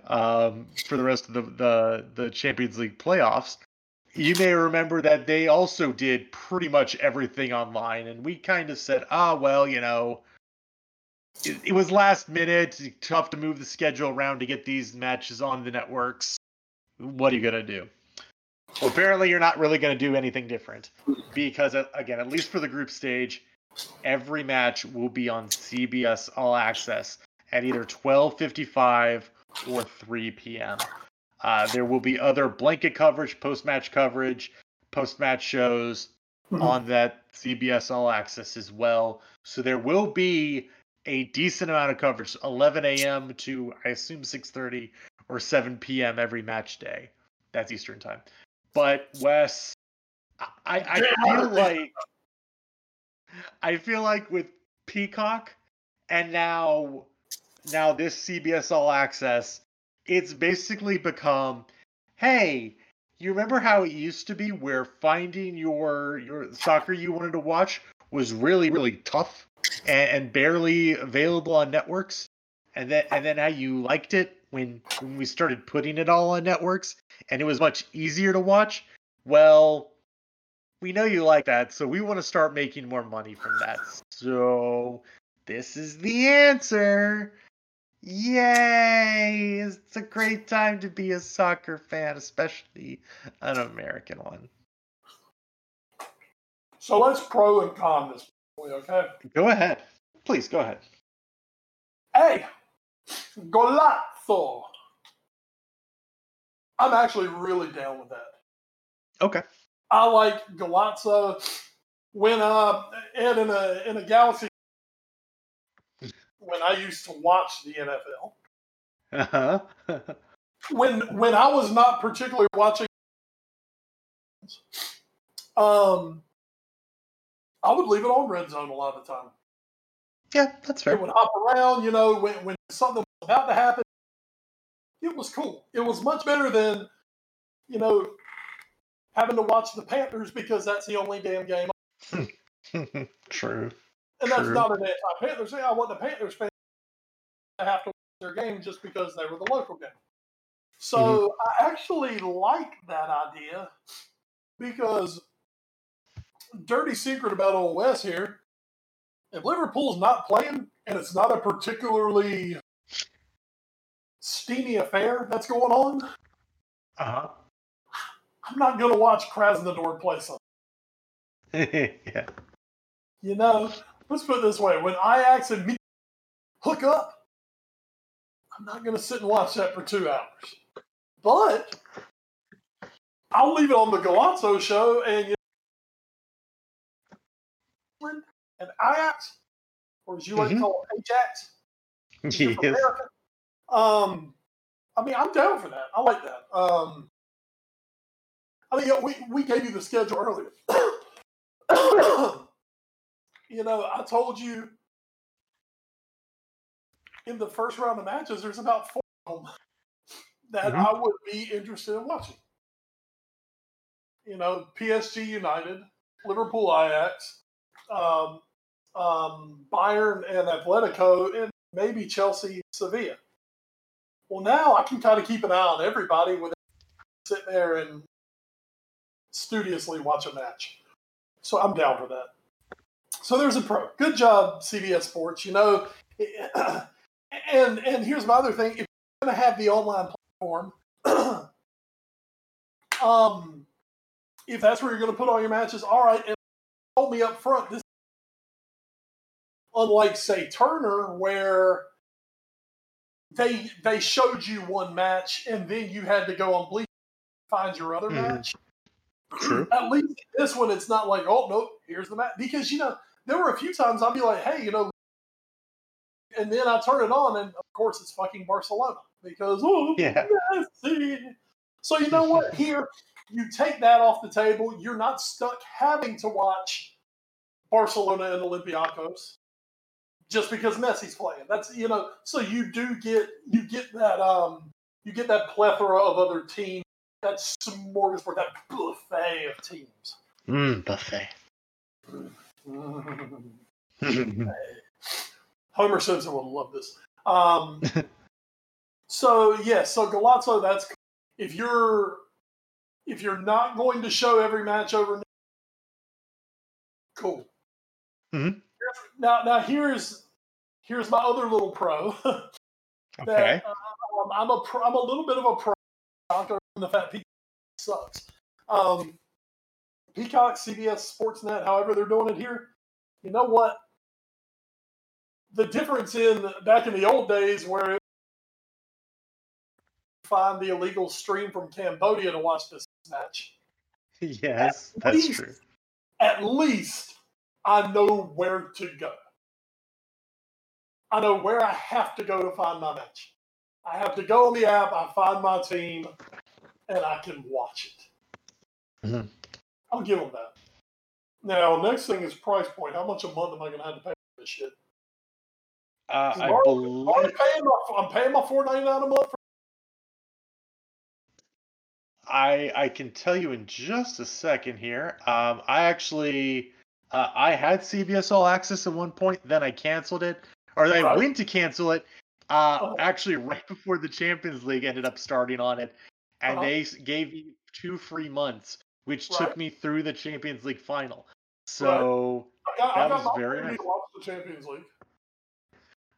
um, 0.08 0.68
for 0.86 0.98
the 0.98 1.04
rest 1.04 1.30
of 1.30 1.34
the, 1.34 1.42
the 1.42 2.06
the 2.16 2.30
Champions 2.30 2.78
League 2.78 2.98
playoffs. 3.00 3.58
You 4.14 4.36
may 4.36 4.52
remember 4.52 5.02
that 5.02 5.26
they 5.26 5.48
also 5.48 5.94
did 5.94 6.32
pretty 6.32 6.68
much 6.68 6.96
everything 6.98 7.54
online, 7.54 8.08
and 8.08 8.26
we 8.26 8.36
kind 8.36 8.70
of 8.70 8.78
said, 8.78 9.06
ah, 9.10 9.36
well, 9.36 9.68
you 9.68 9.80
know, 9.80 10.22
it, 11.46 11.58
it 11.64 11.72
was 11.72 11.92
last 11.92 12.28
minute, 12.28 12.82
tough 13.00 13.30
to 13.30 13.38
move 13.38 13.60
the 13.60 13.66
schedule 13.66 14.10
around 14.10 14.40
to 14.40 14.46
get 14.46 14.66
these 14.66 14.94
matches 14.94 15.42
on 15.42 15.64
the 15.64 15.72
networks. 15.72 16.36
What 16.98 17.32
are 17.32 17.36
you 17.38 17.42
gonna 17.42 17.64
do? 17.64 17.88
Well, 18.82 18.92
apparently, 18.92 19.30
you're 19.30 19.40
not 19.40 19.58
really 19.58 19.78
going 19.80 19.98
to 19.98 20.06
do 20.06 20.16
anything 20.16 20.48
different 20.48 20.92
because, 21.34 21.76
again, 21.94 22.20
at 22.20 22.30
least 22.30 22.50
for 22.50 22.60
the 22.60 22.68
group 22.68 22.90
stage, 22.90 23.44
every 24.04 24.44
match 24.44 24.86
will 24.86 25.10
be 25.10 25.30
on 25.30 25.48
CBS 25.50 26.30
All 26.36 26.56
Access 26.56 27.18
at 27.52 27.64
either 27.64 27.84
12:55 27.84 29.24
or 29.70 29.84
3 29.84 30.32
p.m. 30.32 30.78
Uh, 31.42 31.68
there 31.68 31.86
will 31.86 32.00
be 32.00 32.20
other 32.20 32.48
blanket 32.48 32.94
coverage, 32.94 33.40
post-match 33.40 33.92
coverage, 33.92 34.52
post-match 34.92 35.44
shows 35.44 36.10
mm-hmm. 36.52 36.62
on 36.62 36.86
that 36.86 37.24
CBS 37.34 37.90
All 37.90 38.10
Access 38.10 38.58
as 38.58 38.72
well. 38.72 39.22
So 39.44 39.62
there 39.62 39.78
will 39.78 40.08
be 40.08 40.70
a 41.06 41.26
decent 41.26 41.72
amount 41.72 41.92
of 41.92 41.98
coverage, 41.98 42.36
11 42.44 42.86
a.m. 42.86 43.34
to 43.34 43.74
I 43.86 43.90
assume 43.90 44.22
6:30 44.22 44.92
or 45.30 45.40
7 45.40 45.78
p.m. 45.78 46.20
every 46.20 46.42
match 46.42 46.80
day. 46.80 47.10
That's 47.54 47.72
Eastern 47.72 48.00
time. 48.00 48.22
But 48.78 49.10
Wes, 49.22 49.74
I, 50.40 50.80
I 50.88 51.00
feel 51.26 51.50
like 51.50 51.94
I 53.64 53.78
feel 53.78 54.04
like 54.04 54.30
with 54.30 54.46
Peacock 54.86 55.52
and 56.10 56.32
now 56.32 57.06
now 57.74 57.94
this 57.94 58.16
CBS 58.16 58.72
All 58.72 58.92
Access, 58.92 59.62
it's 60.06 60.32
basically 60.32 61.00
become, 61.00 61.66
hey, 62.18 62.76
you 63.18 63.32
remember 63.32 63.58
how 63.58 63.82
it 63.82 63.94
used 63.94 64.28
to 64.28 64.36
be 64.36 64.52
where 64.52 64.86
finding 64.86 65.58
your 65.58 66.20
your 66.20 66.54
soccer 66.54 66.94
you 66.94 67.12
wanted 67.12 67.32
to 67.32 67.40
watch 67.40 67.82
was 68.12 68.32
really 68.32 68.70
really 68.70 68.98
tough 68.98 69.48
and, 69.88 70.12
and 70.12 70.32
barely 70.32 70.92
available 70.92 71.56
on 71.56 71.72
networks, 71.72 72.30
and 72.76 72.92
then 72.92 73.06
and 73.10 73.26
then 73.26 73.40
how 73.40 73.48
you 73.48 73.82
liked 73.82 74.14
it 74.14 74.37
when 74.52 74.82
when 75.00 75.18
we 75.18 75.26
started 75.26 75.68
putting 75.68 75.98
it 75.98 76.10
all 76.10 76.32
on 76.32 76.44
networks 76.44 76.96
and 77.30 77.42
it 77.42 77.46
was 77.46 77.60
much 77.60 77.86
easier 77.94 78.34
to 78.34 78.40
watch. 78.40 78.86
Well, 79.26 79.92
we 80.82 80.94
know 80.94 81.06
you 81.06 81.24
like 81.24 81.46
that, 81.46 81.74
so 81.74 81.88
we 81.88 82.02
want 82.02 82.18
to 82.18 82.24
start 82.24 82.54
making 82.54 82.88
more 82.88 83.04
money 83.04 83.34
from 83.34 83.58
that. 83.60 83.80
So 84.12 85.02
this 85.46 85.76
is 85.76 85.98
the 85.98 86.28
answer. 86.28 87.34
Yay! 88.04 89.60
It's 89.66 89.96
a 89.96 90.02
great 90.02 90.48
time 90.48 90.80
to 90.80 90.88
be 90.88 91.12
a 91.12 91.20
soccer 91.20 91.78
fan, 91.78 92.16
especially 92.16 93.00
an 93.42 93.58
American 93.58 94.20
one. 94.20 94.48
So 96.80 97.00
let's 97.00 97.22
pro 97.22 97.68
and 97.68 97.76
con 97.76 98.14
this, 98.14 98.32
okay? 98.60 99.08
Go 99.34 99.50
ahead. 99.50 99.80
Please 100.24 100.48
go 100.48 100.60
ahead. 100.60 100.78
Hey, 102.16 102.46
Golazo. 104.28 104.64
I'm 106.80 106.94
actually 106.94 107.28
really 107.28 107.72
down 107.72 108.00
with 108.00 108.10
that. 108.10 108.26
Okay. 109.22 109.42
I 109.90 110.06
like 110.06 110.46
Golazo. 110.56 111.42
When 112.14 112.42
uh, 112.42 112.84
Ed 113.16 113.38
in 113.38 113.50
a 113.50 113.84
in 113.86 113.98
a 113.98 114.04
galaxy 114.04 114.48
when 116.40 116.62
I 116.64 116.80
used 116.82 117.06
to 117.06 117.12
watch 117.22 117.64
the 117.64 117.74
NFL. 117.74 118.34
Uh-huh. 119.12 119.60
when 120.72 121.02
when 121.16 121.36
I 121.36 121.52
was 121.54 121.72
not 121.72 122.02
particularly 122.02 122.48
watching, 122.56 122.88
um, 125.56 126.24
I 127.64 127.74
would 127.74 127.88
leave 127.88 128.04
it 128.04 128.08
on 128.08 128.30
red 128.30 128.50
zone 128.50 128.70
a 128.70 128.74
lot 128.74 128.96
of 128.96 129.06
the 129.06 129.14
time. 129.14 129.30
yeah, 130.34 130.54
that's 130.66 130.86
right. 130.86 130.94
It 130.94 130.98
fair. 130.98 131.06
would 131.06 131.12
hop 131.14 131.32
around, 131.36 131.84
you 131.84 131.92
know, 131.92 132.20
when 132.20 132.34
when 132.44 132.56
something 132.70 133.04
was 133.22 133.30
about 133.30 133.48
to 133.48 133.54
happen. 133.54 133.84
It 135.02 135.16
was 135.16 135.30
cool. 135.30 135.66
It 135.74 135.80
was 135.80 136.04
much 136.04 136.26
better 136.26 136.50
than, 136.50 136.88
you 137.68 137.80
know, 137.80 138.08
having 139.16 139.36
to 139.36 139.42
watch 139.42 139.70
the 139.76 139.84
Panthers 139.84 140.32
because 140.32 140.66
that's 140.66 140.86
the 140.86 140.96
only 140.96 141.20
damn 141.20 141.46
game. 141.46 141.70
True. 143.30 143.72
And 144.22 144.32
that's 144.32 144.44
True. 144.44 144.54
not 144.54 144.72
an 144.72 144.84
anti-Panthers 144.84 145.52
thing. 145.52 145.60
I 145.60 145.72
want 145.74 145.90
the 145.90 145.96
Panthers 145.96 146.34
fans 146.34 146.52
to 147.60 147.66
have 147.66 147.84
to 147.84 147.90
watch 147.90 147.96
their 148.22 148.34
game 148.34 148.62
just 148.62 148.82
because 148.82 149.16
they 149.16 149.26
were 149.26 149.38
the 149.38 149.52
local 149.52 149.76
game. 149.76 149.90
So 150.78 150.98
mm-hmm. 150.98 151.66
I 151.66 151.70
actually 151.70 152.18
like 152.20 152.74
that 152.88 153.10
idea 153.10 153.70
because 154.60 155.22
dirty 156.66 156.96
secret 156.96 157.34
about 157.34 157.56
Old 157.56 157.76
West 157.76 158.04
here. 158.04 158.40
If 159.32 159.44
Liverpool's 159.44 160.00
not 160.00 160.28
playing 160.28 160.68
and 160.86 160.98
it's 160.98 161.14
not 161.14 161.32
a 161.32 161.38
particularly 161.38 162.58
steamy 164.28 164.76
affair 164.78 165.28
that's 165.32 165.48
going 165.48 165.72
on, 165.72 166.02
Uh-huh. 166.98 167.30
I'm 168.46 168.60
not 168.60 168.80
going 168.80 168.94
to 168.94 169.00
watch 169.00 169.26
Krasnodar 169.30 170.00
play 170.02 170.20
something. 170.20 170.40
yeah. 171.54 172.26
You 173.22 173.36
know, 173.36 173.72
let's 174.10 174.24
put 174.24 174.40
it 174.40 174.42
this 174.44 174.60
way: 174.60 174.82
when 174.82 174.94
Ajax 174.96 175.52
and 175.52 175.66
me 175.66 175.78
hook 176.64 176.84
up, 176.84 177.14
I'm 178.58 178.66
not 178.66 178.84
going 178.84 178.96
to 178.96 179.02
sit 179.02 179.22
and 179.22 179.30
watch 179.30 179.56
that 179.56 179.74
for 179.76 179.84
two 179.84 180.10
hours. 180.10 180.22
But 181.24 181.76
I'll 183.32 183.54
leave 183.56 183.72
it 183.72 183.76
on 183.78 183.92
the 183.92 183.98
Golazo 184.00 184.60
show 184.62 185.04
and 185.04 185.28
you 185.30 185.36
know, 188.02 188.10
and 188.60 188.70
Ajax, 188.84 189.38
or 190.08 190.18
as 190.18 190.28
you 190.28 190.36
like 190.38 190.50
to 190.50 190.56
Mhm. 190.56 190.62
call 190.62 190.86
it, 190.92 191.00
Ajax. 191.00 191.52
Yes. 192.40 192.60
America. 192.60 193.10
Um, 193.70 194.34
I 194.96 195.04
mean, 195.04 195.16
I'm 195.18 195.32
down 195.32 195.60
for 195.60 195.70
that. 195.70 195.86
I 195.96 196.02
like 196.02 196.24
that. 196.24 196.44
Um, 196.58 197.10
I 198.72 198.78
mean, 198.84 198.92
we 199.04 199.16
we 199.30 199.44
gave 199.44 199.64
you 199.64 199.72
the 199.72 199.82
schedule 199.82 200.18
earlier. 200.18 200.52
you 203.50 203.64
know, 203.64 203.90
I 203.94 204.04
told 204.04 204.40
you 204.40 204.70
in 207.26 207.38
the 207.38 207.48
first 207.48 207.78
round 207.78 208.00
of 208.00 208.06
matches, 208.06 208.42
there's 208.42 208.60
about 208.60 208.92
four 208.92 209.02
of 209.26 209.44
them 209.44 209.54
that 210.50 210.74
Mhm. 210.74 210.86
I 210.86 210.94
would 211.00 211.16
be 211.32 211.44
interested 211.44 211.96
in 211.96 212.06
watching. 212.08 212.38
You 214.26 214.38
know, 214.38 214.68
PSG 214.76 215.24
United, 215.26 215.82
Liverpool 216.26 216.74
Ajax, 216.78 217.44
um, 217.90 218.42
um, 218.96 219.66
Bayern 219.72 220.24
and 220.30 220.48
Atletico, 220.48 221.34
and 221.44 221.52
maybe 221.74 222.08
Chelsea 222.08 222.62
Sevilla. 222.72 223.18
Well, 224.30 224.44
now 224.44 224.76
I 224.76 224.84
can 224.84 225.02
kind 225.02 225.20
of 225.20 225.28
keep 225.28 225.44
an 225.44 225.52
eye 225.52 225.56
on 225.56 225.84
everybody 225.84 226.36
without 226.36 226.54
sitting 227.26 227.46
there 227.48 227.76
and 227.78 228.04
studiously 229.32 230.00
watch 230.00 230.26
a 230.26 230.34
match. 230.34 230.80
So 231.42 231.62
I'm 231.62 231.74
down 231.74 231.98
for 231.98 232.08
that. 232.08 232.34
So 233.22 233.38
there's 233.38 233.56
a 233.56 233.62
pro. 233.62 233.90
Good 233.98 234.16
job, 234.16 234.62
CBS 234.62 235.04
Sports. 235.04 235.46
You 235.46 235.54
know, 235.54 235.88
and 237.52 237.80
and 237.86 238.06
here's 238.06 238.26
my 238.26 238.36
other 238.36 238.52
thing: 238.52 238.72
if 238.72 238.78
you're 238.80 238.86
going 239.24 239.36
to 239.36 239.42
have 239.42 239.58
the 239.58 239.70
online 239.70 240.10
platform, 240.40 240.74
um, 243.04 243.66
if 244.48 244.60
that's 244.62 244.82
where 244.82 244.92
you're 244.92 245.00
going 245.00 245.12
to 245.12 245.18
put 245.18 245.30
all 245.30 245.40
your 245.40 245.50
matches, 245.50 245.84
all 245.84 246.04
right. 246.04 246.24
And 246.28 246.36
told 246.96 247.12
me 247.12 247.22
up 247.22 247.40
front 247.40 247.70
this, 247.70 247.82
unlike 249.76 250.18
say 250.18 250.50
Turner, 250.50 251.14
where 251.16 251.84
they 253.32 253.70
they 253.84 254.00
showed 254.00 254.46
you 254.46 254.62
one 254.62 254.96
match 254.96 255.48
and 255.50 255.68
then 255.68 255.90
you 255.90 256.02
had 256.02 256.26
to 256.28 256.36
go 256.36 256.54
on 256.54 256.70
Bleach 256.70 256.88
find 257.50 257.78
your 257.78 257.96
other 257.96 258.10
Mhm. 258.10 258.14
match. 258.36 258.56
True. 259.40 259.68
At 259.72 259.90
least 259.90 260.14
this 260.38 260.56
one, 260.56 260.72
it's 260.72 260.90
not 260.90 261.08
like, 261.08 261.26
oh 261.28 261.48
no, 261.50 261.70
here's 261.88 262.10
the 262.10 262.16
match. 262.16 262.32
Because 262.38 262.72
you 262.72 262.78
know, 262.80 262.98
there 263.26 263.38
were 263.38 263.52
a 263.52 263.58
few 263.58 263.74
times 263.74 264.02
I'd 264.02 264.14
be 264.14 264.22
like, 264.22 264.44
hey, 264.44 264.64
you 264.64 264.72
know, 264.72 264.90
and 266.38 266.52
then 266.52 266.68
I 266.68 266.80
turn 266.82 267.04
it 267.04 267.12
on, 267.12 267.38
and 267.38 267.50
of 267.56 267.66
course 267.74 268.02
it's 268.02 268.12
fucking 268.12 268.46
Barcelona 268.46 268.98
because 269.24 269.62
oh 269.64 269.96
Yeah. 269.98 270.26
So 271.82 272.00
you 272.00 272.10
know 272.10 272.24
what? 272.24 272.54
Here, 272.54 272.88
you 273.30 273.50
take 273.50 273.80
that 273.82 274.02
off 274.02 274.22
the 274.22 274.30
table. 274.30 274.78
You're 274.82 274.98
not 274.98 275.22
stuck 275.22 275.62
having 275.64 276.18
to 276.20 276.28
watch 276.30 276.98
Barcelona 277.72 278.34
and 278.34 278.42
Olympiacos 278.44 279.38
just 280.30 280.50
because 280.52 280.76
Messi's 280.76 281.16
playing. 281.16 281.46
That's 281.50 281.76
you 281.76 281.88
know. 281.88 282.10
So 282.24 282.40
you 282.40 282.72
do 282.72 282.96
get 282.96 283.30
you 283.50 283.64
get 283.68 283.92
that 283.94 284.20
um 284.20 284.72
you 285.06 285.14
get 285.14 285.28
that 285.28 285.50
plethora 285.50 286.02
of 286.02 286.18
other 286.18 286.44
teams. 286.46 286.84
That 287.24 287.38
smorgasbord, 287.40 288.36
that 288.36 288.48
buffet 288.70 289.48
of 289.58 289.62
teams. 289.64 290.16
Mm, 290.48 290.86
buffet. 290.86 291.30
Homer 295.72 296.00
Simpson 296.00 296.34
would 296.34 296.46
love 296.46 296.72
this. 296.72 296.98
Um, 297.26 297.82
so 299.08 299.60
yes, 299.62 299.94
so 299.94 300.08
Golazo, 300.08 300.62
that's 300.62 300.86
cool. 300.86 300.96
if 301.38 301.56
you're 301.56 302.18
if 303.06 303.22
you're 303.22 303.42
not 303.42 303.78
going 303.78 304.02
to 304.04 304.10
show 304.10 304.40
every 304.40 304.64
match 304.64 304.94
over, 304.94 305.22
cool. 307.16 307.46
Mhm. 308.36 308.62
Now, 309.20 309.42
now 309.44 309.60
here's 309.60 310.26
here's 310.82 311.10
my 311.10 311.18
other 311.20 311.50
little 311.50 311.72
pro. 311.72 312.16
that, 312.24 312.42
okay. 313.28 313.62
um, 313.66 314.32
I'm 314.36 314.50
a 314.50 314.62
pro, 314.62 314.84
I'm 314.84 314.94
a 314.94 315.02
little 315.02 315.26
bit 315.26 315.38
of 315.38 315.46
a 315.46 315.56
pro 315.56 315.74
on 316.30 316.60
the 316.76 316.90
fact 316.90 317.12
Peacock 317.12 317.26
sucks. 317.80 318.28
Um, 318.70 319.14
Peacock, 320.16 320.56
CBS, 320.56 321.16
Sportsnet, 321.16 321.64
however 321.66 321.94
they're 321.96 322.06
doing 322.06 322.30
it 322.30 322.38
here. 322.38 322.70
You 323.24 323.32
know 323.32 323.46
what? 323.46 323.78
The 325.54 325.66
difference 325.68 326.16
in 326.16 326.46
back 326.66 326.88
in 326.88 326.94
the 326.94 327.06
old 327.06 327.30
days 327.30 327.66
where 327.66 327.94
it, 327.96 328.02
find 330.26 330.60
the 330.62 330.70
illegal 330.76 331.10
stream 331.10 331.52
from 331.52 331.70
Cambodia 331.72 332.32
to 332.32 332.40
watch 332.40 332.70
this 332.70 332.86
match. 333.10 333.54
Yes, 334.20 334.94
At 334.96 335.04
that's 335.04 335.16
least- 335.16 335.34
true. 335.34 335.54
At 336.20 336.44
least 336.44 337.17
I 337.68 337.92
know 337.92 338.32
where 338.36 338.70
to 338.78 338.90
go. 338.98 339.12
I 341.12 341.20
know 341.20 341.38
where 341.40 341.62
I 341.64 341.72
have 341.74 342.16
to 342.16 342.24
go 342.24 342.42
to 342.42 342.56
find 342.56 342.80
my 342.82 342.96
match. 342.96 343.34
I 343.86 343.98
have 343.98 344.16
to 344.16 344.24
go 344.24 344.48
on 344.48 344.54
the 344.54 344.66
app, 344.66 344.92
I 344.94 345.12
find 345.14 345.42
my 345.44 345.62
team, 345.62 346.08
and 346.90 347.00
I 347.00 347.20
can 347.24 347.44
watch 347.48 347.86
it. 349.04 349.08
Mhm. 349.08 349.30
I'll 349.92 350.02
give 350.02 350.20
them 350.20 350.32
that. 350.34 350.54
Now, 351.44 351.82
next 351.82 352.08
thing 352.08 352.24
is 352.24 352.34
price 352.34 352.68
point. 352.76 352.96
How 352.96 353.06
much 353.06 353.24
a 353.24 353.28
month 353.28 353.54
am 353.54 353.62
I 353.62 353.68
going 353.68 353.78
to 353.80 353.84
have 353.86 353.96
to 353.96 354.02
pay 354.02 354.10
for 354.12 354.42
this 354.42 354.50
shit? 354.50 354.74
Uh, 356.10 356.34
I'm 356.36 356.42
I 356.42 356.50
already- 356.50 356.70
believe. 356.70 357.08
already 357.08 357.34
paying 357.34 357.64
my, 357.66 357.98
I'm 357.98 358.12
paying 358.12 358.32
my 358.32 358.42
four 358.48 358.64
ninety 358.66 358.86
nine 358.86 359.04
a 359.04 359.08
month. 359.08 359.30
For, 359.30 359.38
I 362.28 362.72
I 362.76 362.90
can 362.90 363.12
tell 363.12 363.36
you 363.38 363.52
in 363.52 363.66
just 363.66 364.20
a 364.20 364.26
second 364.26 364.78
here. 364.78 365.18
Um, 365.26 365.62
I 365.68 365.84
actually 365.84 366.74
uh, 367.12 367.32
I 367.36 367.52
had 367.56 367.82
CBS 367.82 368.32
All 368.32 368.46
Access 368.48 368.88
at 368.88 368.94
one 368.94 369.12
point, 369.12 369.40
then 369.46 369.64
I 369.64 369.72
canceled 369.72 370.24
it, 370.24 370.44
or 370.76 370.86
I 370.86 371.02
Right. 371.02 371.18
went 371.18 371.36
to 371.38 371.46
cancel 371.46 371.92
it. 371.92 372.06
Uh, 372.50 372.80
Oh. 372.82 372.96
actually, 373.00 373.36
right 373.38 373.66
before 373.68 373.98
the 373.98 374.10
Champions 374.10 374.64
League 374.64 374.84
ended 374.84 375.06
up 375.06 375.18
starting 375.18 375.60
on 375.60 375.80
it, 375.80 375.96
and 376.42 376.58
Uh-huh. 376.58 376.66
they 376.66 376.84
gave 376.84 377.34
me 377.34 377.54
two 377.74 377.98
free 377.98 378.30
months, 378.30 378.78
which 379.06 379.30
Right. 379.30 379.38
took 379.38 379.58
me 379.58 379.70
through 379.70 380.04
the 380.04 380.14
Champions 380.14 380.66
League 380.66 380.80
final. 380.80 381.28
So 381.66 382.48
I 382.66 382.78
got, 382.78 382.96
That 382.96 383.10
was 383.10 383.30
very 383.36 383.62
nice. 383.62 383.78
to 383.78 383.84
watch 383.84 384.04
the 384.16 384.22
Champions 384.22 384.66
League. 384.66 384.86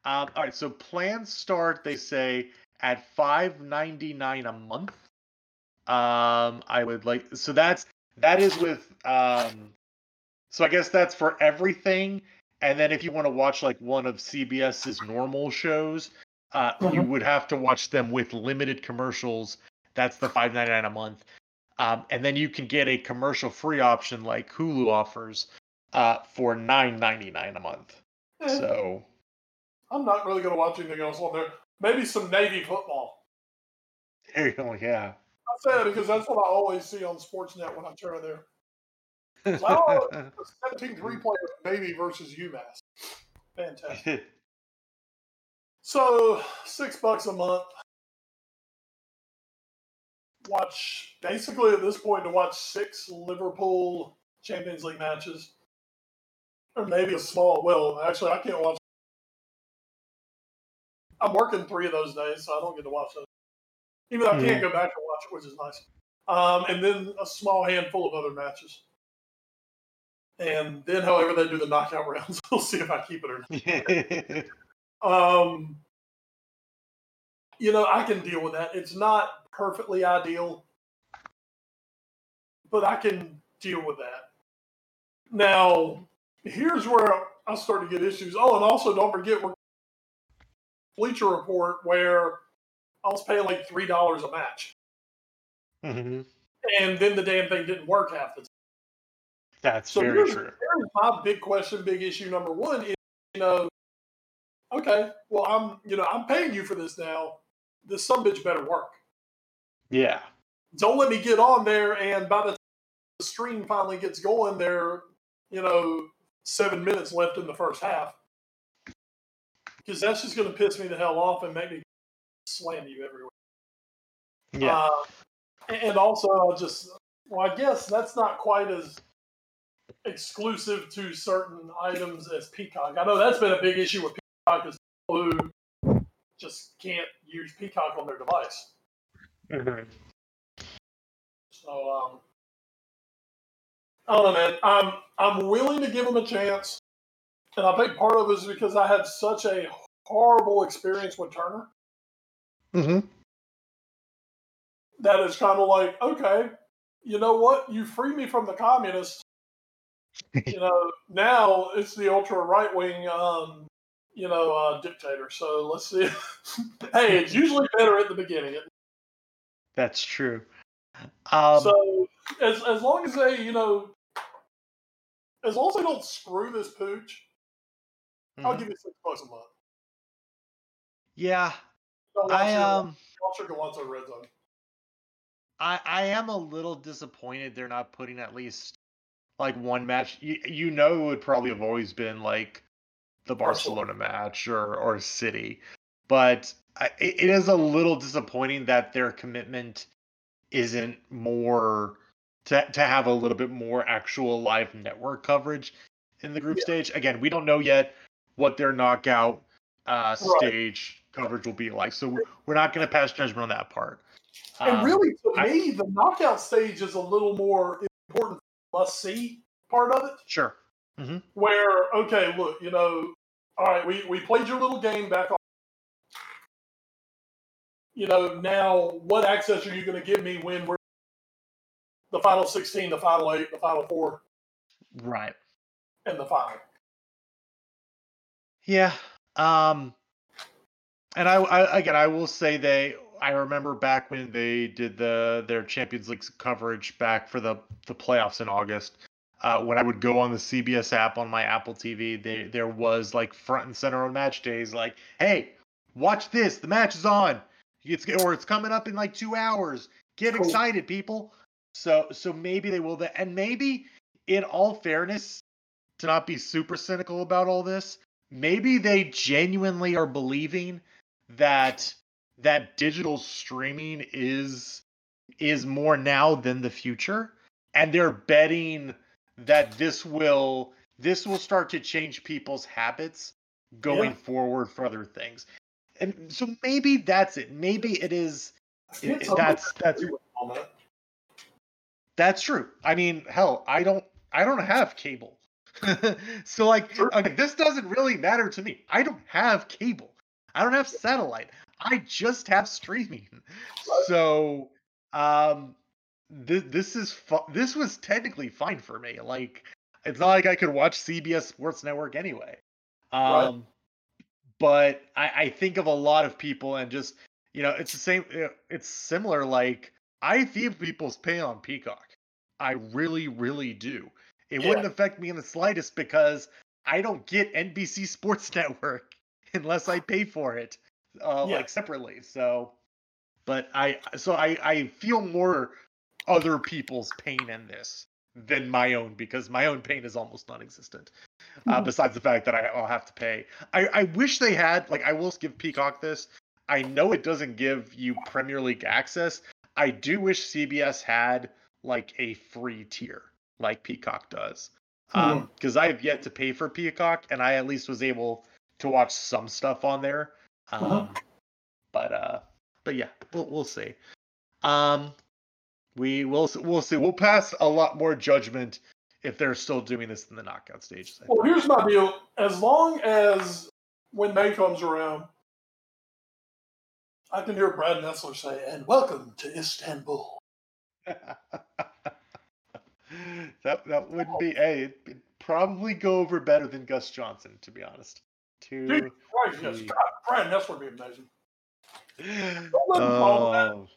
Um, 0.05 0.29
all 0.35 0.43
right, 0.43 0.55
so 0.55 0.69
plans 0.69 1.31
start. 1.33 1.83
They 1.83 1.95
say 1.97 2.51
at 2.79 3.05
five 3.15 3.59
ninety 3.59 4.13
nine 4.13 4.45
a 4.45 4.53
month. 4.53 4.93
Um, 5.87 6.63
I 6.67 6.83
would 6.85 7.03
like 7.05 7.25
so 7.35 7.51
that's 7.51 7.85
that 8.17 8.39
is 8.39 8.57
with 8.57 8.87
um, 9.05 9.73
so 10.49 10.65
I 10.65 10.67
guess 10.67 10.89
that's 10.89 11.15
for 11.15 11.41
everything. 11.41 12.21
And 12.61 12.77
then 12.79 12.91
if 12.91 13.03
you 13.03 13.11
want 13.11 13.25
to 13.25 13.31
watch 13.31 13.63
like 13.63 13.79
one 13.79 14.05
of 14.05 14.15
CBS's 14.17 15.01
normal 15.01 15.49
shows, 15.49 16.11
uh, 16.51 16.73
you 16.81 17.01
Mhm. 17.01 17.07
would 17.07 17.23
have 17.23 17.47
to 17.49 17.55
watch 17.55 17.89
them 17.89 18.11
with 18.11 18.33
limited 18.33 18.81
commercials. 18.83 19.57
That's 19.93 20.17
the 20.17 20.29
five 20.29 20.53
ninety 20.53 20.71
nine 20.71 20.85
a 20.85 20.89
month. 20.89 21.23
Um, 21.77 22.05
and 22.09 22.25
then 22.25 22.35
you 22.35 22.49
can 22.49 22.67
get 22.67 22.87
a 22.89 22.97
commercial 22.97 23.49
free 23.49 23.79
option 23.79 24.23
like 24.23 24.51
Hulu 24.51 24.87
offers 24.91 25.47
uh, 25.93 26.19
for 26.23 26.55
nine 26.55 26.99
ninety 26.99 27.31
nine 27.31 27.55
a 27.55 27.59
month. 27.59 28.01
Eh, 28.41 28.47
So 28.47 29.03
I'm 29.91 30.05
not 30.05 30.25
really 30.25 30.41
going 30.41 30.53
to 30.53 30.59
watch 30.59 30.79
anything 30.79 30.99
else 30.99 31.19
on 31.19 31.33
there. 31.33 31.53
Maybe 31.79 32.05
some 32.05 32.29
Navy 32.29 32.63
football. 32.63 33.25
there 34.35 34.47
you 34.49 34.53
go. 34.53 34.73
Yeah. 34.73 35.13
I 35.47 35.51
say 35.61 35.77
that 35.77 35.85
because 35.85 36.05
that's 36.07 36.27
what 36.29 36.37
I 36.37 36.47
always 36.49 36.85
see 36.85 37.03
on 37.03 37.17
Sportsnet 37.17 37.75
when 37.75 37.85
I 37.85 37.93
turn 37.95 38.21
there. 38.21 38.45
Oh, 39.45 40.07
17 40.69 40.97
3 40.97 41.17
player 41.17 41.35
Baby 41.63 41.93
versus 41.93 42.35
UMass. 42.35 42.81
Fantastic. 43.55 44.23
So, 45.81 46.43
six 46.65 46.97
bucks 46.97 47.25
a 47.25 47.33
month. 47.33 47.63
Watch, 50.47 51.17
basically 51.23 51.71
at 51.71 51.81
this 51.81 51.97
point, 51.97 52.25
to 52.25 52.29
watch 52.29 52.55
six 52.55 53.09
Liverpool 53.09 54.19
Champions 54.43 54.83
League 54.83 54.99
matches. 54.99 55.53
Or 56.75 56.85
maybe 56.85 57.15
a 57.15 57.19
small, 57.19 57.63
well, 57.63 57.99
actually, 58.07 58.29
I 58.31 58.37
can't 58.37 58.61
watch. 58.61 58.77
I'm 61.21 61.33
working 61.33 61.65
three 61.65 61.87
of 61.87 61.91
those 61.91 62.13
days, 62.13 62.45
so 62.45 62.55
I 62.55 62.61
don't 62.61 62.75
get 62.75 62.83
to 62.83 62.91
watch 62.91 63.09
those. 63.15 63.25
Even 64.11 64.25
though 64.25 64.33
I 64.33 64.39
can't 64.39 64.61
go 64.61 64.69
back 64.69 64.91
and 64.95 65.05
watch 65.07 65.25
it, 65.25 65.33
which 65.33 65.45
is 65.45 65.57
nice. 65.59 65.85
Um, 66.27 66.65
and 66.69 66.83
then 66.83 67.13
a 67.19 67.25
small 67.25 67.63
handful 67.63 68.07
of 68.07 68.13
other 68.13 68.35
matches. 68.35 68.83
And 70.39 70.83
then, 70.85 71.03
however, 71.03 71.33
they 71.33 71.49
do 71.49 71.57
the 71.57 71.67
knockout 71.67 72.07
rounds, 72.09 72.39
we'll 72.49 72.61
see 72.61 72.79
if 72.79 72.89
I 72.89 73.01
keep 73.05 73.23
it 73.23 73.31
or 73.31 73.43
not. 73.49 74.45
Um, 75.01 75.77
you 77.57 77.71
know, 77.71 77.87
I 77.89 78.03
can 78.03 78.19
deal 78.19 78.41
with 78.43 78.51
that. 78.51 78.71
It's 78.75 78.93
not 78.93 79.29
perfectly 79.53 80.03
ideal, 80.03 80.65
but 82.69 82.83
I 82.83 82.97
can 82.97 83.39
deal 83.61 83.85
with 83.85 83.97
that. 83.99 84.31
Now, 85.31 86.05
here's 86.43 86.85
where 86.85 87.13
I 87.47 87.55
start 87.55 87.81
to 87.81 87.87
get 87.87 88.05
issues. 88.05 88.35
Oh, 88.37 88.55
and 88.55 88.63
also 88.65 88.93
don't 88.93 89.11
forget 89.11 89.41
we're 89.41 89.53
Bleacher 90.97 91.27
Report 91.29 91.77
where 91.85 92.39
I 93.05 93.09
was 93.09 93.23
paying 93.23 93.45
like 93.45 93.69
three 93.69 93.85
dollars 93.85 94.23
a 94.23 94.31
match, 94.31 94.75
Mhm. 95.85 96.25
and 96.81 96.99
then 96.99 97.15
the 97.15 97.23
damn 97.23 97.47
thing 97.47 97.65
didn't 97.65 97.87
work 97.87 98.11
half 98.11 98.35
the 98.35 98.41
time. 98.41 98.48
That's 99.61 99.91
So 99.91 100.01
very 100.01 100.29
true. 100.29 100.51
my 100.95 101.21
big 101.23 101.41
question, 101.41 101.83
big 101.83 102.01
issue 102.01 102.29
number 102.29 102.51
one 102.51 102.83
is, 102.85 102.95
you 103.33 103.41
know, 103.41 103.69
okay, 104.73 105.09
well, 105.29 105.45
I'm, 105.45 105.79
you 105.85 105.97
know, 105.97 106.05
I'm 106.11 106.25
paying 106.25 106.53
you 106.53 106.63
for 106.63 106.75
this 106.75 106.97
now. 106.97 107.37
This 107.85 108.05
some 108.05 108.23
bitch 108.23 108.43
better 108.43 108.63
work. 108.63 108.91
Yeah. 109.89 110.19
Don't 110.77 110.97
let 110.97 111.09
me 111.09 111.19
get 111.19 111.39
on 111.39 111.65
there, 111.65 111.93
and 111.93 112.29
by 112.29 112.41
the 112.41 112.49
time 112.49 112.57
the 113.17 113.25
stream 113.25 113.65
finally 113.65 113.97
gets 113.97 114.19
going, 114.19 114.57
there, 114.57 115.03
you 115.49 115.61
know, 115.61 116.05
seven 116.45 116.83
minutes 116.83 117.11
left 117.11 117.37
in 117.37 117.47
the 117.47 117.53
first 117.53 117.81
half, 117.81 118.13
because 119.77 119.99
that's 119.99 120.21
just 120.21 120.35
going 120.35 120.47
to 120.49 120.53
piss 120.55 120.79
me 120.79 120.87
the 120.87 120.95
hell 120.95 121.17
off 121.17 121.43
and 121.43 121.53
make 121.53 121.71
me 121.71 121.81
slam 122.45 122.87
you 122.87 123.03
everywhere. 123.03 123.29
Yeah. 124.53 124.77
Uh, 124.77 125.73
and 125.73 125.97
also, 125.97 126.29
I'll 126.29 126.55
just 126.55 126.89
well, 127.29 127.49
I 127.49 127.55
guess 127.55 127.85
that's 127.85 128.15
not 128.15 128.37
quite 128.37 128.69
as 128.69 128.95
exclusive 130.05 130.89
to 130.89 131.13
certain 131.13 131.69
items 131.81 132.31
as 132.31 132.49
Peacock. 132.49 132.95
I 132.99 133.03
know 133.03 133.17
that's 133.17 133.39
been 133.39 133.51
a 133.51 133.61
big 133.61 133.77
issue 133.77 134.03
with 134.03 134.13
Peacock 134.13 134.67
is 134.67 134.77
people 135.07 135.31
who 135.83 136.05
just 136.39 136.75
can't 136.81 137.07
use 137.27 137.53
Peacock 137.59 137.95
on 137.99 138.07
their 138.07 138.17
device. 138.17 138.73
Mhm. 139.51 139.87
So 141.51 141.91
um, 141.91 142.19
I 144.07 144.15
don't 144.15 144.25
know, 144.25 144.33
man. 144.33 144.57
I'm 144.63 144.93
I'm 145.17 145.47
willing 145.47 145.81
to 145.81 145.91
give 145.91 146.05
them 146.05 146.17
a 146.17 146.25
chance, 146.25 146.79
and 147.57 147.65
I 147.65 147.75
think 147.77 147.97
part 147.97 148.15
of 148.15 148.29
it 148.29 148.39
is 148.39 148.45
because 148.45 148.75
I 148.75 148.87
had 148.87 149.05
such 149.05 149.45
a 149.45 149.67
horrible 150.05 150.63
experience 150.63 151.17
with 151.17 151.31
Turner. 151.31 151.67
Mhm. 152.73 153.07
that 155.01 155.21
is 155.21 155.37
kind 155.37 155.57
of 155.59 155.67
like, 155.67 155.99
okay, 156.01 156.49
you 157.03 157.19
know 157.19 157.37
what? 157.37 157.71
You 157.71 157.85
free 157.85 158.13
me 158.13 158.25
from 158.27 158.45
the 158.45 158.53
communists. 158.53 159.21
You 160.45 160.59
know, 160.59 160.91
now 161.09 161.69
it's 161.75 161.95
the 161.95 162.11
ultra 162.11 162.39
right 162.39 162.73
wing, 162.75 163.07
um, 163.07 163.67
you 164.13 164.27
know, 164.27 164.51
uh, 164.51 164.81
dictator. 164.81 165.29
So 165.29 165.69
let's 165.71 165.87
see. 165.87 166.03
hey, 166.93 167.19
it's 167.19 167.33
usually 167.33 167.67
better 167.77 167.97
at 167.99 168.09
the 168.09 168.15
beginning. 168.15 168.55
That's 169.75 170.03
true. 170.03 170.41
Um, 171.31 171.61
so 171.61 172.07
as 172.41 172.63
as 172.63 172.81
long 172.81 173.05
as 173.05 173.13
they, 173.13 173.41
you 173.41 173.51
know, 173.51 173.91
as 175.45 175.55
long 175.55 175.69
as 175.69 175.75
they 175.75 175.83
don't 175.83 176.03
screw 176.03 176.51
this 176.51 176.69
pooch, 176.69 177.23
I'll 178.39 178.55
mhm. 178.55 178.59
give 178.59 178.67
you 178.67 178.75
six 178.75 178.95
bucks 179.03 179.21
a 179.21 179.25
month. 179.25 179.43
yeah, 181.15 181.53
I 182.29 182.55
um, 182.55 182.95
watch 183.21 183.39
Red 183.87 184.07
Zone. 184.07 184.25
I 185.59 185.79
I 185.85 186.05
am 186.05 186.29
a 186.29 186.37
little 186.37 186.75
disappointed 186.75 187.55
they're 187.55 187.67
not 187.67 187.91
putting 187.91 188.19
at 188.19 188.35
least 188.35 188.78
like 189.39 189.55
one 189.57 189.85
match. 189.85 190.17
You 190.21 190.37
you 190.45 190.69
know 190.71 191.01
it 191.03 191.05
would 191.05 191.21
probably 191.21 191.49
have 191.49 191.61
always 191.61 191.93
been 191.93 192.21
like 192.21 192.63
the 193.25 193.35
Barcelona. 193.35 193.93
Match 193.93 194.47
or 194.47 194.75
or 194.75 194.99
City, 194.99 195.61
but 196.07 196.53
I, 196.77 196.91
it 196.99 197.23
it 197.23 197.29
is 197.29 197.47
a 197.47 197.55
little 197.55 197.95
disappointing 197.95 198.65
that 198.65 198.93
their 198.93 199.11
commitment 199.11 199.87
isn't 200.51 200.97
more 201.09 201.97
to 202.45 202.65
to 202.71 202.81
have 202.81 203.07
a 203.07 203.13
little 203.13 203.37
bit 203.37 203.49
more 203.49 203.87
actual 203.87 204.41
live 204.41 204.73
network 204.75 205.23
coverage 205.23 205.73
in 206.21 206.33
the 206.33 206.41
group 206.41 206.57
Yeah. 206.57 206.63
stage. 206.63 206.91
Again, 206.93 207.19
we 207.21 207.29
don't 207.29 207.45
know 207.45 207.59
yet 207.59 207.95
what 208.35 208.57
their 208.57 208.73
knockout 208.73 209.43
uh, 209.85 210.15
Right. 210.19 210.37
stage 210.37 211.03
coverage 211.11 211.45
will 211.45 211.53
be 211.53 211.69
like, 211.69 211.93
so 211.93 212.17
we're 212.45 212.53
not 212.53 212.73
going 212.73 212.85
to 212.85 212.91
pass 212.91 213.11
judgment 213.11 213.39
on 213.43 213.49
that 213.49 213.69
part. 213.69 214.01
And 214.59 214.77
Um, 214.77 214.83
really, 214.85 215.13
to 215.23 215.33
I- 215.37 215.47
me, 215.51 215.71
the 215.71 215.87
knockout 215.91 216.39
stage 216.39 216.81
is 216.81 216.93
a 216.93 216.99
little 216.99 217.35
more 217.35 217.81
important 218.09 218.38
must 218.73 219.01
see 219.01 219.41
part 219.69 219.91
of 219.93 220.05
it. 220.05 220.13
sure. 220.25 220.55
Mm-hmm. 220.99 221.17
Where, 221.33 221.93
okay, 221.95 222.35
look, 222.37 222.57
you 222.61 222.71
know, 222.71 223.13
all 223.57 223.65
right, 223.65 223.85
we, 223.85 224.03
we 224.09 224.19
played 224.19 224.47
your 224.47 224.59
little 224.59 224.81
game 224.81 225.09
back 225.09 225.31
on. 225.31 225.37
You 227.93 228.07
know, 228.07 228.39
now 228.39 228.91
what 229.03 229.25
access 229.25 229.65
are 229.67 229.75
you 229.75 229.83
going 229.85 229.99
to 229.99 230.05
give 230.05 230.23
me 230.23 230.37
when 230.37 230.65
we're 230.65 230.75
the 232.11 232.19
final 232.19 232.45
16, 232.45 232.89
the 232.89 232.97
final 232.97 233.33
eight, 233.33 233.51
the 233.51 233.57
final 233.57 233.83
four, 233.83 234.21
Right. 235.03 235.33
and 236.05 236.17
the 236.19 236.25
final? 236.25 236.57
Yeah. 238.65 238.91
Um 239.35 239.93
and 241.15 241.27
I, 241.27 241.35
I 241.35 241.77
again 241.79 241.95
I 241.95 242.07
will 242.07 242.27
say 242.27 242.57
they 242.57 242.95
I 243.21 243.31
remember 243.31 243.75
back 243.75 244.09
when 244.11 244.31
they 244.31 244.67
did 244.67 244.97
the 244.97 245.43
their 245.47 245.63
Champions 245.63 246.09
League 246.09 246.23
coverage 246.37 246.97
back 246.97 247.27
for 247.27 247.39
the 247.39 247.57
the 247.87 247.95
playoffs 247.95 248.41
in 248.41 248.49
August. 248.49 248.97
Uh, 249.41 249.63
when 249.63 249.77
I 249.77 249.83
would 249.83 250.01
go 250.01 250.19
on 250.19 250.31
the 250.31 250.37
CBS 250.37 250.91
app 250.91 251.17
on 251.17 251.29
my 251.29 251.43
Apple 251.43 251.73
TV, 251.73 252.21
they, 252.21 252.43
there 252.43 252.67
was 252.67 253.13
like 253.13 253.33
front 253.33 253.67
and 253.67 253.75
center 253.75 254.03
on 254.03 254.11
match 254.11 254.41
days, 254.41 254.73
like, 254.73 254.97
"Hey, 255.17 255.53
watch 255.95 256.29
this! 256.29 256.57
The 256.57 256.67
match 256.67 256.95
is 256.95 257.05
on. 257.05 257.41
It's 257.85 258.05
or 258.21 258.33
it's 258.33 258.43
coming 258.43 258.71
up 258.73 258.89
in 258.89 258.95
like 258.95 259.13
two 259.13 259.35
hours. 259.35 259.87
Get 260.17 260.35
Cool. 260.35 260.45
excited, 260.45 260.87
people!" 260.87 261.33
So 261.73 262.07
so 262.11 262.33
maybe 262.33 262.69
they 262.69 262.81
will. 262.81 262.97
That 262.97 263.13
and 263.19 263.33
maybe, 263.33 263.85
in 264.27 264.43
all 264.43 264.73
fairness, 264.73 265.41
to 265.99 266.07
not 266.07 266.27
be 266.27 266.37
super 266.37 266.75
cynical 266.75 267.21
about 267.21 267.47
all 267.47 267.63
this, 267.63 267.99
maybe 268.31 268.77
they 268.77 269.05
genuinely 269.05 269.95
are 269.95 270.07
believing 270.07 270.81
that 271.29 271.93
that 272.41 272.77
digital 272.77 273.17
streaming 273.17 274.05
is 274.13 274.81
is 275.39 275.65
more 275.65 275.95
now 275.97 276.35
than 276.35 276.61
the 276.61 276.69
future 276.69 277.33
and 277.73 277.93
they're 277.93 278.11
betting 278.11 278.93
that 279.37 279.71
this 279.77 280.05
will 280.05 280.73
this 280.97 281.25
will 281.25 281.37
start 281.37 281.69
to 281.69 281.79
change 281.79 282.23
people's 282.23 282.65
habits 282.65 283.33
going 283.81 284.11
Yeah. 284.11 284.15
forward 284.17 284.67
for 284.69 284.85
other 284.85 285.05
things 285.05 285.45
and 285.99 286.31
so 286.31 286.47
maybe 286.63 286.97
that's 286.97 287.37
it 287.37 287.51
maybe 287.51 288.01
it 288.01 288.11
is 288.11 288.53
it- 289.01 289.07
can't 289.07 289.21
it- 289.21 289.25
tell 289.25 289.37
you 289.37 289.43
that's 289.43 289.71
that's 289.73 290.01
do 290.01 290.11
with 290.13 290.21
all 290.35 290.53
that. 290.53 290.73
that's 292.15 292.41
true 292.41 292.69
i 292.83 292.95
mean 292.95 293.23
hell 293.29 293.63
i 293.67 293.83
don't 293.83 294.03
i 294.31 294.43
don't 294.43 294.63
have 294.63 294.95
cable 294.95 295.37
so 296.43 296.67
like 296.67 296.99
okay, 296.99 297.33
this 297.35 297.53
doesn't 297.55 297.87
really 297.87 298.17
matter 298.17 298.49
to 298.49 298.61
me. 298.61 298.83
I 298.89 299.01
don't 299.03 299.21
have 299.27 299.67
cable. 299.69 300.11
I 300.53 300.63
don't 300.63 300.73
have 300.73 300.87
satellite. 300.89 301.51
I 301.79 301.99
just 301.99 302.47
have 302.47 302.67
streaming. 302.67 303.27
So 304.05 304.69
um 305.13 305.75
this 306.29 306.63
this 306.67 306.95
is 306.95 307.11
fu- 307.11 307.45
this 307.53 307.75
was 307.75 307.97
technically 307.97 308.49
fine 308.49 308.79
for 308.79 308.99
me. 308.99 309.19
Like 309.19 309.63
it's 310.05 310.19
not 310.19 310.27
like 310.27 310.45
I 310.45 310.55
could 310.55 310.69
watch 310.69 310.97
CBS 310.99 311.47
Sports 311.47 311.83
Network 311.83 312.15
anyway. 312.15 312.57
Um 313.11 313.31
Right. 313.31 313.63
but 314.59 315.01
I, 315.15 315.31
I 315.35 315.49
think 315.49 315.77
of 315.77 315.85
a 315.87 315.93
lot 315.93 316.25
of 316.25 316.37
people 316.37 316.75
and 316.77 316.91
just 316.91 317.15
you 317.53 317.63
know 317.63 317.71
it's 317.71 317.91
the 317.91 317.97
same 317.97 318.25
uh, 318.35 318.49
it's 318.69 318.87
similar 318.87 319.43
like 319.45 319.91
i 320.21 320.45
feel 320.45 320.71
people's 320.73 321.17
pay 321.17 321.39
on 321.39 321.59
peacock 321.61 322.05
i 322.59 322.71
really 322.93 323.27
really 323.27 323.73
do 323.73 324.09
it 324.51 324.61
Yeah. 324.61 324.67
wouldn't 324.69 324.85
affect 324.85 325.19
me 325.19 325.29
in 325.29 325.35
the 325.35 325.41
slightest 325.41 325.95
because 325.95 326.47
i 326.85 327.01
don't 327.01 327.25
get 327.25 327.53
nbc 327.53 328.07
sports 328.07 328.53
network 328.55 329.13
unless 329.53 329.89
i 329.89 329.99
pay 329.99 330.25
for 330.25 330.57
it 330.57 330.77
uh, 331.23 331.45
Yeah. 331.47 331.57
like 331.57 331.69
separately 331.69 332.21
so 332.21 332.71
but 333.45 333.69
i 333.73 333.99
so 334.15 334.33
i 334.33 334.57
i 334.63 334.87
feel 334.87 335.21
more 335.21 335.71
other 336.27 336.59
people's 336.59 337.11
pain 337.17 337.49
in 337.49 337.67
this 337.67 338.05
than 338.35 338.69
my 338.69 338.93
own 338.93 339.15
because 339.15 339.49
my 339.49 339.65
own 339.65 339.81
pain 339.81 340.05
is 340.05 340.15
almost 340.15 340.47
non-existent 340.47 341.11
uh, 341.67 341.81
Mhm. 341.81 341.85
besides 341.85 342.13
the 342.13 342.21
fact 342.21 342.45
that 342.45 342.53
I, 342.55 342.67
i'll 342.67 342.85
have 342.87 343.05
to 343.05 343.13
pay 343.13 343.45
I, 343.73 343.87
I 343.87 344.03
wish 344.03 344.39
they 344.39 344.53
had 344.53 344.89
like 344.89 345.03
I 345.03 345.13
will 345.13 345.31
give 345.39 345.57
Peacock 345.57 345.99
this. 346.01 346.27
I 346.67 346.83
know 346.83 347.11
it 347.13 347.23
doesn't 347.23 347.55
give 347.57 347.93
you 347.95 348.15
Premier 348.27 348.61
League 348.61 348.83
access. 348.83 349.41
I 349.75 349.89
do 349.89 350.19
wish 350.19 350.47
CBS 350.51 351.01
had 351.01 351.49
like 351.83 352.13
a 352.19 352.35
free 352.35 352.83
tier 352.83 353.23
like 353.59 353.81
Peacock 353.81 354.29
does. 354.29 354.69
Um 355.15 355.49
because 355.55 355.75
I 355.75 355.87
have 355.87 356.03
yet 356.03 356.21
to 356.23 356.29
pay 356.29 356.51
for 356.51 356.69
Peacock 356.69 357.25
and 357.31 357.41
I 357.41 357.55
at 357.55 357.65
least 357.65 357.89
was 357.89 358.03
able 358.03 358.45
to 358.79 358.89
watch 358.89 359.11
some 359.11 359.47
stuff 359.47 359.83
on 359.83 360.01
there. 360.01 360.33
Um 360.71 360.83
Uh-huh. 360.83 361.07
but 361.91 362.11
uh 362.13 362.39
but 362.83 362.95
yeah, 362.95 363.07
we'll 363.33 363.49
we'll 363.49 363.63
see. 363.63 363.93
Um 364.63 365.13
we 365.95 366.23
will 366.25 366.49
we'll 366.57 366.81
see. 366.81 366.97
We'll 366.97 367.11
pass 367.13 367.53
a 367.59 367.67
lot 367.67 367.97
more 367.97 368.15
judgment 368.15 368.79
if 369.23 369.37
they're 369.37 369.55
still 369.55 369.81
doing 369.81 370.07
this 370.07 370.29
in 370.29 370.35
the 370.35 370.43
knockout 370.43 370.83
stages. 370.83 371.19
I 371.21 371.25
Well, 371.27 371.43
think. 371.43 371.55
here's 371.55 371.67
my 371.67 371.85
deal. 371.87 372.13
As 372.37 372.61
long 372.61 373.01
as 373.01 373.69
when 374.11 374.33
May 374.33 374.53
comes 374.53 374.81
around, 374.81 375.25
I 377.31 377.41
can 377.41 377.55
hear 377.55 377.71
Brad 377.71 377.97
Nessler 378.03 378.35
say, 378.35 378.63
"And 378.67 378.87
welcome 378.87 379.33
to 379.37 379.57
Istanbul." 379.57 380.37
that 383.63 383.85
that 383.85 384.09
wouldn't 384.09 384.39
be 384.39 384.51
hey, 384.51 384.83
it'd, 384.83 384.93
it'd 385.05 385.21
probably 385.39 385.93
go 385.93 386.19
over 386.19 386.39
better 386.39 386.67
than 386.67 386.85
Gus 386.85 387.09
Johnson, 387.11 387.57
to 387.61 387.71
be 387.71 387.83
honest. 387.83 388.21
Two. 388.61 388.87
Dude, 388.87 389.03
Right? 389.45 389.55
Yes. 389.63 389.81
God, 389.81 389.97
Brad 390.27 390.51
Nessler 390.51 390.79
would 390.79 390.97
be 390.97 391.03
amazing. 391.03 391.25
Don't 392.71 392.89
let 392.89 393.01
him 393.03 393.09
follow 393.09 393.53
that 393.53 393.71
Oh. 393.71 393.87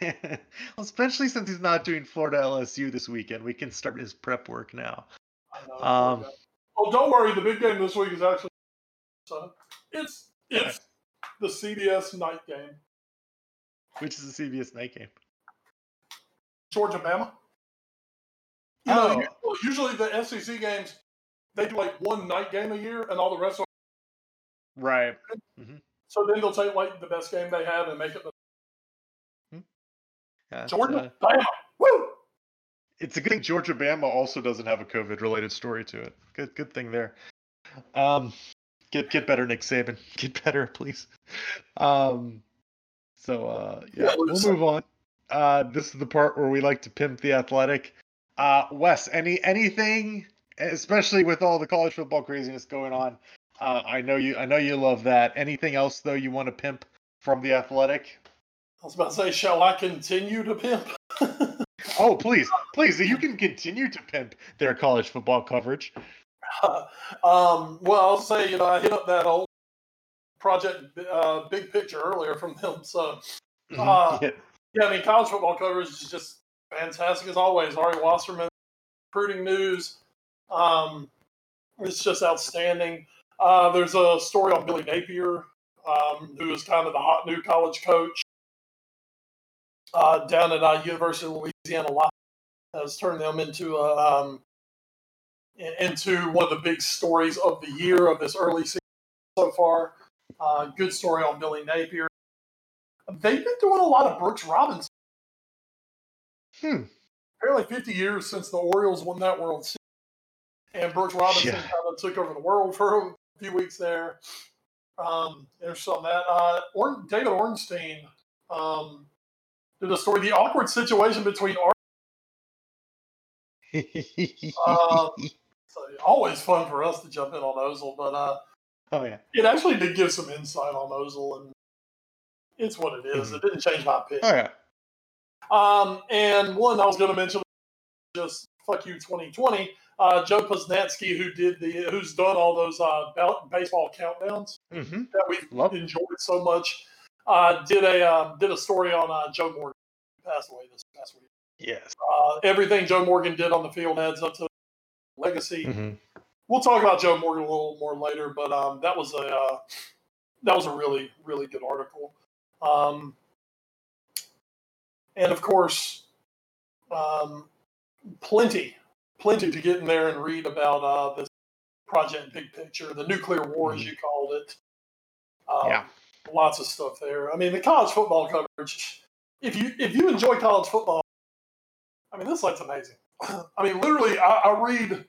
well, 0.02 0.38
especially 0.78 1.28
since 1.28 1.48
he's 1.48 1.60
not 1.60 1.84
doing 1.84 2.04
Florida 2.04 2.38
LSU 2.38 2.90
this 2.90 3.08
weekend, 3.08 3.44
we 3.44 3.52
can 3.52 3.70
start 3.70 3.98
his 4.00 4.14
prep 4.14 4.48
work 4.48 4.72
now. 4.72 5.04
Know. 5.68 5.74
Um, 5.86 6.24
oh, 6.78 6.90
don't 6.90 7.10
worry. 7.10 7.34
The 7.34 7.40
big 7.42 7.60
game 7.60 7.78
this 7.78 7.94
week 7.96 8.12
is 8.12 8.22
actually 8.22 8.50
so 9.24 9.52
it's 9.92 10.30
it's 10.48 10.80
the 11.40 11.48
CBS 11.48 12.16
night 12.18 12.40
game. 12.46 12.70
Which 13.98 14.18
is 14.18 14.38
a 14.38 14.42
CBS 14.42 14.74
night 14.74 14.94
game. 14.94 15.08
Georgia 16.72 16.98
Bama. 16.98 17.30
You 18.86 18.92
Oh. 18.94 19.22
usually, 19.64 19.92
usually 19.92 19.94
the 19.96 20.22
SEC 20.24 20.60
games 20.60 20.94
they 21.54 21.66
do 21.66 21.76
like 21.76 21.94
one 22.00 22.28
night 22.28 22.52
game 22.52 22.72
a 22.72 22.76
year, 22.76 23.02
and 23.02 23.18
all 23.18 23.30
the 23.34 23.42
rest 23.42 23.60
of 23.60 23.66
Right. 24.76 25.16
So 26.08 26.26
then 26.26 26.40
they'll 26.40 26.52
take 26.52 26.74
like 26.74 27.00
the 27.00 27.06
best 27.06 27.30
game 27.30 27.50
they 27.50 27.64
have 27.64 27.88
and 27.88 27.98
make 27.98 28.14
it 28.14 28.24
the 28.24 29.62
Yeah, 30.50 30.62
it's, 30.64 30.72
Georgia 30.72 31.12
uh, 31.22 31.26
Bama. 31.26 31.44
Woo! 31.78 32.08
it's 32.98 33.16
a 33.16 33.20
good 33.20 33.30
thing 33.30 33.42
Georgia 33.42 33.74
Bama 33.74 34.04
also 34.04 34.40
doesn't 34.40 34.66
have 34.66 34.80
a 34.80 34.84
COVID 34.84 35.20
related 35.20 35.50
story 35.52 35.84
to 35.86 36.00
it. 36.00 36.16
Good 36.34 36.54
good 36.54 36.72
thing 36.72 36.90
there. 36.90 37.14
Um 37.94 38.32
get 38.90 39.10
get 39.10 39.26
better, 39.26 39.46
Nick 39.46 39.60
Saban. 39.60 39.96
Get 40.16 40.42
better, 40.44 40.66
please. 40.66 41.06
Um 41.76 42.42
so 43.16 43.46
uh 43.46 43.80
yeah, 43.94 44.04
Yeah, 44.04 44.14
we'll 44.18 44.52
move 44.52 44.62
on. 44.62 44.82
Uh 45.30 45.62
this 45.64 45.86
is 45.86 45.92
the 45.92 46.06
part 46.06 46.36
where 46.36 46.48
we 46.48 46.60
like 46.60 46.82
to 46.82 46.90
pimp 46.90 47.20
the 47.20 47.32
athletic. 47.32 47.94
Uh 48.36 48.66
Wes, 48.72 49.08
any 49.12 49.42
anything 49.44 50.26
especially 50.60 51.24
with 51.24 51.42
all 51.42 51.58
the 51.58 51.66
college 51.66 51.94
football 51.94 52.22
craziness 52.22 52.64
going 52.64 52.92
on. 52.92 53.16
Uh 53.60 53.82
I 53.86 54.00
know 54.00 54.16
you 54.16 54.36
I 54.36 54.44
know 54.46 54.56
you 54.56 54.76
love 54.76 55.02
that. 55.04 55.32
Anything 55.36 55.74
else 55.74 56.00
though 56.00 56.14
you 56.14 56.30
want 56.30 56.46
to 56.46 56.52
pimp 56.52 56.84
from 57.18 57.42
the 57.42 57.52
athletic? 57.52 58.18
I 58.82 58.86
was 58.86 58.94
about 58.94 59.10
to 59.10 59.16
say, 59.16 59.30
shall 59.30 59.62
I 59.62 59.74
continue 59.74 60.42
to 60.42 60.54
pimp? 60.54 60.86
Oh, 61.98 62.14
please, 62.16 62.48
please, 62.74 63.00
you 63.00 63.16
can 63.16 63.36
continue 63.36 63.88
to 63.90 64.02
pimp 64.02 64.34
their 64.58 64.74
college 64.74 65.08
football 65.08 65.42
coverage. 65.42 65.92
um, 66.62 67.78
well, 67.82 68.00
I'll 68.00 68.20
say, 68.20 68.50
you 68.50 68.58
know, 68.58 68.66
I 68.66 68.80
hit 68.80 68.92
up 68.92 69.06
that 69.06 69.26
old 69.26 69.46
project, 70.38 70.98
uh, 70.98 71.48
big 71.48 71.72
picture 71.72 72.00
earlier 72.00 72.34
from 72.34 72.54
them. 72.54 72.80
So, 72.84 73.20
Uh, 73.78 74.18
Yeah. 74.20 74.30
yeah, 74.74 74.84
I 74.86 74.90
mean, 74.90 75.02
college 75.02 75.28
football 75.28 75.56
coverage 75.56 75.88
is 75.88 76.10
just 76.10 76.38
fantastic 76.70 77.28
as 77.28 77.36
always. 77.36 77.76
Ari 77.76 78.00
Wasserman, 78.02 78.48
recruiting 79.12 79.44
news. 79.44 79.98
Um, 80.50 81.08
it's 81.80 82.02
just 82.02 82.22
outstanding. 82.22 83.06
Uh, 83.38 83.70
there's 83.70 83.94
a 83.94 84.18
story 84.20 84.52
on 84.52 84.66
Billy 84.66 84.82
Napier, 84.82 85.44
um, 85.88 86.36
who 86.38 86.52
is 86.52 86.62
kind 86.62 86.86
of 86.86 86.92
the 86.92 86.98
hot 86.98 87.26
new 87.26 87.40
college 87.42 87.82
coach 87.82 88.22
uh, 89.94 90.26
down 90.26 90.52
at 90.52 90.62
uh, 90.62 90.82
University 90.84 91.26
of 91.26 91.50
Louisiana. 91.66 91.88
Has 92.74 92.96
turned 92.96 93.20
them 93.20 93.40
into 93.40 93.76
a, 93.76 93.96
um, 93.96 94.40
into 95.80 96.16
one 96.30 96.44
of 96.44 96.50
the 96.50 96.60
big 96.62 96.80
stories 96.80 97.36
of 97.36 97.60
the 97.60 97.70
year 97.72 98.06
of 98.06 98.20
this 98.20 98.36
early 98.36 98.62
season 98.62 98.78
so 99.36 99.50
far. 99.50 99.94
Uh, 100.38 100.66
good 100.76 100.92
story 100.92 101.24
on 101.24 101.40
Billy 101.40 101.64
Napier. 101.64 102.06
They've 103.08 103.44
been 103.44 103.54
doing 103.60 103.80
a 103.80 103.86
lot 103.86 104.06
of 104.06 104.20
Brooks 104.20 104.44
Robinson. 104.44 104.88
Hmm. 106.60 106.82
Apparently, 107.42 107.64
50 107.74 107.92
years 107.92 108.26
since 108.26 108.50
the 108.50 108.58
Orioles 108.58 109.02
won 109.02 109.18
that 109.20 109.40
World 109.40 109.64
Series, 109.64 109.79
and 110.74 110.92
Brooks 110.92 111.14
Robinson 111.14 111.54
Yeah. 111.54 111.60
kind 111.60 111.72
of 111.88 111.96
took 111.98 112.18
over 112.18 112.34
the 112.34 112.40
world 112.40 112.74
for 112.76 113.08
a 113.08 113.14
few 113.38 113.52
weeks 113.52 113.76
there. 113.76 114.20
Um, 114.98 115.46
there's 115.60 115.80
some 115.80 116.02
that. 116.02 116.24
Uh, 116.28 116.60
Orn, 116.74 117.06
David 117.08 117.28
Ornstein 117.28 118.06
um, 118.50 119.06
did 119.80 119.90
a 119.90 119.96
story, 119.96 120.20
the 120.20 120.32
awkward 120.32 120.68
situation 120.68 121.24
between 121.24 121.56
Ar- 121.56 121.72
so 123.72 125.14
always 126.04 126.40
fun 126.40 126.68
for 126.68 126.82
us 126.84 127.00
to 127.02 127.08
jump 127.08 127.34
in 127.34 127.40
on 127.40 127.56
Ozil, 127.56 127.96
but 127.96 128.14
uh, 128.14 128.38
oh 128.92 129.04
yeah. 129.04 129.18
it 129.32 129.44
actually 129.44 129.76
did 129.76 129.96
give 129.96 130.12
some 130.12 130.28
insight 130.30 130.74
on 130.74 130.90
Ozil, 130.90 131.40
and 131.40 131.52
it's 132.58 132.78
what 132.78 132.98
it 132.98 133.06
is. 133.16 133.30
Mhm. 133.30 133.36
It 133.36 133.42
didn't 133.42 133.60
change 133.60 133.84
my 133.84 134.02
pick. 134.08 134.20
Oh 134.22 134.34
yeah. 134.34 134.48
Um, 135.50 136.02
and 136.10 136.56
one 136.56 136.80
I 136.80 136.86
was 136.86 136.96
going 136.96 137.10
to 137.10 137.16
mention, 137.16 137.42
just 138.14 138.46
fuck 138.66 138.86
you 138.86 138.94
2020. 138.94 139.70
Uh, 140.00 140.24
Joe 140.24 140.40
Posnanski, 140.40 141.14
who 141.16 141.30
did 141.32 141.60
the, 141.60 141.70
who's 141.90 142.14
done 142.14 142.34
all 142.34 142.56
those 142.56 142.80
uh, 142.80 143.12
ba- 143.14 143.34
baseball 143.52 143.90
countdowns 143.94 144.56
Mm-hmm. 144.72 145.02
that 145.12 145.24
we've 145.28 145.46
Love. 145.52 145.74
enjoyed 145.74 146.00
so 146.18 146.42
much, 146.42 146.86
uh, 147.26 147.62
did 147.66 147.84
a 147.84 148.02
um, 148.10 148.38
did 148.38 148.50
a 148.50 148.56
story 148.56 148.92
on 148.94 149.10
uh, 149.10 149.30
Joe 149.30 149.52
Morgan, 149.52 149.74
who 150.24 150.30
passed 150.30 150.50
away 150.50 150.62
this 150.72 150.82
past 150.96 151.14
week. 151.16 151.28
Yes. 151.58 151.92
Uh, 152.00 152.38
everything 152.44 152.86
Joe 152.86 153.04
Morgan 153.04 153.36
did 153.36 153.52
on 153.52 153.62
the 153.62 153.68
field 153.70 153.98
adds 153.98 154.22
up 154.22 154.32
to 154.36 154.46
legacy. 155.18 155.66
Mm-hmm. 155.66 155.90
We'll 156.48 156.60
talk 156.60 156.82
about 156.82 156.98
Joe 156.98 157.18
Morgan 157.18 157.44
a 157.44 157.46
little 157.46 157.76
more 157.78 157.94
later, 157.94 158.32
but 158.34 158.50
um, 158.52 158.80
that 158.80 158.96
was 158.96 159.12
a 159.12 159.18
uh, 159.18 159.58
that 160.44 160.56
was 160.56 160.64
a 160.64 160.72
really 160.72 161.10
really 161.24 161.46
good 161.46 161.62
article. 161.62 162.14
Um, 162.62 163.14
and 165.14 165.30
of 165.30 165.42
course, 165.42 166.04
um, 166.90 167.50
plenty 168.20 168.74
plenty 169.20 169.50
to 169.50 169.60
get 169.60 169.78
in 169.78 169.86
there 169.86 170.08
and 170.08 170.22
read 170.22 170.46
about 170.46 170.82
uh, 170.82 171.14
this 171.16 171.28
project 171.86 172.32
big 172.32 172.52
picture, 172.52 172.92
the 172.94 173.06
nuclear 173.06 173.42
war 173.48 173.74
as 173.74 173.84
you 173.84 173.96
called 173.96 174.32
it. 174.34 174.56
Um, 175.48 175.68
Yeah. 175.68 175.84
lots 176.32 176.58
of 176.60 176.66
stuff 176.66 177.00
there. 177.00 177.32
I 177.32 177.36
mean, 177.36 177.52
the 177.52 177.60
college 177.60 177.92
football 177.92 178.28
coverage. 178.28 179.02
If 179.42 179.56
you 179.56 179.72
if 179.78 179.94
you 179.94 180.08
enjoy 180.08 180.38
college 180.38 180.68
football, 180.68 181.02
I 182.12 182.18
mean, 182.18 182.28
this 182.28 182.40
site's 182.40 182.60
amazing. 182.60 182.96
I 183.22 183.62
mean, 183.62 183.80
literally, 183.80 184.18
I, 184.18 184.40
I 184.44 184.60
read. 184.60 185.04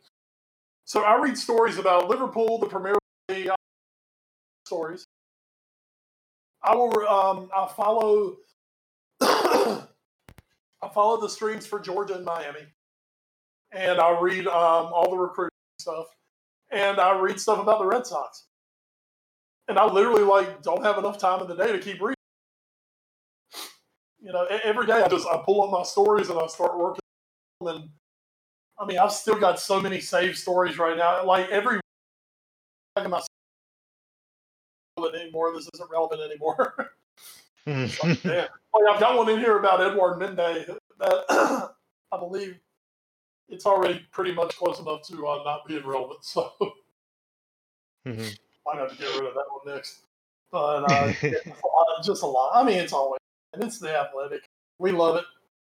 So 0.86 1.03
I 1.03 1.22
read 1.22 1.38
stories 1.38 1.78
about 1.78 2.09
Liverpool, 2.09 2.57
the 2.59 2.68
Premier 2.68 2.95
League 3.30 3.47
uh, 3.49 3.55
stories. 4.66 5.05
I 6.64 6.76
will. 6.76 7.07
Um, 7.07 7.49
I 7.55 7.68
follow. 7.68 8.38
I 9.22 10.89
follow 10.93 11.22
the 11.22 11.30
streams 11.30 11.66
for 11.68 11.80
Georgia 11.80 12.16
and 12.16 12.26
Miami, 12.26 12.62
and 13.72 13.99
I 13.99 14.19
read 14.19 14.47
um, 14.47 14.91
all 14.93 15.09
the 15.09 15.17
recruiting 15.17 15.51
stuff, 15.80 16.07
and 16.72 16.99
I 16.99 17.17
read 17.19 17.39
stuff 17.39 17.59
about 17.59 17.80
the 17.80 17.86
Red 17.86 18.05
Sox. 18.05 18.45
And 19.67 19.78
I 19.80 19.86
literally 19.86 20.24
like 20.24 20.61
don't 20.61 20.84
have 20.84 20.97
enough 20.97 21.17
time 21.17 21.41
in 21.41 21.47
the 21.47 21.55
day 21.55 21.72
to 21.72 21.80
keep 21.80 22.01
reading. 22.01 22.15
You 24.22 24.34
know, 24.34 24.45
every 24.63 24.86
day 24.86 25.01
I 25.01 25.07
just 25.07 25.28
I 25.28 25.41
pull 25.45 25.63
up 25.63 25.72
my 25.72 25.84
stories 25.84 26.30
and 26.30 26.38
I 26.38 26.47
start 26.47 26.78
working. 26.78 26.99
And 27.61 27.89
I 28.80 28.86
mean, 28.86 28.97
I've 28.97 29.11
still 29.11 29.39
got 29.39 29.59
so 29.59 29.80
many 29.80 29.99
saved 29.99 30.38
stories 30.38 30.78
right 30.78 30.97
now. 30.97 31.26
Like 31.26 31.49
every 31.49 31.80
my 32.97 33.22
anymore. 35.15 35.53
This 35.53 35.69
isn't 35.74 35.89
relevant 35.89 36.22
anymore. 36.22 36.91
like, 37.65 38.26
I've 38.26 38.99
got 38.99 39.17
one 39.17 39.30
in 39.30 39.39
here 39.39 39.59
about 39.59 39.82
Edouard 39.82 40.19
Mendy 40.19 40.65
that 40.99 41.26
I 42.11 42.17
believe 42.17 42.59
it's 43.52 43.66
already 43.66 44.06
pretty 44.12 44.34
much 44.34 44.56
close 44.56 44.80
enough 44.80 45.04
to 45.08 45.28
uh, 45.28 45.43
not 45.43 45.68
being 45.68 45.86
relevant. 45.86 46.20
So 48.04 48.14
mm-hmm. 48.14 48.30
might 48.66 48.80
have 48.80 48.89
to 48.89 48.97
get 48.97 49.14
rid 49.20 49.28
of 49.28 49.36
that 49.36 49.45
one 49.52 49.76
next. 49.76 49.99
But 50.52 50.91
uh, 50.91 51.14
just 52.04 52.24
a 52.24 52.26
lot. 52.26 52.52
I 52.56 52.64
mean, 52.64 52.80
it's 52.80 52.93
always 52.93 53.20
and 53.54 53.64
it's 53.64 53.78
the 53.78 53.95
athletic. 53.95 54.47
We 54.80 54.91
love 54.91 55.18
it. 55.18 55.26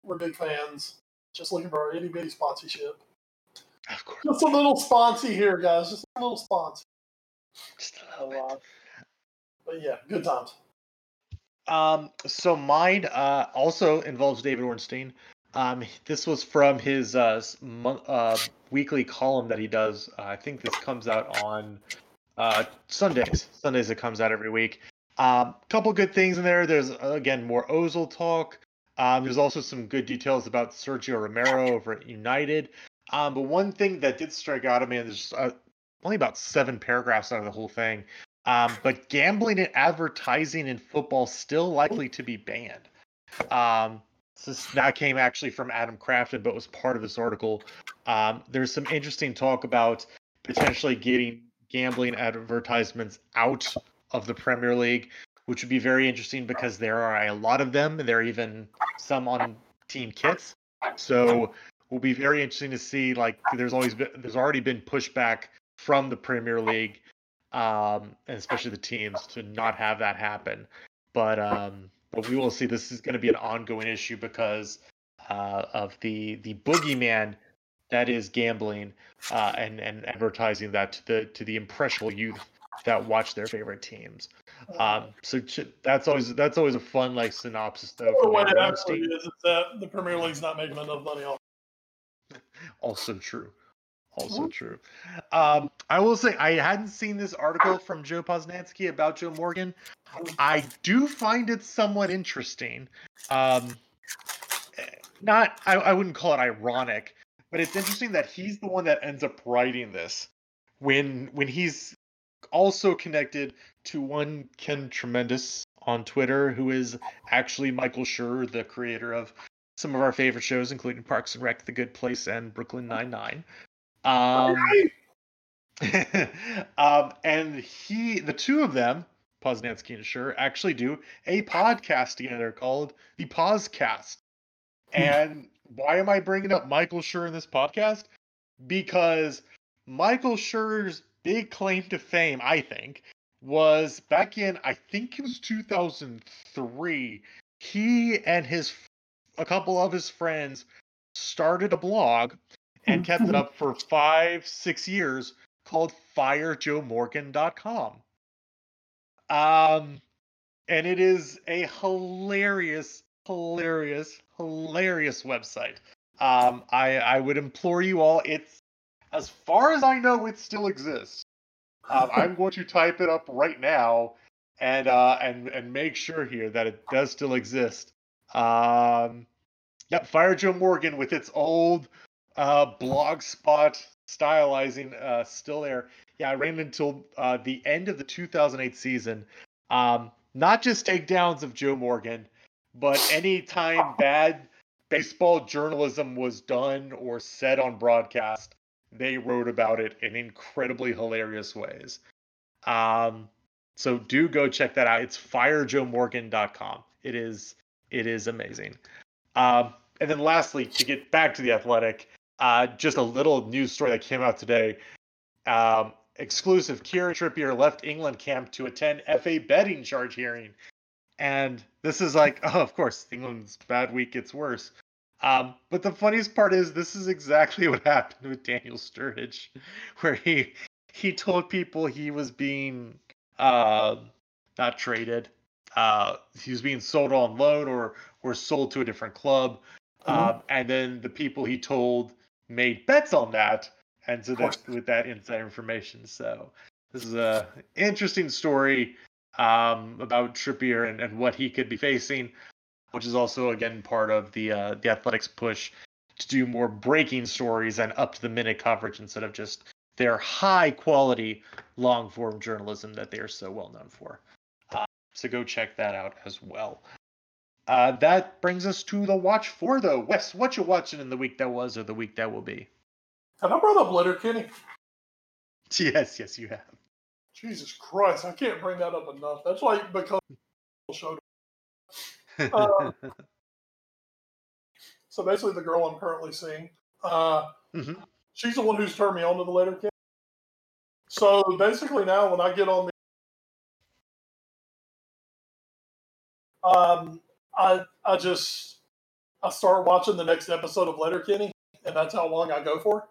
We're 0.03 0.17
big 0.17 0.35
fans. 0.35 0.95
Just 1.33 1.51
looking 1.51 1.69
for 1.69 1.81
our 1.81 1.95
itty 1.95 2.07
bitty 2.07 2.29
sponsorship. 2.29 3.01
Of 3.89 4.05
course. 4.05 4.19
Just 4.23 4.43
a 4.43 4.47
little 4.47 4.75
sponsy 4.75 5.33
here, 5.33 5.57
guys. 5.57 5.89
Just 5.89 6.05
a 6.15 6.21
little 6.21 6.37
sponsy. 6.37 6.83
Just 7.77 7.99
a 8.19 8.25
little 8.25 8.47
bit. 8.47 8.59
But 9.65 9.81
yeah, 9.81 9.97
good 10.07 10.23
times. 10.23 10.53
Um, 11.67 12.11
so 12.25 12.55
mine 12.55 13.05
uh, 13.05 13.47
also 13.53 14.01
involves 14.01 14.41
David 14.41 14.63
Ornstein. 14.63 15.13
Um, 15.55 15.83
this 16.05 16.25
was 16.25 16.43
from 16.43 16.79
his 16.79 17.15
uh, 17.15 17.41
uh, 18.07 18.37
weekly 18.71 19.03
column 19.03 19.47
that 19.49 19.59
he 19.59 19.67
does. 19.67 20.09
Uh, 20.17 20.23
I 20.23 20.35
think 20.35 20.61
this 20.61 20.75
comes 20.75 21.07
out 21.07 21.43
on 21.43 21.79
uh, 22.37 22.63
Sundays. 22.87 23.49
Sundays 23.51 23.89
it 23.89 23.97
comes 23.97 24.19
out 24.19 24.31
every 24.31 24.49
week. 24.49 24.81
A 25.19 25.23
um, 25.23 25.55
couple 25.69 25.93
good 25.93 26.13
things 26.13 26.39
in 26.39 26.43
there. 26.43 26.65
There's 26.65 26.89
again 27.01 27.43
more 27.45 27.67
Ozil 27.67 28.09
talk. 28.09 28.59
Um, 28.97 29.23
there's 29.23 29.37
also 29.37 29.61
some 29.61 29.87
good 29.87 30.05
details 30.05 30.47
about 30.47 30.71
Sergio 30.71 31.21
Romero 31.21 31.71
over 31.71 31.93
at 31.93 32.07
United. 32.07 32.69
Um, 33.11 33.33
but 33.33 33.41
one 33.41 33.71
thing 33.71 33.99
that 33.99 34.17
did 34.17 34.31
strike 34.31 34.65
out 34.65 34.81
at 34.81 34.89
me, 34.89 34.97
and 34.97 35.09
there's 35.09 35.33
uh, 35.33 35.51
only 36.03 36.15
about 36.15 36.37
seven 36.37 36.79
paragraphs 36.79 37.31
out 37.31 37.39
of 37.39 37.45
the 37.45 37.51
whole 37.51 37.69
thing, 37.69 38.03
um, 38.45 38.75
but 38.81 39.07
gambling 39.09 39.59
and 39.59 39.69
advertising 39.75 40.67
in 40.67 40.77
football 40.77 41.25
still 41.27 41.71
likely 41.71 42.09
to 42.09 42.23
be 42.23 42.37
banned. 42.37 42.89
Um, 43.51 44.01
this, 44.45 44.65
that 44.67 44.95
came 44.95 45.17
actually 45.17 45.51
from 45.51 45.71
Adam 45.71 45.97
Crafton, 45.97 46.43
but 46.43 46.53
was 46.53 46.67
part 46.67 46.95
of 46.95 47.01
this 47.01 47.17
article. 47.17 47.63
Um, 48.05 48.43
there's 48.49 48.73
some 48.73 48.85
interesting 48.87 49.33
talk 49.33 49.63
about 49.63 50.05
potentially 50.43 50.95
getting 50.95 51.41
gambling 51.69 52.15
advertisements 52.15 53.19
out 53.35 53.73
of 54.11 54.25
the 54.27 54.33
Premier 54.33 54.75
League, 54.75 55.09
which 55.45 55.63
would 55.63 55.69
be 55.69 55.79
very 55.79 56.07
interesting 56.07 56.45
because 56.45 56.77
there 56.77 56.99
are 56.99 57.27
a 57.27 57.33
lot 57.33 57.61
of 57.61 57.71
them, 57.71 57.97
there 57.97 58.19
are 58.19 58.23
even 58.23 58.67
some 58.97 59.27
on 59.27 59.55
team 59.87 60.11
kits. 60.11 60.55
So 60.95 61.53
will 61.89 61.99
be 61.99 62.13
very 62.13 62.41
interesting 62.41 62.71
to 62.71 62.77
see. 62.77 63.13
Like, 63.13 63.39
there's 63.55 63.73
always 63.73 63.93
been, 63.93 64.09
there's 64.17 64.35
already 64.35 64.59
been 64.59 64.81
pushback 64.81 65.45
from 65.77 66.09
the 66.09 66.17
Premier 66.17 66.59
League 66.59 66.99
um, 67.53 68.15
and 68.27 68.37
especially 68.37 68.71
the 68.71 68.77
teams 68.77 69.27
to 69.27 69.43
not 69.43 69.75
have 69.75 69.99
that 69.99 70.15
happen. 70.15 70.67
But 71.13 71.39
um, 71.39 71.89
but 72.13 72.29
we 72.29 72.35
will 72.35 72.51
see. 72.51 72.65
This 72.65 72.91
is 72.91 73.01
going 73.01 73.13
to 73.13 73.19
be 73.19 73.29
an 73.29 73.35
ongoing 73.35 73.87
issue 73.87 74.17
because 74.17 74.79
uh, 75.29 75.65
of 75.73 75.97
the 76.01 76.35
the 76.35 76.53
boogeyman 76.53 77.35
that 77.89 78.09
is 78.09 78.29
gambling 78.29 78.93
uh, 79.31 79.53
and 79.57 79.79
and 79.79 80.07
advertising 80.07 80.71
that 80.71 80.93
to 80.93 81.05
the 81.07 81.25
to 81.25 81.43
the 81.43 81.55
impressionable 81.55 82.13
youth 82.13 82.39
that 82.85 83.05
watch 83.05 83.35
their 83.35 83.47
favorite 83.47 83.81
teams. 83.81 84.29
Um, 84.77 85.05
so 85.21 85.41
that's 85.83 86.07
always 86.07 86.33
that's 86.35 86.57
always 86.57 86.75
a 86.75 86.79
fun 86.79 87.15
like 87.15 87.33
synopsis 87.33 87.91
though. 87.93 88.13
Well, 88.21 88.31
what 88.31 88.51
it 88.51 88.57
actually 88.57 89.01
is 89.01 89.23
is 89.23 89.31
that 89.43 89.79
the 89.79 89.87
Premier 89.87 90.17
League's 90.17 90.41
not 90.41 90.57
making 90.57 90.77
enough 90.77 91.03
money 91.03 91.23
off. 91.23 91.39
Also 92.81 93.15
true 93.15 93.51
also 94.15 94.47
true. 94.47 94.79
Um, 95.31 95.69
I 95.89 95.99
will 95.99 96.17
say 96.17 96.35
I 96.37 96.51
hadn't 96.51 96.89
seen 96.89 97.17
this 97.17 97.33
article 97.33 97.77
from 97.77 98.03
Joe 98.03 98.23
Posnanski 98.23 98.89
about 98.89 99.17
Joe 99.17 99.31
Morgan. 99.31 99.73
I 100.37 100.63
do 100.83 101.07
find 101.07 101.49
it 101.49 101.63
somewhat 101.63 102.09
interesting. 102.09 102.87
Um, 103.29 103.75
not, 105.21 105.59
I, 105.65 105.75
I 105.75 105.93
wouldn't 105.93 106.15
call 106.15 106.33
it 106.33 106.37
ironic, 106.37 107.15
but 107.51 107.59
it's 107.59 107.75
interesting 107.75 108.11
that 108.11 108.27
he's 108.27 108.59
the 108.59 108.67
one 108.67 108.85
that 108.85 108.99
ends 109.01 109.23
up 109.23 109.41
writing 109.45 109.91
this 109.91 110.27
when 110.79 111.29
when 111.33 111.47
he's 111.47 111.95
also 112.51 112.93
connected 112.93 113.53
to 113.85 114.01
one 114.01 114.49
Ken 114.57 114.89
Tremendous 114.89 115.65
on 115.83 116.03
Twitter, 116.05 116.51
who 116.51 116.71
is 116.71 116.97
actually 117.31 117.71
Michael 117.71 118.03
Schur, 118.03 118.49
the 118.49 118.63
creator 118.63 119.13
of 119.13 119.33
some 119.77 119.95
of 119.95 120.01
our 120.01 120.11
favorite 120.11 120.43
shows, 120.43 120.71
including 120.71 121.03
Parks 121.03 121.35
and 121.35 121.43
Rec, 121.43 121.65
The 121.65 121.71
Good 121.71 121.93
Place, 121.93 122.27
and 122.27 122.53
Brooklyn 122.53 122.87
Nine 122.87 123.09
Nine. 123.09 123.43
Um, 124.03 124.55
um, 126.77 127.13
and 127.23 127.55
he, 127.55 128.19
the 128.19 128.33
two 128.33 128.63
of 128.63 128.73
them, 128.73 129.05
Posnanski 129.43 129.95
and 129.95 130.03
Schur, 130.03 130.33
actually 130.37 130.73
do 130.73 130.99
a 131.27 131.41
podcast 131.43 132.15
together 132.15 132.51
called 132.51 132.93
the 133.17 133.25
Poscast. 133.25 134.17
Hmm. 134.93 135.01
And 135.01 135.47
why 135.75 135.97
am 135.97 136.09
I 136.09 136.19
bringing 136.19 136.51
up 136.51 136.67
Michael 136.67 136.99
Schur 136.99 137.27
in 137.27 137.33
this 137.33 137.47
podcast? 137.47 138.05
Because 138.67 139.41
Michael 139.87 140.35
Schur's 140.37 141.03
big 141.23 141.49
claim 141.49 141.83
to 141.83 141.99
fame, 141.99 142.39
I 142.43 142.61
think, 142.61 143.03
was 143.41 143.99
back 144.01 144.37
in 144.37 144.57
I 144.63 144.73
think 144.73 145.19
it 145.19 145.23
was 145.23 145.39
2003. 145.39 147.21
He 147.59 148.19
and 148.25 148.45
his 148.45 148.73
a 149.37 149.45
couple 149.45 149.81
of 149.81 149.91
his 149.91 150.09
friends 150.09 150.65
started 151.15 151.73
a 151.73 151.77
blog 151.77 152.33
and 152.87 153.05
kept 153.05 153.23
it 153.23 153.35
up 153.35 153.55
for 153.55 153.75
five, 153.75 154.47
six 154.47 154.87
years 154.87 155.33
called 155.65 155.93
firejoemorgan.com. 156.15 157.93
Um, 159.29 160.01
and 160.67 160.87
it 160.87 160.99
is 160.99 161.39
a 161.47 161.67
hilarious, 161.81 163.03
hilarious, 163.25 164.19
hilarious 164.37 165.23
website. 165.23 165.75
Um, 166.19 166.63
I, 166.69 166.97
I 166.97 167.19
would 167.19 167.37
implore 167.37 167.81
you 167.81 168.01
all, 168.01 168.21
it's 168.25 168.59
as 169.11 169.29
far 169.29 169.73
as 169.73 169.83
I 169.83 169.99
know, 169.99 170.25
it 170.25 170.37
still 170.37 170.67
exists. 170.67 171.23
Um, 171.89 172.09
I'm 172.15 172.35
going 172.35 172.51
to 172.51 172.63
type 172.63 173.01
it 173.01 173.09
up 173.09 173.25
right 173.27 173.59
now 173.59 174.13
and 174.59 174.87
uh, 174.87 175.17
and 175.21 175.47
and 175.49 175.73
make 175.73 175.95
sure 175.95 176.25
here 176.25 176.49
that 176.49 176.67
it 176.67 176.83
does 176.91 177.11
still 177.11 177.33
exist. 177.33 177.91
Um, 178.33 179.25
yep, 179.89 180.07
Fire 180.07 180.35
Joe 180.35 180.53
Morgan 180.53 180.97
with 180.97 181.13
its 181.13 181.29
old 181.33 181.87
uh, 182.37 182.77
Blogspot 182.79 183.83
stylizing 184.07 184.93
uh, 185.01 185.23
still 185.23 185.61
there. 185.61 185.89
Yeah, 186.19 186.29
I 186.29 186.35
ran 186.35 186.59
until 186.59 187.05
uh, 187.17 187.37
the 187.37 187.61
end 187.65 187.89
of 187.89 187.97
the 187.97 188.03
2008 188.03 188.75
season. 188.77 189.25
Um, 189.69 190.11
not 190.33 190.61
just 190.61 190.85
takedowns 190.85 191.43
of 191.43 191.53
Joe 191.53 191.75
Morgan, 191.75 192.27
but 192.75 192.99
any 193.11 193.41
time 193.41 193.95
bad 193.99 194.47
baseball 194.89 195.45
journalism 195.45 196.15
was 196.15 196.41
done 196.41 196.91
or 196.91 197.19
said 197.19 197.59
on 197.59 197.77
broadcast, 197.77 198.55
they 198.91 199.17
wrote 199.17 199.47
about 199.47 199.79
it 199.79 199.97
in 200.01 200.15
incredibly 200.15 200.93
hilarious 200.93 201.55
ways. 201.55 201.99
Um, 202.65 203.27
so 203.75 203.97
do 203.97 204.27
go 204.27 204.47
check 204.47 204.75
that 204.75 204.87
out. 204.87 205.01
It's 205.01 205.17
firejoemorgan.com. 205.17 206.83
It 207.03 207.15
is 207.15 207.55
it 207.89 208.07
is 208.07 208.27
amazing. 208.27 208.77
Um, 209.35 209.73
and 210.01 210.09
then 210.09 210.19
lastly, 210.19 210.65
to 210.65 210.85
get 210.85 211.11
back 211.11 211.33
to 211.35 211.41
the 211.41 211.51
athletic, 211.51 212.09
uh, 212.43 212.67
just 212.67 212.97
a 212.97 213.01
little 213.01 213.47
news 213.47 213.71
story 213.71 213.91
that 213.91 214.01
came 214.01 214.21
out 214.21 214.37
today. 214.37 214.77
Um, 215.47 215.93
exclusive 216.17 216.83
Kieran 216.83 217.15
Trippier 217.15 217.57
left 217.57 217.85
England 217.85 218.19
camp 218.19 218.51
to 218.51 218.65
attend 218.65 219.01
FA 219.21 219.39
betting 219.39 219.81
charge 219.81 220.15
hearing. 220.15 220.49
And 221.19 221.63
this 221.83 222.01
is 222.01 222.15
like, 222.15 222.41
oh, 222.43 222.59
of 222.59 222.75
course, 222.75 223.07
England's 223.11 223.57
bad 223.69 223.93
week 223.93 224.11
gets 224.11 224.33
worse. 224.33 224.71
Um, 225.21 225.55
but 225.69 225.83
the 225.83 225.93
funniest 225.93 226.35
part 226.35 226.53
is 226.53 226.73
this 226.73 226.97
is 226.97 227.07
exactly 227.07 227.67
what 227.69 227.81
happened 227.85 228.29
with 228.29 228.43
Daniel 228.43 228.75
Sturridge, 228.75 229.47
where 230.01 230.15
he 230.15 230.51
he 230.91 231.13
told 231.13 231.49
people 231.49 231.85
he 231.85 232.11
was 232.11 232.29
being 232.29 232.99
uh, 233.39 233.95
not 234.57 234.77
traded. 234.77 235.29
Uh, 235.77 236.17
he 236.37 236.51
was 236.51 236.61
being 236.61 236.81
sold 236.81 237.13
on 237.13 237.37
loan 237.37 237.69
or 237.69 237.93
or 238.21 238.33
sold 238.33 238.71
to 238.71 238.81
a 238.81 238.85
different 238.85 239.13
club. 239.13 239.61
Mm-hmm. 240.05 240.29
Um, 240.35 240.41
and 240.49 240.69
then 240.69 240.99
the 240.99 241.07
people 241.07 241.45
he 241.45 241.57
told 241.57 242.11
made 242.49 242.85
bets 242.85 243.13
on 243.13 243.31
that, 243.31 243.69
and 244.07 244.25
so 244.25 244.35
that's 244.35 244.65
with 244.67 244.85
that 244.85 245.07
inside 245.07 245.41
information. 245.41 246.05
So 246.05 246.51
this 246.91 247.05
is 247.05 247.15
a 247.15 247.47
interesting 247.75 248.29
story 248.29 248.95
um, 249.37 249.97
about 249.99 250.35
Trippier 250.35 250.89
and, 250.89 251.01
and 251.01 251.17
what 251.17 251.35
he 251.35 251.49
could 251.49 251.69
be 251.69 251.77
facing, 251.77 252.31
which 252.91 253.05
is 253.05 253.15
also 253.15 253.49
again 253.51 253.81
part 253.81 254.11
of 254.11 254.31
the 254.33 254.51
uh, 254.51 254.75
the 254.81 254.89
Athletics 254.89 255.27
push 255.27 255.71
to 256.19 256.27
do 256.27 256.45
more 256.45 256.67
breaking 256.67 257.25
stories 257.25 257.79
and 257.79 257.93
up 257.97 258.13
to 258.15 258.21
the 258.21 258.29
minute 258.29 258.59
coverage 258.59 258.99
instead 258.99 259.23
of 259.23 259.33
just 259.33 259.63
their 259.97 260.17
high 260.17 260.71
quality 260.71 261.41
long 261.77 262.09
form 262.09 262.39
journalism 262.39 262.93
that 262.93 263.11
they 263.11 263.19
are 263.19 263.27
so 263.27 263.51
well 263.51 263.71
known 263.73 263.89
for. 263.89 264.19
Uh, 264.71 264.85
so 265.13 265.27
go 265.27 265.43
check 265.43 265.75
that 265.77 265.95
out 265.95 266.15
as 266.25 266.41
well. 266.41 266.81
Uh, 267.67 267.93
that 267.93 268.41
brings 268.41 268.65
us 268.65 268.83
to 268.83 269.05
the 269.05 269.15
watch 269.15 269.49
for 269.49 269.79
though. 269.79 269.99
Wes, 269.99 270.35
what 270.35 270.57
you 270.57 270.63
watching 270.63 270.99
in 270.99 271.09
the 271.09 271.17
week 271.17 271.37
that 271.37 271.49
was 271.49 271.77
or 271.77 271.83
the 271.83 271.93
week 271.93 272.15
that 272.17 272.31
will 272.31 272.41
be? 272.41 272.67
Have 273.41 273.51
I 273.51 273.59
brought 273.59 273.77
up 273.77 273.91
Letterkenny? 273.91 274.47
Yes, 275.79 276.19
yes, 276.19 276.37
you 276.37 276.49
have. 276.49 276.61
Jesus 277.33 277.73
Christ, 277.73 278.25
I 278.25 278.31
can't 278.31 278.61
bring 278.61 278.77
that 278.77 278.93
up 278.93 279.07
enough. 279.15 279.41
That's 279.43 279.63
like 279.63 279.91
because 279.91 280.19
showed. 280.93 281.17
Uh, 282.37 282.91
so 285.09 285.23
basically, 285.23 285.53
the 285.53 285.61
girl 285.61 285.87
I'm 285.87 285.99
currently 285.99 286.31
seeing, 286.31 286.69
uh, 287.03 287.51
Mhm. 287.73 288.03
she's 288.33 288.53
the 288.53 288.61
one 288.61 288.75
who's 288.75 288.95
turned 288.95 289.15
me 289.15 289.23
on 289.23 289.37
to 289.37 289.43
the 289.43 289.51
letter 289.51 289.71
Letterkenny. 289.71 289.89
So 291.09 291.41
basically, 291.57 292.05
now 292.05 292.29
when 292.29 292.41
I 292.41 292.53
get 292.53 292.69
on 292.69 292.89
the, 296.61 296.67
um, 296.69 297.21
I 297.57 297.81
I 298.05 298.17
just 298.17 298.77
I 299.41 299.49
start 299.49 299.85
watching 299.85 300.17
the 300.17 300.23
next 300.23 300.49
episode 300.49 300.87
of 300.87 300.97
Letterkenny, 300.97 301.51
and 301.85 301.95
that's 301.95 302.13
how 302.13 302.27
long 302.27 302.51
I 302.51 302.63
go 302.63 302.79
for. 302.79 303.07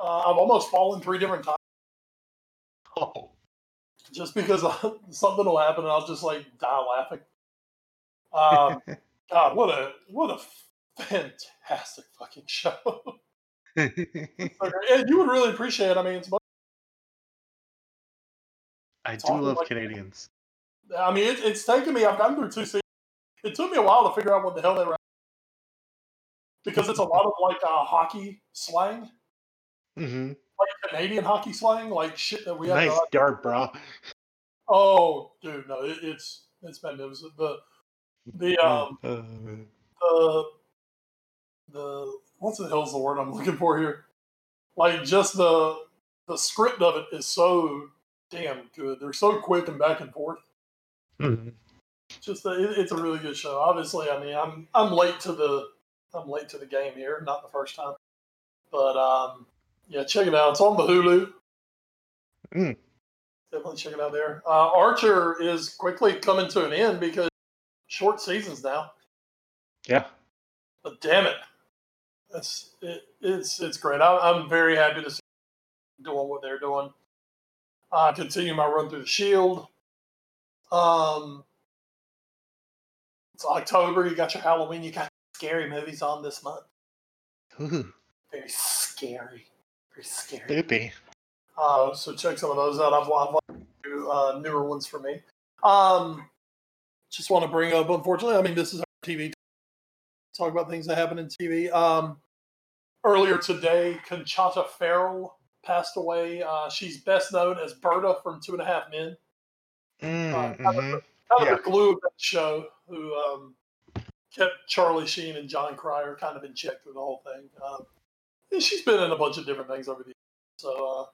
Uh, 0.00 0.18
I've 0.30 0.36
almost 0.36 0.70
fallen 0.70 1.00
three 1.00 1.18
different 1.18 1.44
times 1.44 1.56
Oh, 2.96 3.30
just 4.12 4.34
because 4.34 4.60
something 5.10 5.44
will 5.44 5.58
happen 5.58 5.84
and 5.84 5.92
I'll 5.92 6.06
just 6.06 6.22
like 6.22 6.46
die 6.58 6.84
laughing. 6.96 7.20
Um, 8.32 8.96
God, 9.30 9.56
what 9.56 9.70
a 9.70 9.92
what 10.08 10.30
a 10.30 11.02
fantastic 11.02 12.04
fucking 12.18 12.44
show! 12.46 12.76
and 13.76 13.92
you 15.08 15.18
would 15.18 15.28
really 15.30 15.50
appreciate. 15.50 15.90
it. 15.90 15.96
I 15.96 16.02
mean, 16.02 16.14
it's. 16.14 16.30
I 19.04 19.16
do 19.16 19.32
love 19.40 19.56
like- 19.58 19.68
Canadians. 19.68 20.28
I 20.98 21.12
mean, 21.12 21.24
it, 21.24 21.40
it's 21.40 21.64
taken 21.64 21.92
me. 21.92 22.04
I've 22.04 22.16
gotten 22.18 22.36
through 22.36 22.50
two 22.50 22.64
seasons. 22.64 22.82
It 23.44 23.54
took 23.54 23.70
me 23.70 23.78
a 23.78 23.82
while 23.82 24.08
to 24.08 24.14
figure 24.14 24.34
out 24.34 24.44
what 24.44 24.54
the 24.54 24.62
hell 24.62 24.74
they 24.74 24.84
were. 24.84 24.96
Because 26.64 26.88
it's 26.88 26.98
a 26.98 27.04
lot 27.04 27.24
of 27.24 27.32
like 27.40 27.58
uh, 27.62 27.84
hockey 27.84 28.42
slang, 28.52 29.08
hmm 29.96 30.28
like 30.58 30.90
Canadian 30.90 31.24
hockey 31.24 31.52
slang, 31.52 31.88
like 31.90 32.16
shit 32.16 32.44
that 32.44 32.54
we 32.58 32.68
have. 32.68 32.76
Nice 32.76 32.98
dart, 33.12 33.42
bro. 33.42 33.70
Oh, 34.68 35.32
dude, 35.40 35.68
no, 35.68 35.82
it, 35.84 35.98
it's 36.02 36.42
it's 36.62 36.82
magnificent. 36.82 37.36
The 37.36 37.58
the 38.34 38.58
um 38.58 38.98
Uh, 39.02 39.22
the 40.00 40.44
the 41.70 42.18
what's 42.38 42.58
the 42.58 42.68
hell's 42.68 42.92
the 42.92 42.98
word 42.98 43.18
I'm 43.18 43.32
looking 43.32 43.56
for 43.56 43.78
here? 43.78 44.06
Like 44.76 45.04
just 45.04 45.36
the 45.36 45.84
the 46.26 46.36
script 46.36 46.82
of 46.82 46.96
it 46.96 47.06
is 47.16 47.24
so 47.26 47.88
damn 48.30 48.68
good. 48.76 49.00
They're 49.00 49.12
so 49.12 49.40
quick 49.40 49.68
and 49.68 49.78
back 49.78 50.00
and 50.00 50.12
forth. 50.12 50.40
mhm. 51.20 51.52
Just 52.20 52.46
a, 52.46 52.50
it, 52.50 52.78
it's 52.78 52.92
a 52.92 52.96
really 52.96 53.18
good 53.18 53.36
show. 53.36 53.58
Obviously, 53.58 54.08
I 54.10 54.22
mean, 54.22 54.34
I'm 54.34 54.68
I'm 54.74 54.92
late 54.92 55.20
to 55.20 55.32
the 55.32 55.68
I'm 56.14 56.28
late 56.28 56.48
to 56.50 56.58
the 56.58 56.66
game 56.66 56.94
here. 56.94 57.22
Not 57.26 57.42
the 57.42 57.48
first 57.48 57.76
time, 57.76 57.94
but 58.70 58.96
um, 58.96 59.46
yeah, 59.88 60.04
check 60.04 60.26
it 60.26 60.34
out. 60.34 60.52
It's 60.52 60.60
on 60.60 60.76
the 60.76 60.84
Hulu. 60.84 61.32
Mm. 62.54 62.76
Definitely 63.52 63.76
check 63.76 63.92
it 63.94 64.00
out 64.00 64.12
there. 64.12 64.42
Uh, 64.46 64.70
Archer 64.74 65.40
is 65.40 65.70
quickly 65.70 66.14
coming 66.14 66.48
to 66.48 66.66
an 66.66 66.72
end 66.72 67.00
because 67.00 67.28
short 67.86 68.20
seasons 68.20 68.62
now. 68.62 68.92
Yeah. 69.86 70.04
But 70.82 71.00
damn 71.00 71.26
it, 71.26 71.36
that's 72.30 72.70
it, 72.80 73.02
it's 73.20 73.60
it's 73.60 73.76
great. 73.76 74.00
I, 74.00 74.16
I'm 74.18 74.48
very 74.48 74.76
happy 74.76 75.02
to 75.02 75.10
see 75.10 75.20
them 75.98 76.14
doing 76.14 76.28
what 76.28 76.42
they're 76.42 76.58
doing. 76.58 76.90
Uh, 77.90 78.12
continue 78.12 78.54
my 78.54 78.66
run 78.66 78.88
through 78.88 79.00
the 79.00 79.06
Shield. 79.06 79.66
Um, 80.70 81.44
it's 83.38 83.44
October. 83.44 84.04
You 84.08 84.16
got 84.16 84.34
your 84.34 84.42
Halloween. 84.42 84.82
You 84.82 84.90
got 84.90 85.08
scary 85.34 85.70
movies 85.70 86.02
on 86.02 86.24
this 86.24 86.42
month. 86.42 86.64
Ooh, 87.60 87.92
Very 88.32 88.48
scary. 88.48 89.46
Very 89.94 90.02
scary. 90.04 90.48
spoopy. 90.62 90.90
Uh, 91.56 91.94
so 91.94 92.14
check 92.14 92.36
some 92.36 92.50
of 92.50 92.56
those 92.56 92.80
out. 92.80 92.92
I've, 92.92 93.02
I've 93.04 93.32
watched 93.34 94.10
uh, 94.10 94.40
newer 94.40 94.64
ones 94.64 94.88
for 94.88 94.98
me. 94.98 95.20
Um, 95.62 96.28
just 97.10 97.30
want 97.30 97.44
to 97.44 97.48
bring 97.50 97.72
up, 97.74 97.88
unfortunately, 97.90 98.36
I 98.36 98.42
mean, 98.42 98.56
this 98.56 98.74
is 98.74 98.80
our 98.80 98.86
TV. 99.04 99.32
Talk 100.36 100.50
about 100.50 100.68
things 100.68 100.86
that 100.86 100.98
happen 100.98 101.20
in 101.20 101.26
TV. 101.28 101.72
Um, 101.72 102.16
earlier 103.04 103.38
today, 103.38 103.98
Conchata 104.08 104.66
Farrell 104.68 105.38
passed 105.64 105.96
away. 105.96 106.42
Uh, 106.42 106.68
she's 106.70 107.02
best 107.04 107.32
known 107.32 107.56
as 107.58 107.72
Berta 107.74 108.16
from 108.20 108.40
Two 108.44 108.52
and 108.54 108.62
a 108.62 108.64
Half 108.64 108.90
Men. 108.90 109.16
Mm, 110.02 110.34
Uh, 110.34 110.54
mhm. 110.72 111.02
Kind 111.38 111.50
of 111.50 111.58
the 111.58 111.70
glue 111.70 111.92
of 111.92 112.00
that 112.02 112.10
show, 112.16 112.66
who 112.88 113.14
um, 113.14 113.54
kept 114.34 114.52
Charlie 114.66 115.06
Sheen 115.06 115.36
and 115.36 115.48
Jon 115.48 115.76
Cryer 115.76 116.16
kind 116.20 116.36
of 116.36 116.44
in 116.44 116.54
check 116.54 116.82
through 116.82 116.94
the 116.94 117.00
whole 117.00 117.22
thing. 117.24 117.48
Um, 117.64 117.82
and 118.52 118.62
she's 118.62 118.82
been 118.82 119.02
in 119.02 119.10
a 119.10 119.16
bunch 119.16 119.38
of 119.38 119.46
different 119.46 119.68
things 119.68 119.88
over 119.88 120.02
the 120.02 120.08
years. 120.08 120.14
So, 120.58 120.70
uh, 121.00 121.04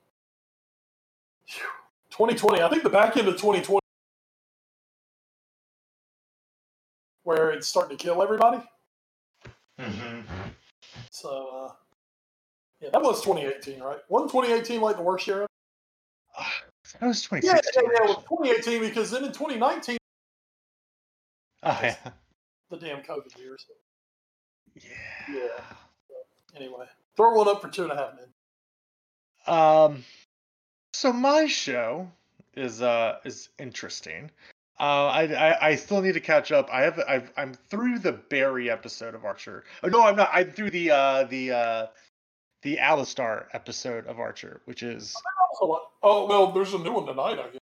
2020, 2.10 2.62
I 2.62 2.68
think 2.68 2.82
the 2.82 2.90
back 2.90 3.16
end 3.16 3.28
of 3.28 3.34
2020, 3.34 3.80
where 7.24 7.50
it's 7.50 7.66
starting 7.66 7.96
to 7.96 8.02
kill 8.02 8.22
everybody. 8.22 8.62
Mhm. 9.78 10.24
So, 11.10 11.48
uh, 11.48 11.72
yeah, 12.80 12.90
that 12.90 13.02
was 13.02 13.22
2018, 13.22 13.80
right? 13.80 13.98
Wasn't 14.08 14.30
2018 14.30 14.80
like 14.80 14.96
the 14.96 15.02
worst 15.02 15.26
year? 15.26 15.42
ever? 15.42 15.48
That 17.00 17.06
was 17.08 17.26
Yeah, 17.32 17.38
yeah, 17.42 17.60
yeah, 17.76 18.04
it 18.04 18.08
was 18.08 18.24
2018 18.28 18.80
because 18.80 19.10
then 19.10 19.24
in 19.24 19.32
2019, 19.32 19.96
Oh, 21.64 21.80
yeah. 21.82 21.96
the 22.70 22.76
damn 22.76 23.02
COVID 23.02 23.38
years. 23.38 23.66
Yeah. 24.74 24.90
Yeah. 25.32 25.64
Anyway, 26.56 26.86
throw 27.16 27.34
one 27.34 27.48
up 27.48 27.62
for 27.62 27.68
two 27.68 27.84
and 27.84 27.92
a 27.92 27.96
half 27.96 28.14
minutes. 28.14 28.32
Um, 29.46 30.04
so 30.92 31.12
my 31.12 31.46
show 31.46 32.10
is 32.56 32.82
uh 32.82 33.18
is 33.24 33.48
interesting. 33.58 34.30
Uh, 34.78 35.06
I, 35.06 35.22
I 35.22 35.68
I 35.68 35.74
still 35.76 36.00
need 36.00 36.14
to 36.14 36.20
catch 36.20 36.50
up. 36.52 36.68
I 36.72 36.82
have 36.82 37.00
I've, 37.08 37.32
I'm 37.36 37.54
through 37.54 38.00
the 38.00 38.12
Barry 38.12 38.70
episode 38.70 39.14
of 39.14 39.24
Archer. 39.24 39.64
Oh 39.82 39.88
no, 39.88 40.02
I'm 40.02 40.16
not. 40.16 40.30
I'm 40.32 40.50
through 40.50 40.70
the 40.70 40.90
uh 40.90 41.24
the 41.24 41.52
uh 41.52 41.86
the 42.62 42.78
Alistar 42.78 43.46
episode 43.52 44.06
of 44.06 44.18
Archer, 44.18 44.62
which 44.64 44.82
is 44.82 45.14
oh 45.60 46.26
well, 46.26 46.52
there's 46.52 46.74
a 46.74 46.78
new 46.78 46.92
one 46.92 47.06
tonight. 47.06 47.38
I 47.38 47.50
guess. 47.50 47.60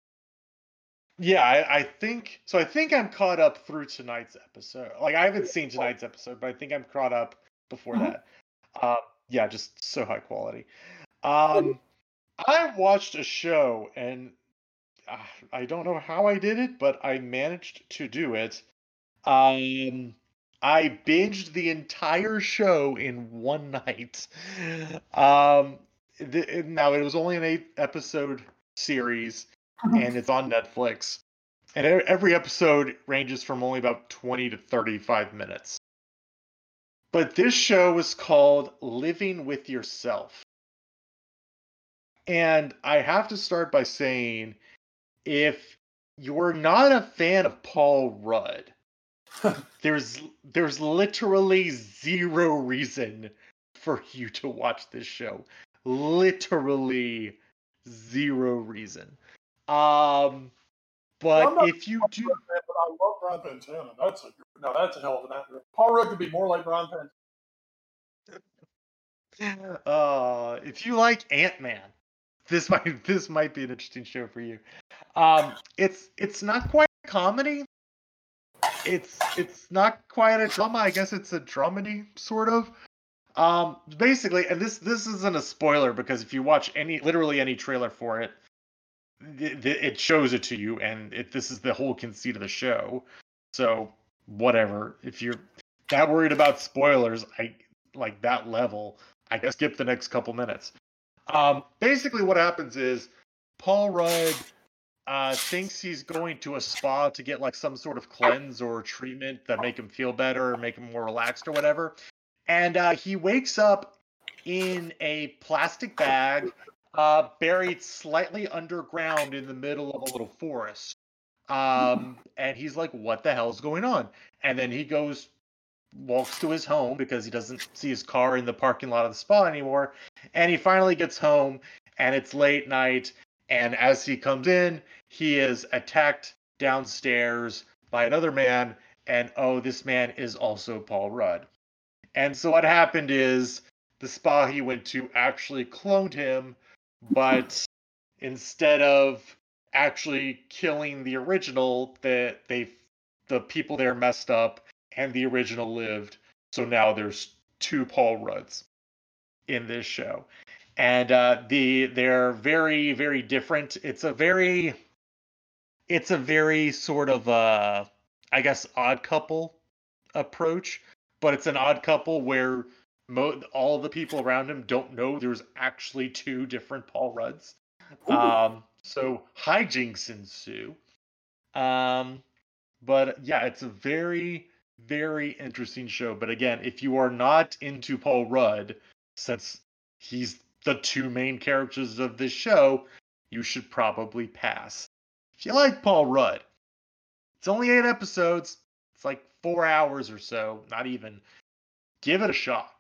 Yeah. 1.20 1.42
I, 1.44 1.78
I 1.80 1.84
think 1.84 2.42
so. 2.46 2.58
I 2.60 2.64
think 2.66 2.94
I'm 2.94 3.10
caught 3.10 3.40
up 3.40 3.66
through 3.66 3.86
tonight's 3.86 4.36
episode. 4.36 4.92
Like 5.02 5.16
I 5.16 5.26
haven't 5.26 5.48
seen 5.48 5.70
tonight's 5.70 6.04
episode, 6.04 6.40
but 6.40 6.48
I 6.50 6.54
think 6.54 6.72
I'm 6.74 6.86
caught 6.92 7.14
up 7.14 7.36
before 7.70 7.96
Mhm. 7.96 8.00
that. 8.12 8.26
Um, 8.82 8.98
yeah, 9.30 9.48
just 9.48 9.84
so 9.84 10.06
high 10.06 10.20
quality. 10.20 10.66
Um, 11.24 11.80
I 12.48 12.72
watched 12.78 13.16
a 13.16 13.24
show 13.24 13.90
and 13.96 14.32
uh, 15.08 15.18
I 15.52 15.66
don't 15.66 15.86
know 15.86 16.00
how 16.00 16.28
I 16.28 16.38
did 16.38 16.60
it, 16.60 16.78
but 16.80 17.00
I 17.04 17.18
managed 17.20 17.90
to 17.92 18.08
do 18.08 18.36
it. 18.36 18.62
Um, 19.26 20.16
I 20.62 21.00
binged 21.06 21.54
the 21.54 21.70
entire 21.70 22.40
show 22.40 22.96
in 22.96 23.32
one 23.42 23.72
night. 23.88 24.28
Um, 25.14 25.80
the, 26.20 26.64
now 26.66 26.94
it 26.94 27.02
was 27.02 27.16
only 27.16 27.36
an 27.38 27.44
eight 27.44 27.68
episode 27.78 28.44
series, 28.76 29.48
Uh-huh. 29.84 29.98
and 29.98 30.16
it's 30.16 30.30
on 30.30 30.50
Netflix. 30.50 31.20
And 31.76 31.86
every 31.86 32.34
episode 32.34 32.96
ranges 33.06 33.44
from 33.44 33.62
only 33.62 33.80
about 33.80 34.10
20 34.10 34.50
to 34.50 34.58
35 34.58 35.34
minutes. 35.34 35.78
But 37.12 37.36
this 37.36 37.54
show 37.54 37.98
is 38.00 38.14
called 38.14 38.72
Living 38.82 39.46
with 39.46 39.70
Yourself. 39.70 40.44
And 42.26 42.74
I 42.84 42.98
have 42.98 43.28
to 43.30 43.38
start 43.38 43.72
by 43.72 43.84
saying 43.84 44.56
if 45.26 45.78
you're 46.18 46.54
not 46.54 46.92
a 46.92 47.02
fan 47.02 47.46
of 47.46 47.62
Paul 47.64 48.20
Rudd, 48.22 48.74
there's 49.82 50.20
there's 50.44 50.80
literally 50.80 51.70
zero 51.70 52.56
reason 52.56 53.30
for 53.76 54.04
you 54.12 54.30
to 54.30 54.50
watch 54.50 54.90
this 54.90 55.08
show. 55.08 55.46
Literally 55.86 57.38
zero 57.88 58.56
reason. 58.56 59.16
Um 59.68 60.52
but 61.20 61.60
I'm 61.60 61.70
if 61.70 61.88
you 61.88 62.02
do 62.12 62.24
that, 62.24 62.64
But 62.68 62.76
I 62.76 62.90
love 62.90 63.42
Brian 63.42 63.60
Fantana. 63.60 63.90
That's 64.00 64.24
a 64.24 64.28
no, 64.62 64.74
that's 64.78 64.98
a 64.98 65.02
hell 65.02 65.20
of 65.24 65.26
an 65.30 65.38
actor. 65.38 65.64
Paul 65.76 65.94
Rudd 65.94 66.10
could 66.10 66.20
be 66.20 66.30
more 66.30 66.48
like 66.48 66.64
Brian 66.64 66.88
Fantana. 66.88 67.10
uh, 69.86 70.60
if 70.64 70.86
you 70.86 70.96
like 70.96 71.26
Ant 71.32 71.60
Man, 71.60 71.82
this 72.48 72.70
might 72.72 73.04
this 73.04 73.30
might 73.30 73.54
be 73.54 73.64
an 73.64 73.72
interesting 73.72 74.04
show 74.04 74.28
for 74.28 74.42
you. 74.42 74.60
Um, 75.16 75.54
it's 75.78 76.10
it's 76.18 76.44
not 76.44 76.70
quite 76.70 76.90
a 77.04 77.08
comedy. 77.08 77.66
It's 78.86 79.18
it's 79.38 79.68
not 79.72 80.00
quite 80.10 80.40
a 80.40 80.48
drama. 80.48 80.80
I 80.80 80.92
guess 80.92 81.14
it's 81.14 81.34
a 81.34 81.40
dramedy 81.40 82.06
sort 82.18 82.50
of. 82.50 82.70
Um, 83.36 83.78
basically, 83.98 84.48
and 84.48 84.60
this 84.60 84.80
this 84.80 85.08
isn't 85.08 85.36
a 85.36 85.42
spoiler 85.42 85.94
because 85.94 86.22
if 86.22 86.34
you 86.34 86.42
watch 86.42 86.72
any 86.76 87.00
literally 87.00 87.40
any 87.40 87.56
trailer 87.56 87.90
for 87.90 88.22
it, 88.22 88.32
it 89.40 90.00
shows 90.00 90.34
it 90.34 90.44
to 90.44 90.56
you, 90.56 90.80
and 90.80 91.14
it, 91.14 91.32
this 91.32 91.52
is 91.52 91.60
the 91.60 91.74
whole 91.74 91.94
conceit 91.94 92.36
of 92.36 92.42
the 92.42 92.48
show. 92.48 93.04
So 93.54 93.92
whatever. 94.28 94.98
If 95.04 95.22
you're 95.22 95.40
that 95.90 96.10
worried 96.10 96.32
about 96.32 96.60
spoilers, 96.60 97.26
I 97.40 97.56
like 97.96 98.22
that 98.22 98.48
level. 98.48 99.00
I 99.32 99.38
guess 99.38 99.54
skip 99.54 99.78
the 99.78 99.84
next 99.84 100.10
couple 100.10 100.34
minutes. 100.34 100.72
Um, 101.34 101.64
basically, 101.80 102.24
what 102.24 102.38
happens 102.38 102.78
is 102.78 103.10
Paul 103.58 103.90
Rudd 103.90 104.36
uh, 105.08 105.36
thinks 105.36 105.82
he's 105.82 106.04
going 106.04 106.38
to 106.40 106.56
a 106.56 106.62
spa 106.62 107.10
to 107.10 107.24
get 107.24 107.42
like 107.42 107.56
some 107.56 107.76
sort 107.76 107.98
of 107.98 108.10
cleanse 108.10 108.62
or 108.62 108.82
treatment 108.82 109.40
that 109.48 109.62
make 109.62 109.78
him 109.78 109.90
feel 109.90 110.14
better 110.14 110.54
or 110.54 110.58
make 110.58 110.76
him 110.76 110.92
more 110.92 111.06
relaxed 111.06 111.48
or 111.48 111.52
whatever. 111.52 111.96
And 112.48 112.78
uh, 112.78 112.92
he 112.92 113.16
wakes 113.16 113.58
up 113.58 113.98
in 114.46 114.94
a 115.02 115.28
plastic 115.42 115.98
bag, 115.98 116.52
uh, 116.98 117.30
buried 117.40 117.82
slightly 117.82 118.48
underground 118.48 119.34
in 119.34 119.48
the 119.48 119.54
middle 119.54 119.92
of 119.92 120.02
a 120.02 120.06
little 120.06 120.28
forest. 120.40 120.98
Um, 121.48 122.18
and 122.36 122.58
he's 122.58 122.76
like, 122.76 122.92
"What 122.92 123.24
the 123.24 123.34
hell's 123.34 123.62
going 123.62 123.86
on?" 123.86 124.10
And 124.42 124.60
then 124.60 124.72
he 124.72 124.84
goes 124.84 125.30
walks 125.94 126.40
to 126.40 126.50
his 126.50 126.66
home 126.66 126.98
because 126.98 127.26
he 127.26 127.32
doesn't 127.32 127.68
see 127.74 127.90
his 127.90 128.04
car 128.04 128.38
in 128.38 128.46
the 128.46 128.54
parking 128.54 128.90
lot 128.90 129.06
of 129.06 129.12
the 129.12 129.18
spa 129.18 129.46
anymore. 129.46 129.94
And 130.34 130.52
he 130.52 130.58
finally 130.58 130.96
gets 130.96 131.18
home 131.18 131.60
and 131.98 132.14
it's 132.14 132.34
late 132.34 132.68
night. 132.68 133.14
And 133.50 133.76
as 133.76 134.06
he 134.06 134.18
comes 134.18 134.48
in, 134.48 134.82
he 135.08 135.40
is 135.40 135.66
attacked 135.72 136.36
downstairs 136.60 137.66
by 137.90 138.06
another 138.06 138.32
man. 138.32 138.76
And 139.08 139.32
oh, 139.38 139.60
this 139.60 139.86
man 139.86 140.12
is 140.18 140.36
also 140.36 140.80
Paul 140.80 141.12
Rudd. 141.12 141.48
And 142.16 142.36
so 142.36 142.52
what 142.52 142.64
happened 142.64 143.12
is 143.12 143.62
the 144.00 144.08
spa 144.08 144.48
he 144.48 144.62
went 144.62 144.86
to 144.88 145.10
actually 145.16 145.66
cloned 145.66 146.14
him, 146.14 146.56
but 147.12 147.66
instead 148.20 148.82
of 148.82 149.24
actually 149.74 150.40
killing 150.50 151.04
the 151.04 151.16
original, 151.16 151.98
that 152.02 152.48
they 152.48 152.70
the 153.28 153.40
people 153.40 153.78
there 153.78 153.94
messed 153.94 154.30
up 154.30 154.66
and 154.96 155.14
the 155.14 155.26
original 155.26 155.74
lived. 155.74 156.18
So 156.54 156.66
now 156.66 156.94
there's 156.94 157.36
two 157.60 157.86
Paul 157.86 158.18
Rudds 158.18 158.64
in 159.48 159.68
this 159.68 159.86
show, 159.86 160.26
and 160.78 161.12
uh, 161.12 161.44
the 161.48 161.88
they're 161.88 162.32
very 162.34 162.94
very 162.94 163.22
different. 163.22 163.78
It's 163.84 164.04
a 164.04 164.14
very 164.14 164.74
it's 165.88 166.12
a 166.12 166.18
very 166.18 166.72
sort 166.72 167.10
of 167.10 167.28
uh 167.28 167.86
I 168.32 168.42
guess 168.42 168.68
odd 168.76 169.04
couple 169.04 169.56
approach, 170.14 170.82
but 171.22 171.34
it's 171.34 171.48
an 171.48 171.58
odd 171.58 171.84
couple 171.84 172.22
where 172.22 172.66
mo- 173.08 173.42
all 173.54 173.80
the 173.80 173.90
people 173.90 174.20
around 174.22 174.50
him 174.50 174.64
don't 174.68 174.94
know 174.94 175.20
there's 175.20 175.44
actually 175.56 176.10
two 176.10 176.46
different 176.46 176.88
Paul 176.88 177.14
Rudds. 177.14 177.56
Um, 178.08 178.64
so 178.84 179.24
hijinks 179.38 180.10
ensue. 180.10 180.76
Um, 181.54 182.22
but 182.82 183.24
yeah, 183.24 183.46
it's 183.46 183.62
a 183.62 183.70
very 183.70 184.48
very 184.86 185.32
interesting 185.32 185.88
show. 185.88 186.14
But 186.14 186.30
again, 186.30 186.60
if 186.64 186.84
you 186.84 186.98
are 186.98 187.10
not 187.10 187.58
into 187.62 187.98
Paul 187.98 188.26
Rudd, 188.28 188.76
since 189.16 189.60
he's 189.98 190.40
the 190.66 190.76
two 190.76 191.10
main 191.10 191.40
characters 191.40 192.00
of 192.00 192.18
this 192.18 192.32
show, 192.32 192.86
you 193.30 193.44
should 193.44 193.70
probably 193.72 194.28
pass. 194.28 194.88
If 195.38 195.46
you 195.46 195.54
like 195.54 195.82
Paul 195.82 196.06
Rudd, 196.06 196.42
it's 197.40 197.48
only 197.48 197.70
eight 197.70 197.86
episodes. 197.86 198.58
It's 198.96 199.06
like 199.06 199.24
four 199.44 199.66
hours 199.66 200.10
or 200.10 200.20
so, 200.20 200.64
not 200.70 200.88
even. 200.88 201.22
Give 202.02 202.22
it 202.22 202.30
a 202.30 202.34
shot, 202.34 202.72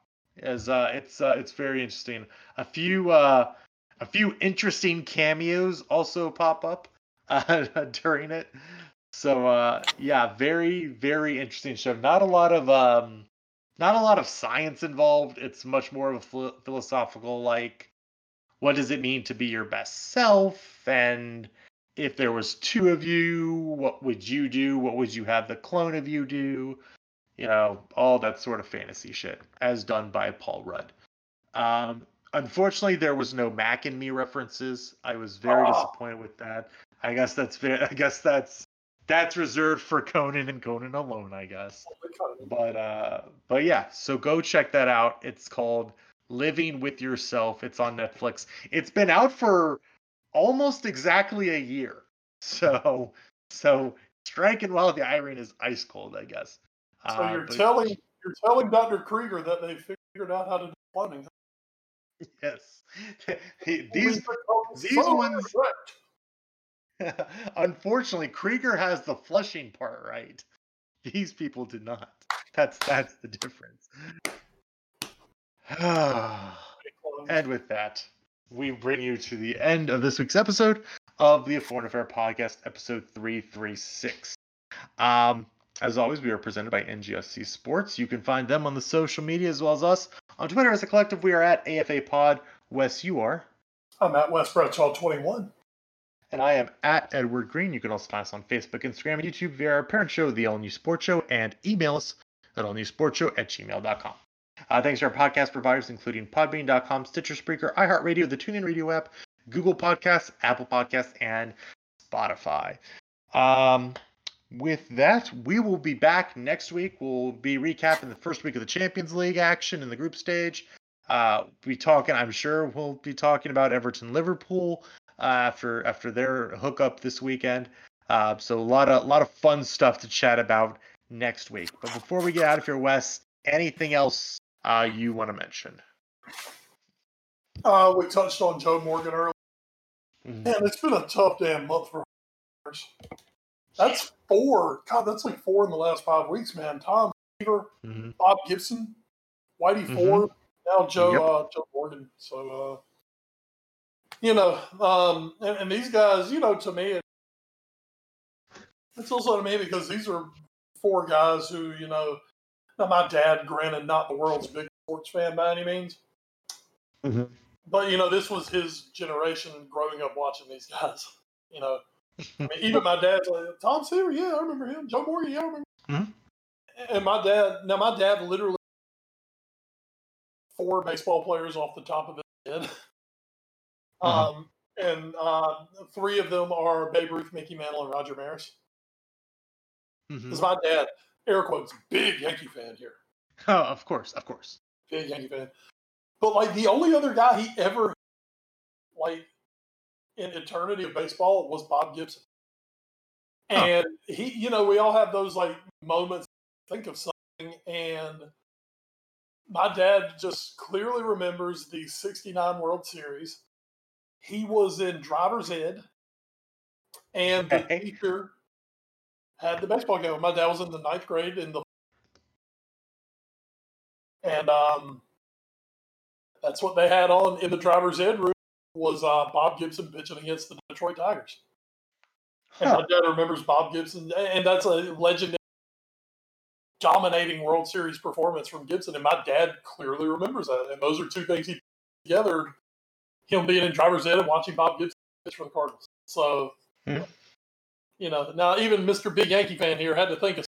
as 0.41 0.69
uh, 0.69 0.91
it's 0.93 1.22
uh, 1.22 1.35
it's 1.38 1.51
very 1.51 1.81
interesting. 1.84 2.26
A 2.57 2.65
few 2.65 3.11
uh, 3.11 3.51
a 3.99 4.05
few 4.05 4.35
interesting 4.39 5.03
cameos 5.03 5.81
also 5.89 6.30
pop 6.30 6.64
up 6.65 6.88
uh, 7.30 7.65
during 7.91 8.31
it. 8.31 8.47
So 9.14 9.47
uh, 9.47 9.84
yeah, 9.97 10.35
very 10.35 10.88
very 10.88 11.39
interesting 11.39 11.76
show. 11.76 11.93
Not 11.93 12.22
a 12.22 12.26
lot 12.26 12.51
of 12.51 12.69
um, 12.69 13.26
not 13.80 13.95
a 13.95 14.01
lot 14.01 14.19
of 14.19 14.27
science 14.27 14.84
involved. 14.84 15.38
It's 15.38 15.65
much 15.65 15.91
more 15.91 16.11
of 16.14 16.34
a 16.34 16.51
philosophical 16.64 17.41
like, 17.41 17.89
what 18.59 18.76
does 18.76 18.91
it 18.91 19.01
mean 19.01 19.23
to 19.26 19.34
be 19.34 19.47
your 19.47 19.65
best 19.65 20.11
self? 20.11 20.88
And 20.88 21.49
if 21.95 22.15
there 22.15 22.31
was 22.31 22.55
two 22.55 22.89
of 22.89 23.03
you, 23.03 23.55
what 23.55 24.03
would 24.03 24.27
you 24.27 24.49
do? 24.49 24.77
What 24.77 24.95
would 24.95 25.14
you 25.14 25.26
have 25.26 25.47
the 25.47 25.55
clone 25.55 25.95
of 25.95 26.07
you 26.07 26.26
do? 26.26 26.80
You 27.38 27.47
know, 27.47 27.80
all 27.95 28.19
that 28.19 28.39
sort 28.39 28.59
of 28.59 28.68
fantasy 28.68 29.11
shit, 29.11 29.41
as 29.61 29.84
done 29.84 30.09
by 30.09 30.31
Paul 30.31 30.64
Rudd. 30.64 30.91
Um, 31.53 32.05
unfortunately, 32.34 32.95
there 32.95 33.15
was 33.15 33.34
no 33.34 33.49
Mac 33.49 33.85
and 33.85 33.99
Me 33.99 34.09
references. 34.09 34.95
I 35.03 35.15
was 35.15 35.38
very 35.38 35.64
oh. 35.68 35.73
disappointed 35.73 36.19
with 36.19 36.38
that. 36.38 36.69
I 37.03 37.14
guess 37.14 37.34
that's 37.34 37.64
I 37.64 37.93
guess 37.93 38.22
that's 38.22 38.65
that's 39.07 39.38
reserved 39.38 39.81
for 39.81 40.01
Conan 40.01 40.49
and 40.49 40.61
Conan 40.61 40.93
alone, 40.95 41.34
I 41.34 41.45
guess. 41.45 41.85
But 42.47 42.76
uh, 42.76 43.22
but 43.47 43.64
yeah, 43.64 43.89
so 43.89 44.18
go 44.18 44.41
check 44.41 44.72
that 44.73 44.88
out. 44.88 45.23
It's 45.23 45.47
called 45.47 45.93
Living 46.30 46.80
with 46.80 47.01
Yourself. 47.01 47.64
It's 47.64 47.80
on 47.80 47.97
Netflix. 47.97 48.45
It's 48.72 48.89
been 48.89 49.09
out 49.09 49.31
for 49.31 49.80
almost 50.34 50.85
exactly 50.85 51.49
a 51.49 51.59
year. 51.59 51.97
So 52.39 53.14
so 53.49 53.95
striking 54.26 54.72
while 54.72 54.93
the 54.93 55.01
iron 55.01 55.39
is 55.39 55.55
ice 55.59 55.84
cold, 55.84 56.15
I 56.15 56.23
guess. 56.23 56.59
So 57.09 57.23
uh, 57.23 57.31
you're 57.31 57.45
but, 57.45 57.55
telling 57.55 57.89
you're 57.89 58.34
telling 58.45 58.69
Dr. 58.69 58.99
Krieger 58.99 59.41
that 59.41 59.61
they 59.61 59.75
figured 59.75 60.31
out 60.31 60.47
how 60.47 60.57
to 60.57 60.67
do 60.67 60.73
cloning. 60.95 61.27
Yes. 62.41 62.81
these 63.65 63.91
these 63.93 64.97
ones 64.97 65.53
Unfortunately, 67.57 68.27
Krieger 68.27 68.75
has 68.75 69.03
the 69.03 69.13
flushing 69.13 69.69
part 69.69 70.03
right. 70.03 70.43
These 71.03 71.31
people 71.31 71.63
did 71.63 71.85
not. 71.85 72.09
That's 72.55 72.79
that's 72.79 73.17
the 73.21 73.27
difference. 73.27 73.88
and 77.29 77.45
with 77.45 77.67
that, 77.67 78.03
we 78.49 78.71
bring 78.71 78.99
you 78.99 79.15
to 79.15 79.38
the 79.38 79.59
end 79.59 79.91
of 79.91 80.01
this 80.01 80.17
week's 80.17 80.35
episode 80.35 80.84
of 81.19 81.45
the 81.45 81.59
Foreign 81.59 81.85
Affair 81.85 82.05
Podcast, 82.05 82.57
episode 82.65 83.03
336. 83.13 84.35
Um, 84.97 85.45
as 85.81 85.97
always, 85.97 86.21
we 86.21 86.31
are 86.31 86.37
presented 86.37 86.71
by 86.71 86.83
NGSC 86.83 87.45
Sports. 87.45 87.99
You 87.99 88.07
can 88.07 88.21
find 88.21 88.47
them 88.47 88.65
on 88.65 88.73
the 88.73 88.81
social 88.81 89.23
media 89.23 89.49
as 89.49 89.61
well 89.61 89.73
as 89.73 89.83
us. 89.83 90.09
On 90.39 90.49
Twitter 90.49 90.71
as 90.71 90.83
a 90.83 90.87
collective, 90.87 91.23
we 91.23 91.33
are 91.33 91.41
at 91.41 91.67
AFA 91.67 92.01
Pod. 92.01 92.39
Wes, 92.69 93.03
you 93.03 93.19
are. 93.19 93.43
I'm 94.01 94.15
at 94.15 94.31
Wes 94.31 94.53
Bradshaw 94.53 94.93
21 94.93 95.51
and 96.31 96.41
I 96.41 96.53
am 96.53 96.69
at 96.83 97.13
Edward 97.13 97.49
Greene. 97.49 97.73
You 97.73 97.79
can 97.79 97.91
also 97.91 98.09
find 98.09 98.21
us 98.21 98.33
on 98.33 98.43
Facebook, 98.43 98.83
Instagram, 98.83 99.13
and 99.13 99.23
YouTube 99.23 99.51
via 99.51 99.71
our 99.71 99.83
parent 99.83 100.11
show, 100.11 100.31
The 100.31 100.45
All 100.47 100.57
New 100.57 100.69
Sports 100.69 101.05
Show, 101.05 101.23
and 101.29 101.55
email 101.65 101.95
us 101.95 102.15
at 102.55 102.65
allnewsportsshow 102.65 103.37
at 103.37 103.49
gmail.com. 103.49 104.13
Uh, 104.69 104.81
thanks 104.81 104.99
to 104.99 105.05
our 105.05 105.11
podcast 105.11 105.53
providers, 105.53 105.89
including 105.89 106.25
Podbean.com, 106.25 107.05
Stitcher 107.05 107.35
Spreaker, 107.35 107.73
iHeartRadio, 107.75 108.27
the 108.27 108.37
TuneIn 108.37 108.65
Radio 108.65 108.91
app, 108.91 109.13
Google 109.49 109.75
Podcasts, 109.75 110.31
Apple 110.41 110.65
Podcasts, 110.65 111.13
and 111.21 111.53
Spotify. 112.11 112.77
Um, 113.33 113.93
with 114.52 114.88
that, 114.90 115.32
we 115.45 115.60
will 115.60 115.78
be 115.78 115.94
back 115.94 116.38
next 116.38 116.72
week. 116.72 116.98
We'll 116.99 117.34
be 117.34 117.57
recapping 117.57 118.10
the 118.10 118.15
first 118.15 118.44
week 118.44 118.56
of 118.56 118.61
the 118.61 118.65
Champions 118.65 119.14
League 119.14 119.38
action 119.38 119.84
in 119.84 119.90
the 119.90 119.95
group 119.95 120.15
stage. 120.15 120.68
Uh, 121.10 121.45
be 121.61 121.76
talking, 121.76 122.15
I'm 122.15 122.32
sure 122.32 122.68
we'll 122.68 122.95
be 122.95 123.14
talking 123.14 123.52
about 123.52 123.74
Everton 123.74 124.14
Liverpool 124.14 124.84
uh, 125.19 125.24
after 125.24 125.86
after 125.86 126.11
their 126.11 126.49
hookup 126.57 126.99
this 126.99 127.22
weekend. 127.22 127.69
Uh, 128.10 128.38
so 128.38 128.60
a 128.60 128.61
lot 128.61 128.90
of 128.90 129.03
a 129.03 129.06
lot 129.06 129.22
of 129.22 129.30
fun 129.30 129.64
stuff 129.64 129.99
to 129.99 130.07
chat 130.07 130.40
about 130.40 130.80
next 131.10 131.52
week. 131.52 131.69
But 131.82 131.94
before 131.94 132.22
we 132.22 132.32
get 132.32 132.44
out 132.44 132.57
of 132.57 132.65
here, 132.65 132.78
Wes, 132.78 133.22
anything 133.45 133.94
else 133.94 134.40
uh, 134.64 134.88
you 134.94 135.14
want 135.14 135.30
to 135.30 135.34
mention? 135.34 135.82
Uh, 137.64 137.94
we 137.98 138.07
touched 138.07 138.41
on 138.41 138.60
Joe 138.60 138.80
Morgan 138.80 139.14
earlier. 139.14 139.32
Mm-hmm. 140.28 140.44
Man, 140.44 140.56
it's 140.61 140.80
been 140.80 140.94
a 140.94 141.07
tough 141.07 141.40
damn 141.40 141.68
month 141.68 141.90
for 141.90 142.03
That's 143.77 144.11
four. 144.27 144.81
God, 144.89 145.03
that's 145.03 145.25
like 145.25 145.39
four 145.39 145.65
in 145.65 145.71
the 145.71 145.77
last 145.77 146.03
five 146.03 146.29
weeks, 146.29 146.55
man. 146.55 146.79
Tom 146.79 147.11
Seaver, 147.39 147.67
mm-hmm. 147.85 148.11
Bob 148.17 148.37
Gibson, 148.47 148.95
Whitey 149.61 149.85
mm-hmm. 149.85 149.95
Ford, 149.95 150.29
now 150.65 150.87
Joe 150.87 151.11
yep. 151.11 151.21
uh, 151.21 151.43
Joe 151.53 151.67
Morgan. 151.73 152.09
So 152.17 152.49
uh, 152.49 152.77
you 154.21 154.33
know, 154.33 154.59
um, 154.81 155.33
and, 155.41 155.57
and, 155.57 155.71
these 155.71 155.89
guys, 155.89 156.31
you 156.31 156.39
know, 156.39 156.55
to 156.55 156.71
me, 156.71 156.99
it's 158.97 159.11
also 159.11 159.37
to 159.37 159.43
me 159.43 159.57
because 159.57 159.87
these 159.87 160.07
are 160.07 160.25
four 160.81 161.05
guys 161.05 161.49
who, 161.49 161.73
you 161.79 161.87
know, 161.87 162.17
now 162.79 162.87
my 162.87 163.07
dad, 163.07 163.45
granted, 163.45 163.85
not 163.85 164.09
the 164.09 164.15
world's 164.15 164.47
biggest 164.47 164.71
sports 164.87 165.09
fan 165.09 165.35
by 165.35 165.51
any 165.51 165.63
means, 165.63 165.97
mm-hmm. 167.05 167.23
but 167.69 167.91
you 167.91 167.97
know, 167.97 168.09
this 168.09 168.29
was 168.29 168.49
his 168.49 168.89
generation 168.93 169.51
growing 169.69 170.01
up 170.01 170.15
watching 170.17 170.47
these 170.49 170.65
guys. 170.81 171.05
You 171.51 171.61
know, 171.61 171.79
I 172.19 172.23
mean, 172.39 172.49
even 172.61 172.84
my 172.84 172.99
dad's 172.99 173.27
like 173.27 173.60
Tom 173.61 173.84
Seaver, 173.84 174.11
yeah, 174.11 174.34
I 174.38 174.41
remember 174.41 174.65
him. 174.65 174.88
Joe 174.88 175.03
Morgan, 175.06 175.31
yeah, 175.31 175.39
I 175.39 175.44
remember. 175.44 175.64
Mm-hmm. 175.89 176.95
And 176.95 177.06
my 177.06 177.23
dad, 177.23 177.57
now 177.65 177.77
my 177.77 177.98
dad 177.98 178.23
literally 178.23 178.57
four 180.56 180.84
baseball 180.84 181.23
players 181.23 181.56
off 181.56 181.76
the 181.76 181.81
top 181.81 182.10
of 182.10 182.15
his 182.15 182.53
head. 182.53 182.69
Uh-huh. 183.99 184.30
Um, 184.30 184.49
and 184.80 185.15
uh, 185.19 185.65
three 185.91 186.19
of 186.19 186.30
them 186.30 186.52
are 186.52 186.91
Babe 186.91 187.11
Ruth, 187.11 187.34
Mickey 187.34 187.56
Mantle, 187.56 187.85
and 187.85 187.91
Roger 187.91 188.14
Maris. 188.14 188.52
Because 190.07 190.39
my 190.39 190.56
dad, 190.64 190.85
air 191.27 191.41
quotes, 191.41 191.73
big 191.89 192.19
Yankee 192.22 192.45
fan 192.48 192.76
here. 192.76 192.94
Oh, 193.48 193.53
of 193.53 193.85
course, 193.85 194.14
of 194.14 194.23
course. 194.23 194.60
big 194.91 195.10
Yankee 195.10 195.30
fan. 195.30 195.48
But 196.22 196.35
like 196.35 196.53
the 196.53 196.68
only 196.68 196.94
other 196.94 197.14
guy 197.14 197.41
he 197.41 197.61
ever 197.61 197.94
like 198.99 199.26
in 200.18 200.31
eternity 200.31 200.84
of 200.84 200.94
baseball 200.94 201.49
was 201.49 201.68
Bob 201.68 201.95
Gibson. 201.95 202.23
Huh. 203.52 203.69
And 203.69 203.85
he, 204.07 204.34
you 204.34 204.49
know, 204.49 204.65
we 204.65 204.77
all 204.80 204.94
have 204.94 205.11
those 205.11 205.35
like 205.35 205.56
moments, 205.84 206.26
think 206.69 206.88
of 206.88 206.98
something, 206.98 207.60
and 207.68 208.18
my 209.49 209.73
dad 209.73 210.15
just 210.19 210.57
clearly 210.57 211.03
remembers 211.03 211.68
the 211.68 211.88
69 211.88 212.60
World 212.60 212.85
Series. 212.85 213.41
He 214.19 214.45
was 214.45 214.80
in 214.81 215.02
driver's 215.02 215.52
ed, 215.52 215.84
and 217.14 217.49
the 217.49 217.64
Okay. 217.64 217.80
teacher 217.80 218.31
had 219.38 219.61
the 219.61 219.68
baseball 219.68 219.99
game. 219.99 220.19
My 220.19 220.34
dad 220.34 220.48
was 220.48 220.61
in 220.61 220.72
the 220.72 220.80
ninth 220.80 221.07
grade 221.07 221.38
in 221.38 221.52
the 221.52 221.64
and 224.23 224.49
um, 224.49 225.02
that's 226.44 226.61
what 226.61 226.76
they 226.76 226.89
had 226.89 227.10
on 227.11 227.39
in 227.41 227.49
the 227.52 227.57
driver's 227.57 227.99
ed 227.99 228.19
room 228.19 228.34
was 228.77 229.03
uh, 229.03 229.25
Bob 229.33 229.57
Gibson 229.59 229.87
pitching 229.91 230.17
against 230.17 230.49
the 230.49 230.57
Detroit 230.69 230.97
Tigers. 230.97 231.37
And 232.59 232.69
Huh. 232.69 232.79
my 232.79 232.85
dad 232.87 233.07
remembers 233.07 233.43
Bob 233.43 233.73
Gibson, 233.73 234.11
and 234.17 234.45
that's 234.45 234.65
a 234.65 234.69
legendary, 234.69 235.37
dominating 236.79 237.43
World 237.43 237.67
Series 237.67 237.97
performance 237.97 238.47
from 238.47 238.65
Gibson. 238.65 238.95
And 238.95 239.03
my 239.03 239.21
dad 239.25 239.55
clearly 239.63 240.07
remembers 240.07 240.47
that. 240.47 240.69
And 240.71 240.81
those 240.81 240.99
are 240.99 241.07
two 241.07 241.25
things 241.25 241.47
he 241.47 241.55
put 241.55 241.61
together: 242.05 242.55
him 243.27 243.45
being 243.45 243.63
in 243.65 243.71
driver's 243.73 244.05
ed 244.07 244.19
and 244.19 244.27
watching 244.27 244.55
Bob 244.55 244.79
Gibson 244.79 244.97
pitch 245.25 245.35
for 245.35 245.43
the 245.45 245.49
Cardinals. 245.49 245.85
So, 246.05 246.53
Hmm. 246.87 247.01
you 247.99 248.09
know, 248.09 248.31
now 248.35 248.57
even 248.57 248.85
Mr. 248.85 249.13
Big 249.13 249.29
Yankee 249.29 249.57
fan 249.57 249.77
here 249.77 249.93
had 249.95 250.09
to 250.09 250.15
think 250.15 250.37
of 250.37 250.45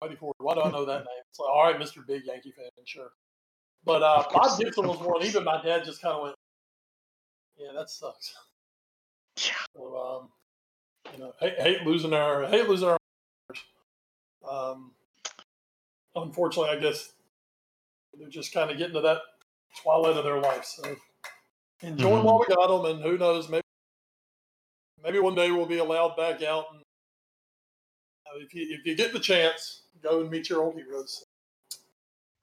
somebody 0.00 0.16
for 0.18 0.30
it. 0.38 0.42
Why 0.42 0.54
do 0.54 0.62
I 0.62 0.70
know 0.70 0.84
that 0.84 0.98
name? 1.04 1.22
It's 1.30 1.38
like, 1.38 1.48
all 1.50 1.64
right, 1.64 1.78
Mr. 1.80 2.06
Big 2.06 2.24
Yankee 2.26 2.52
fan, 2.52 2.68
sure. 2.84 3.10
But 3.84 4.02
uh, 4.02 4.24
Bob 4.32 4.58
Gibson 4.58 4.86
was 4.86 4.98
one. 4.98 5.22
Even 5.24 5.42
my 5.44 5.60
dad 5.62 5.84
just 5.84 6.00
kind 6.00 6.14
of 6.14 6.22
went, 6.22 6.34
"Yeah, 7.62 7.72
that 7.72 7.90
sucks." 7.90 8.34
Yeah. 9.36 9.52
So, 9.74 9.96
um, 9.96 10.32
you 11.12 11.18
know, 11.18 11.32
hate, 11.40 11.60
hate 11.60 11.82
losing 11.82 12.12
our 12.12 12.46
hate 12.46 12.68
losing 12.68 12.88
our. 12.88 12.98
Um, 14.48 14.94
unfortunately, 16.16 16.76
I 16.76 16.80
guess 16.80 17.12
they're 18.14 18.28
just 18.28 18.52
kind 18.52 18.70
of 18.70 18.78
getting 18.78 18.94
to 18.94 19.00
that 19.02 19.20
twilight 19.82 20.16
of 20.16 20.24
their 20.24 20.40
life. 20.40 20.64
So 20.64 20.96
enjoying 21.80 22.22
Mhm. 22.22 22.24
while 22.24 22.38
we 22.38 22.46
got 22.54 22.68
them, 22.68 22.84
and 22.96 23.02
who 23.02 23.16
knows, 23.16 23.48
maybe 23.48 23.62
maybe 25.02 25.18
one 25.18 25.34
day 25.34 25.50
we'll 25.50 25.66
be 25.66 25.78
allowed 25.78 26.16
back 26.16 26.42
out. 26.42 26.66
And 26.72 26.82
uh, 28.26 28.38
if 28.38 28.54
you 28.54 28.66
if 28.78 28.84
you 28.84 28.94
get 28.94 29.12
the 29.12 29.20
chance, 29.20 29.82
go 30.02 30.20
and 30.20 30.30
meet 30.30 30.48
your 30.50 30.62
old 30.62 30.74
heroes. 30.74 31.24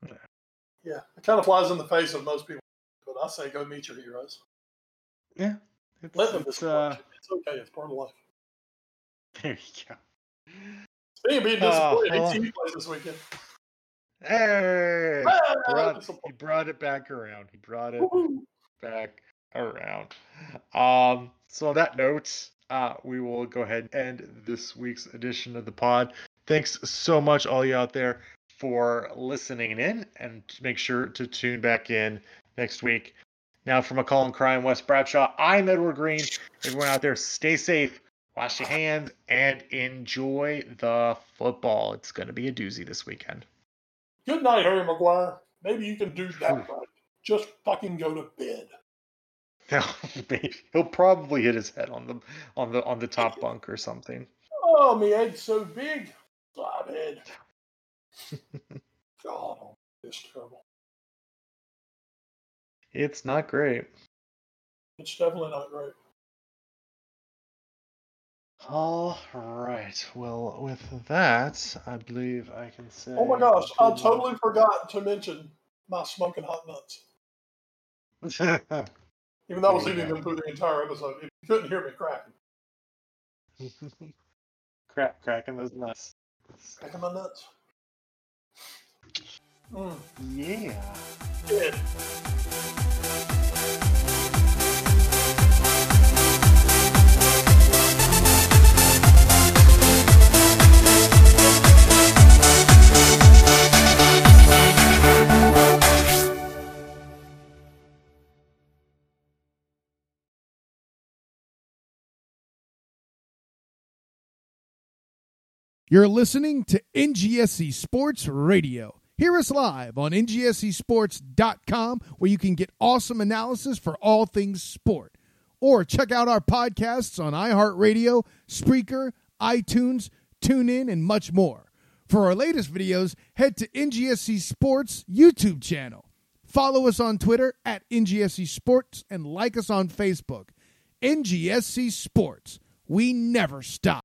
Yeah. 0.07 0.13
Yeah, 0.83 1.01
it 1.17 1.23
kind 1.23 1.39
of 1.39 1.45
flies 1.45 1.71
in 1.71 1.77
the 1.77 1.87
face 1.87 2.13
of 2.13 2.23
most 2.23 2.47
people, 2.47 2.61
but 3.05 3.15
I 3.23 3.27
say 3.27 3.49
go 3.49 3.65
meet 3.65 3.87
your 3.87 3.97
heroes. 3.97 4.39
Yeah. 5.39 5.55
It's, 6.03 6.15
Let 6.15 6.31
them 6.33 6.43
it's, 6.47 6.59
disappoint 6.59 6.93
uh. 6.93 6.95
It's 7.17 7.29
okay. 7.31 7.59
It's 7.59 7.69
part 7.69 7.89
of 7.89 7.97
life. 7.97 8.11
there 9.41 9.53
you 9.53 9.83
go. 9.87 9.95
Speaking 11.15 11.37
of 11.39 11.43
being 11.43 11.63
Uh, 11.63 11.69
disappointed, 11.69 12.11
well- 12.19 12.33
ATV 12.33 12.53
plays 12.53 12.73
this 12.75 12.87
weekend. 12.87 13.15
Hey, 14.21 15.23
Ah, 15.25 15.55
brought, 15.69 16.05
he 16.25 16.31
brought 16.33 16.67
it 16.67 16.77
back 16.77 17.09
around. 17.09 17.47
He 17.51 17.57
brought 17.57 17.93
it 17.93 18.01
Woohoo. 18.01 18.39
back 18.81 19.21
around. 19.55 20.13
Um, 20.73 21.31
so 21.47 21.69
on 21.69 21.75
that 21.75 21.95
note, 21.95 22.49
uh, 22.69 22.95
we 23.05 23.21
will 23.21 23.45
go 23.45 23.61
ahead 23.61 23.87
and 23.93 24.19
end 24.21 24.41
this 24.45 24.75
week's 24.75 25.05
edition 25.13 25.55
of 25.55 25.63
the 25.63 25.71
pod. 25.71 26.11
Thanks 26.47 26.77
so 26.89 27.21
much, 27.21 27.45
all 27.47 27.63
you 27.65 27.75
out 27.75 27.93
there, 27.93 28.19
for 28.57 29.09
listening 29.15 29.79
in, 29.79 30.05
and 30.17 30.43
make 30.61 30.77
sure 30.77 31.05
to 31.07 31.25
tune 31.25 31.61
back 31.61 31.89
in 31.89 32.19
next 32.57 32.83
week. 32.83 33.15
Now, 33.65 33.81
from 33.81 33.99
a 33.99 34.03
call 34.03 34.26
and 34.26 34.34
cry 34.34 34.57
Wes 34.57 34.81
Bradshaw, 34.81 35.34
I'm 35.38 35.68
Edward 35.68 35.98
Greene. 35.98 36.23
Everyone 36.64 36.88
out 36.88 37.02
there, 37.02 37.15
stay 37.15 37.57
safe, 37.57 38.02
wash 38.36 38.60
your 38.60 38.69
hands, 38.69 39.11
and 39.27 39.61
enjoy 39.69 40.64
the 40.80 41.18
football. 41.38 41.94
It's 41.94 42.11
going 42.11 42.27
to 42.27 42.34
be 42.34 42.48
a 42.48 42.53
doozy 42.53 42.86
this 42.86 43.06
weekend. 43.06 43.45
Good 44.26 44.44
night, 44.44 44.64
Harry 44.64 44.84
Maguire. 44.86 45.40
Maybe 45.64 45.86
you 45.86 45.98
can 45.98 46.15
do 46.15 46.31
that 46.40 46.69
right. 46.69 46.88
Just 47.22 47.49
fucking 47.65 47.98
go 47.98 48.14
to 48.14 48.30
bed. 48.38 48.68
No, 49.72 49.84
maybe 50.31 50.52
he'll 50.73 50.84
probably 50.84 51.44
hit 51.44 51.53
his 51.53 51.69
head 51.69 51.91
on 51.91 52.07
the 52.07 52.19
on 52.57 52.72
the 52.72 52.84
on 52.86 52.98
the 52.98 53.06
top 53.06 53.40
bunk 53.41 53.69
or 53.69 53.77
something. 53.77 54.26
Oh, 54.64 54.98
me 54.98 55.11
head's 55.11 55.44
so 55.44 55.64
big. 55.64 56.11
Stop 56.53 56.90
head. 56.90 57.22
God, 59.23 59.57
oh, 59.61 59.77
it's 60.03 60.26
terrible. 60.34 60.64
It's 62.93 63.25
not 63.25 63.47
great. 63.47 63.85
It's 64.97 65.15
definitely 65.15 65.51
not 65.51 65.69
great. 65.71 65.93
All 68.67 69.17
right. 69.33 70.05
Well, 70.15 70.59
with 70.61 71.07
that, 71.07 71.77
I 71.85 71.97
believe 71.97 72.51
I 72.51 72.69
can 72.69 72.89
say. 72.91 73.15
Oh 73.17 73.25
my 73.25 73.39
gosh, 73.39 73.69
I 73.79 73.91
totally 73.91 74.35
forgot 74.35 74.89
to 74.89 75.01
mention 75.01 75.49
my 75.89 76.03
smoking 76.03 76.43
hot 76.43 76.61
nuts. 76.67 77.03
Even 79.49 79.61
though 79.63 79.69
I 79.69 79.73
was 79.73 79.87
eating 79.87 80.07
them 80.09 80.21
through 80.21 80.35
the 80.35 80.49
entire 80.49 80.83
episode. 80.83 81.15
If 81.21 81.23
you 81.23 81.47
couldn't 81.47 81.69
hear 81.69 81.85
me 81.85 81.91
cracking, 81.91 82.33
Crap, 84.89 85.21
cracking 85.23 85.57
those 85.57 85.73
nuts. 85.73 86.15
cracking 86.79 86.99
my 86.99 87.13
nuts. 87.13 87.47
Mm, 89.73 89.95
Yeah. 90.35 90.73
good. 91.47 91.75
You're 115.89 116.07
listening 116.07 116.63
to 116.65 116.81
NGSC 116.95 117.73
Sports 117.73 118.27
Radio. 118.27 119.01
Hear 119.19 119.35
us 119.35 119.51
live 119.51 119.97
on 119.97 120.11
ngscsports.com 120.11 122.01
where 122.19 122.31
you 122.31 122.37
can 122.37 122.55
get 122.55 122.71
awesome 122.79 123.19
analysis 123.19 123.77
for 123.77 123.97
all 123.97 124.25
things 124.25 124.63
sport. 124.63 125.11
Or 125.59 125.83
check 125.83 126.13
out 126.13 126.29
our 126.29 126.39
podcasts 126.39 127.21
on 127.21 127.33
iHeartRadio, 127.33 128.25
Spreaker, 128.47 129.11
iTunes, 129.41 130.09
TuneIn, 130.41 130.89
and 130.89 131.03
much 131.03 131.33
more. 131.33 131.65
For 132.07 132.27
our 132.27 132.33
latest 132.33 132.73
videos, 132.73 133.13
head 133.33 133.57
to 133.57 133.67
NGSC 133.67 134.39
Sports 134.39 135.03
YouTube 135.11 135.61
channel. 135.61 136.05
Follow 136.45 136.87
us 136.87 137.01
on 137.01 137.17
Twitter 137.17 137.55
at 137.65 137.83
NGSC 137.89 138.47
Sports 138.47 139.03
and 139.09 139.27
like 139.27 139.57
us 139.57 139.69
on 139.69 139.89
Facebook. 139.89 140.51
NGSC 141.01 141.91
Sports. 141.91 142.61
We 142.87 143.11
never 143.11 143.63
stop. 143.63 143.97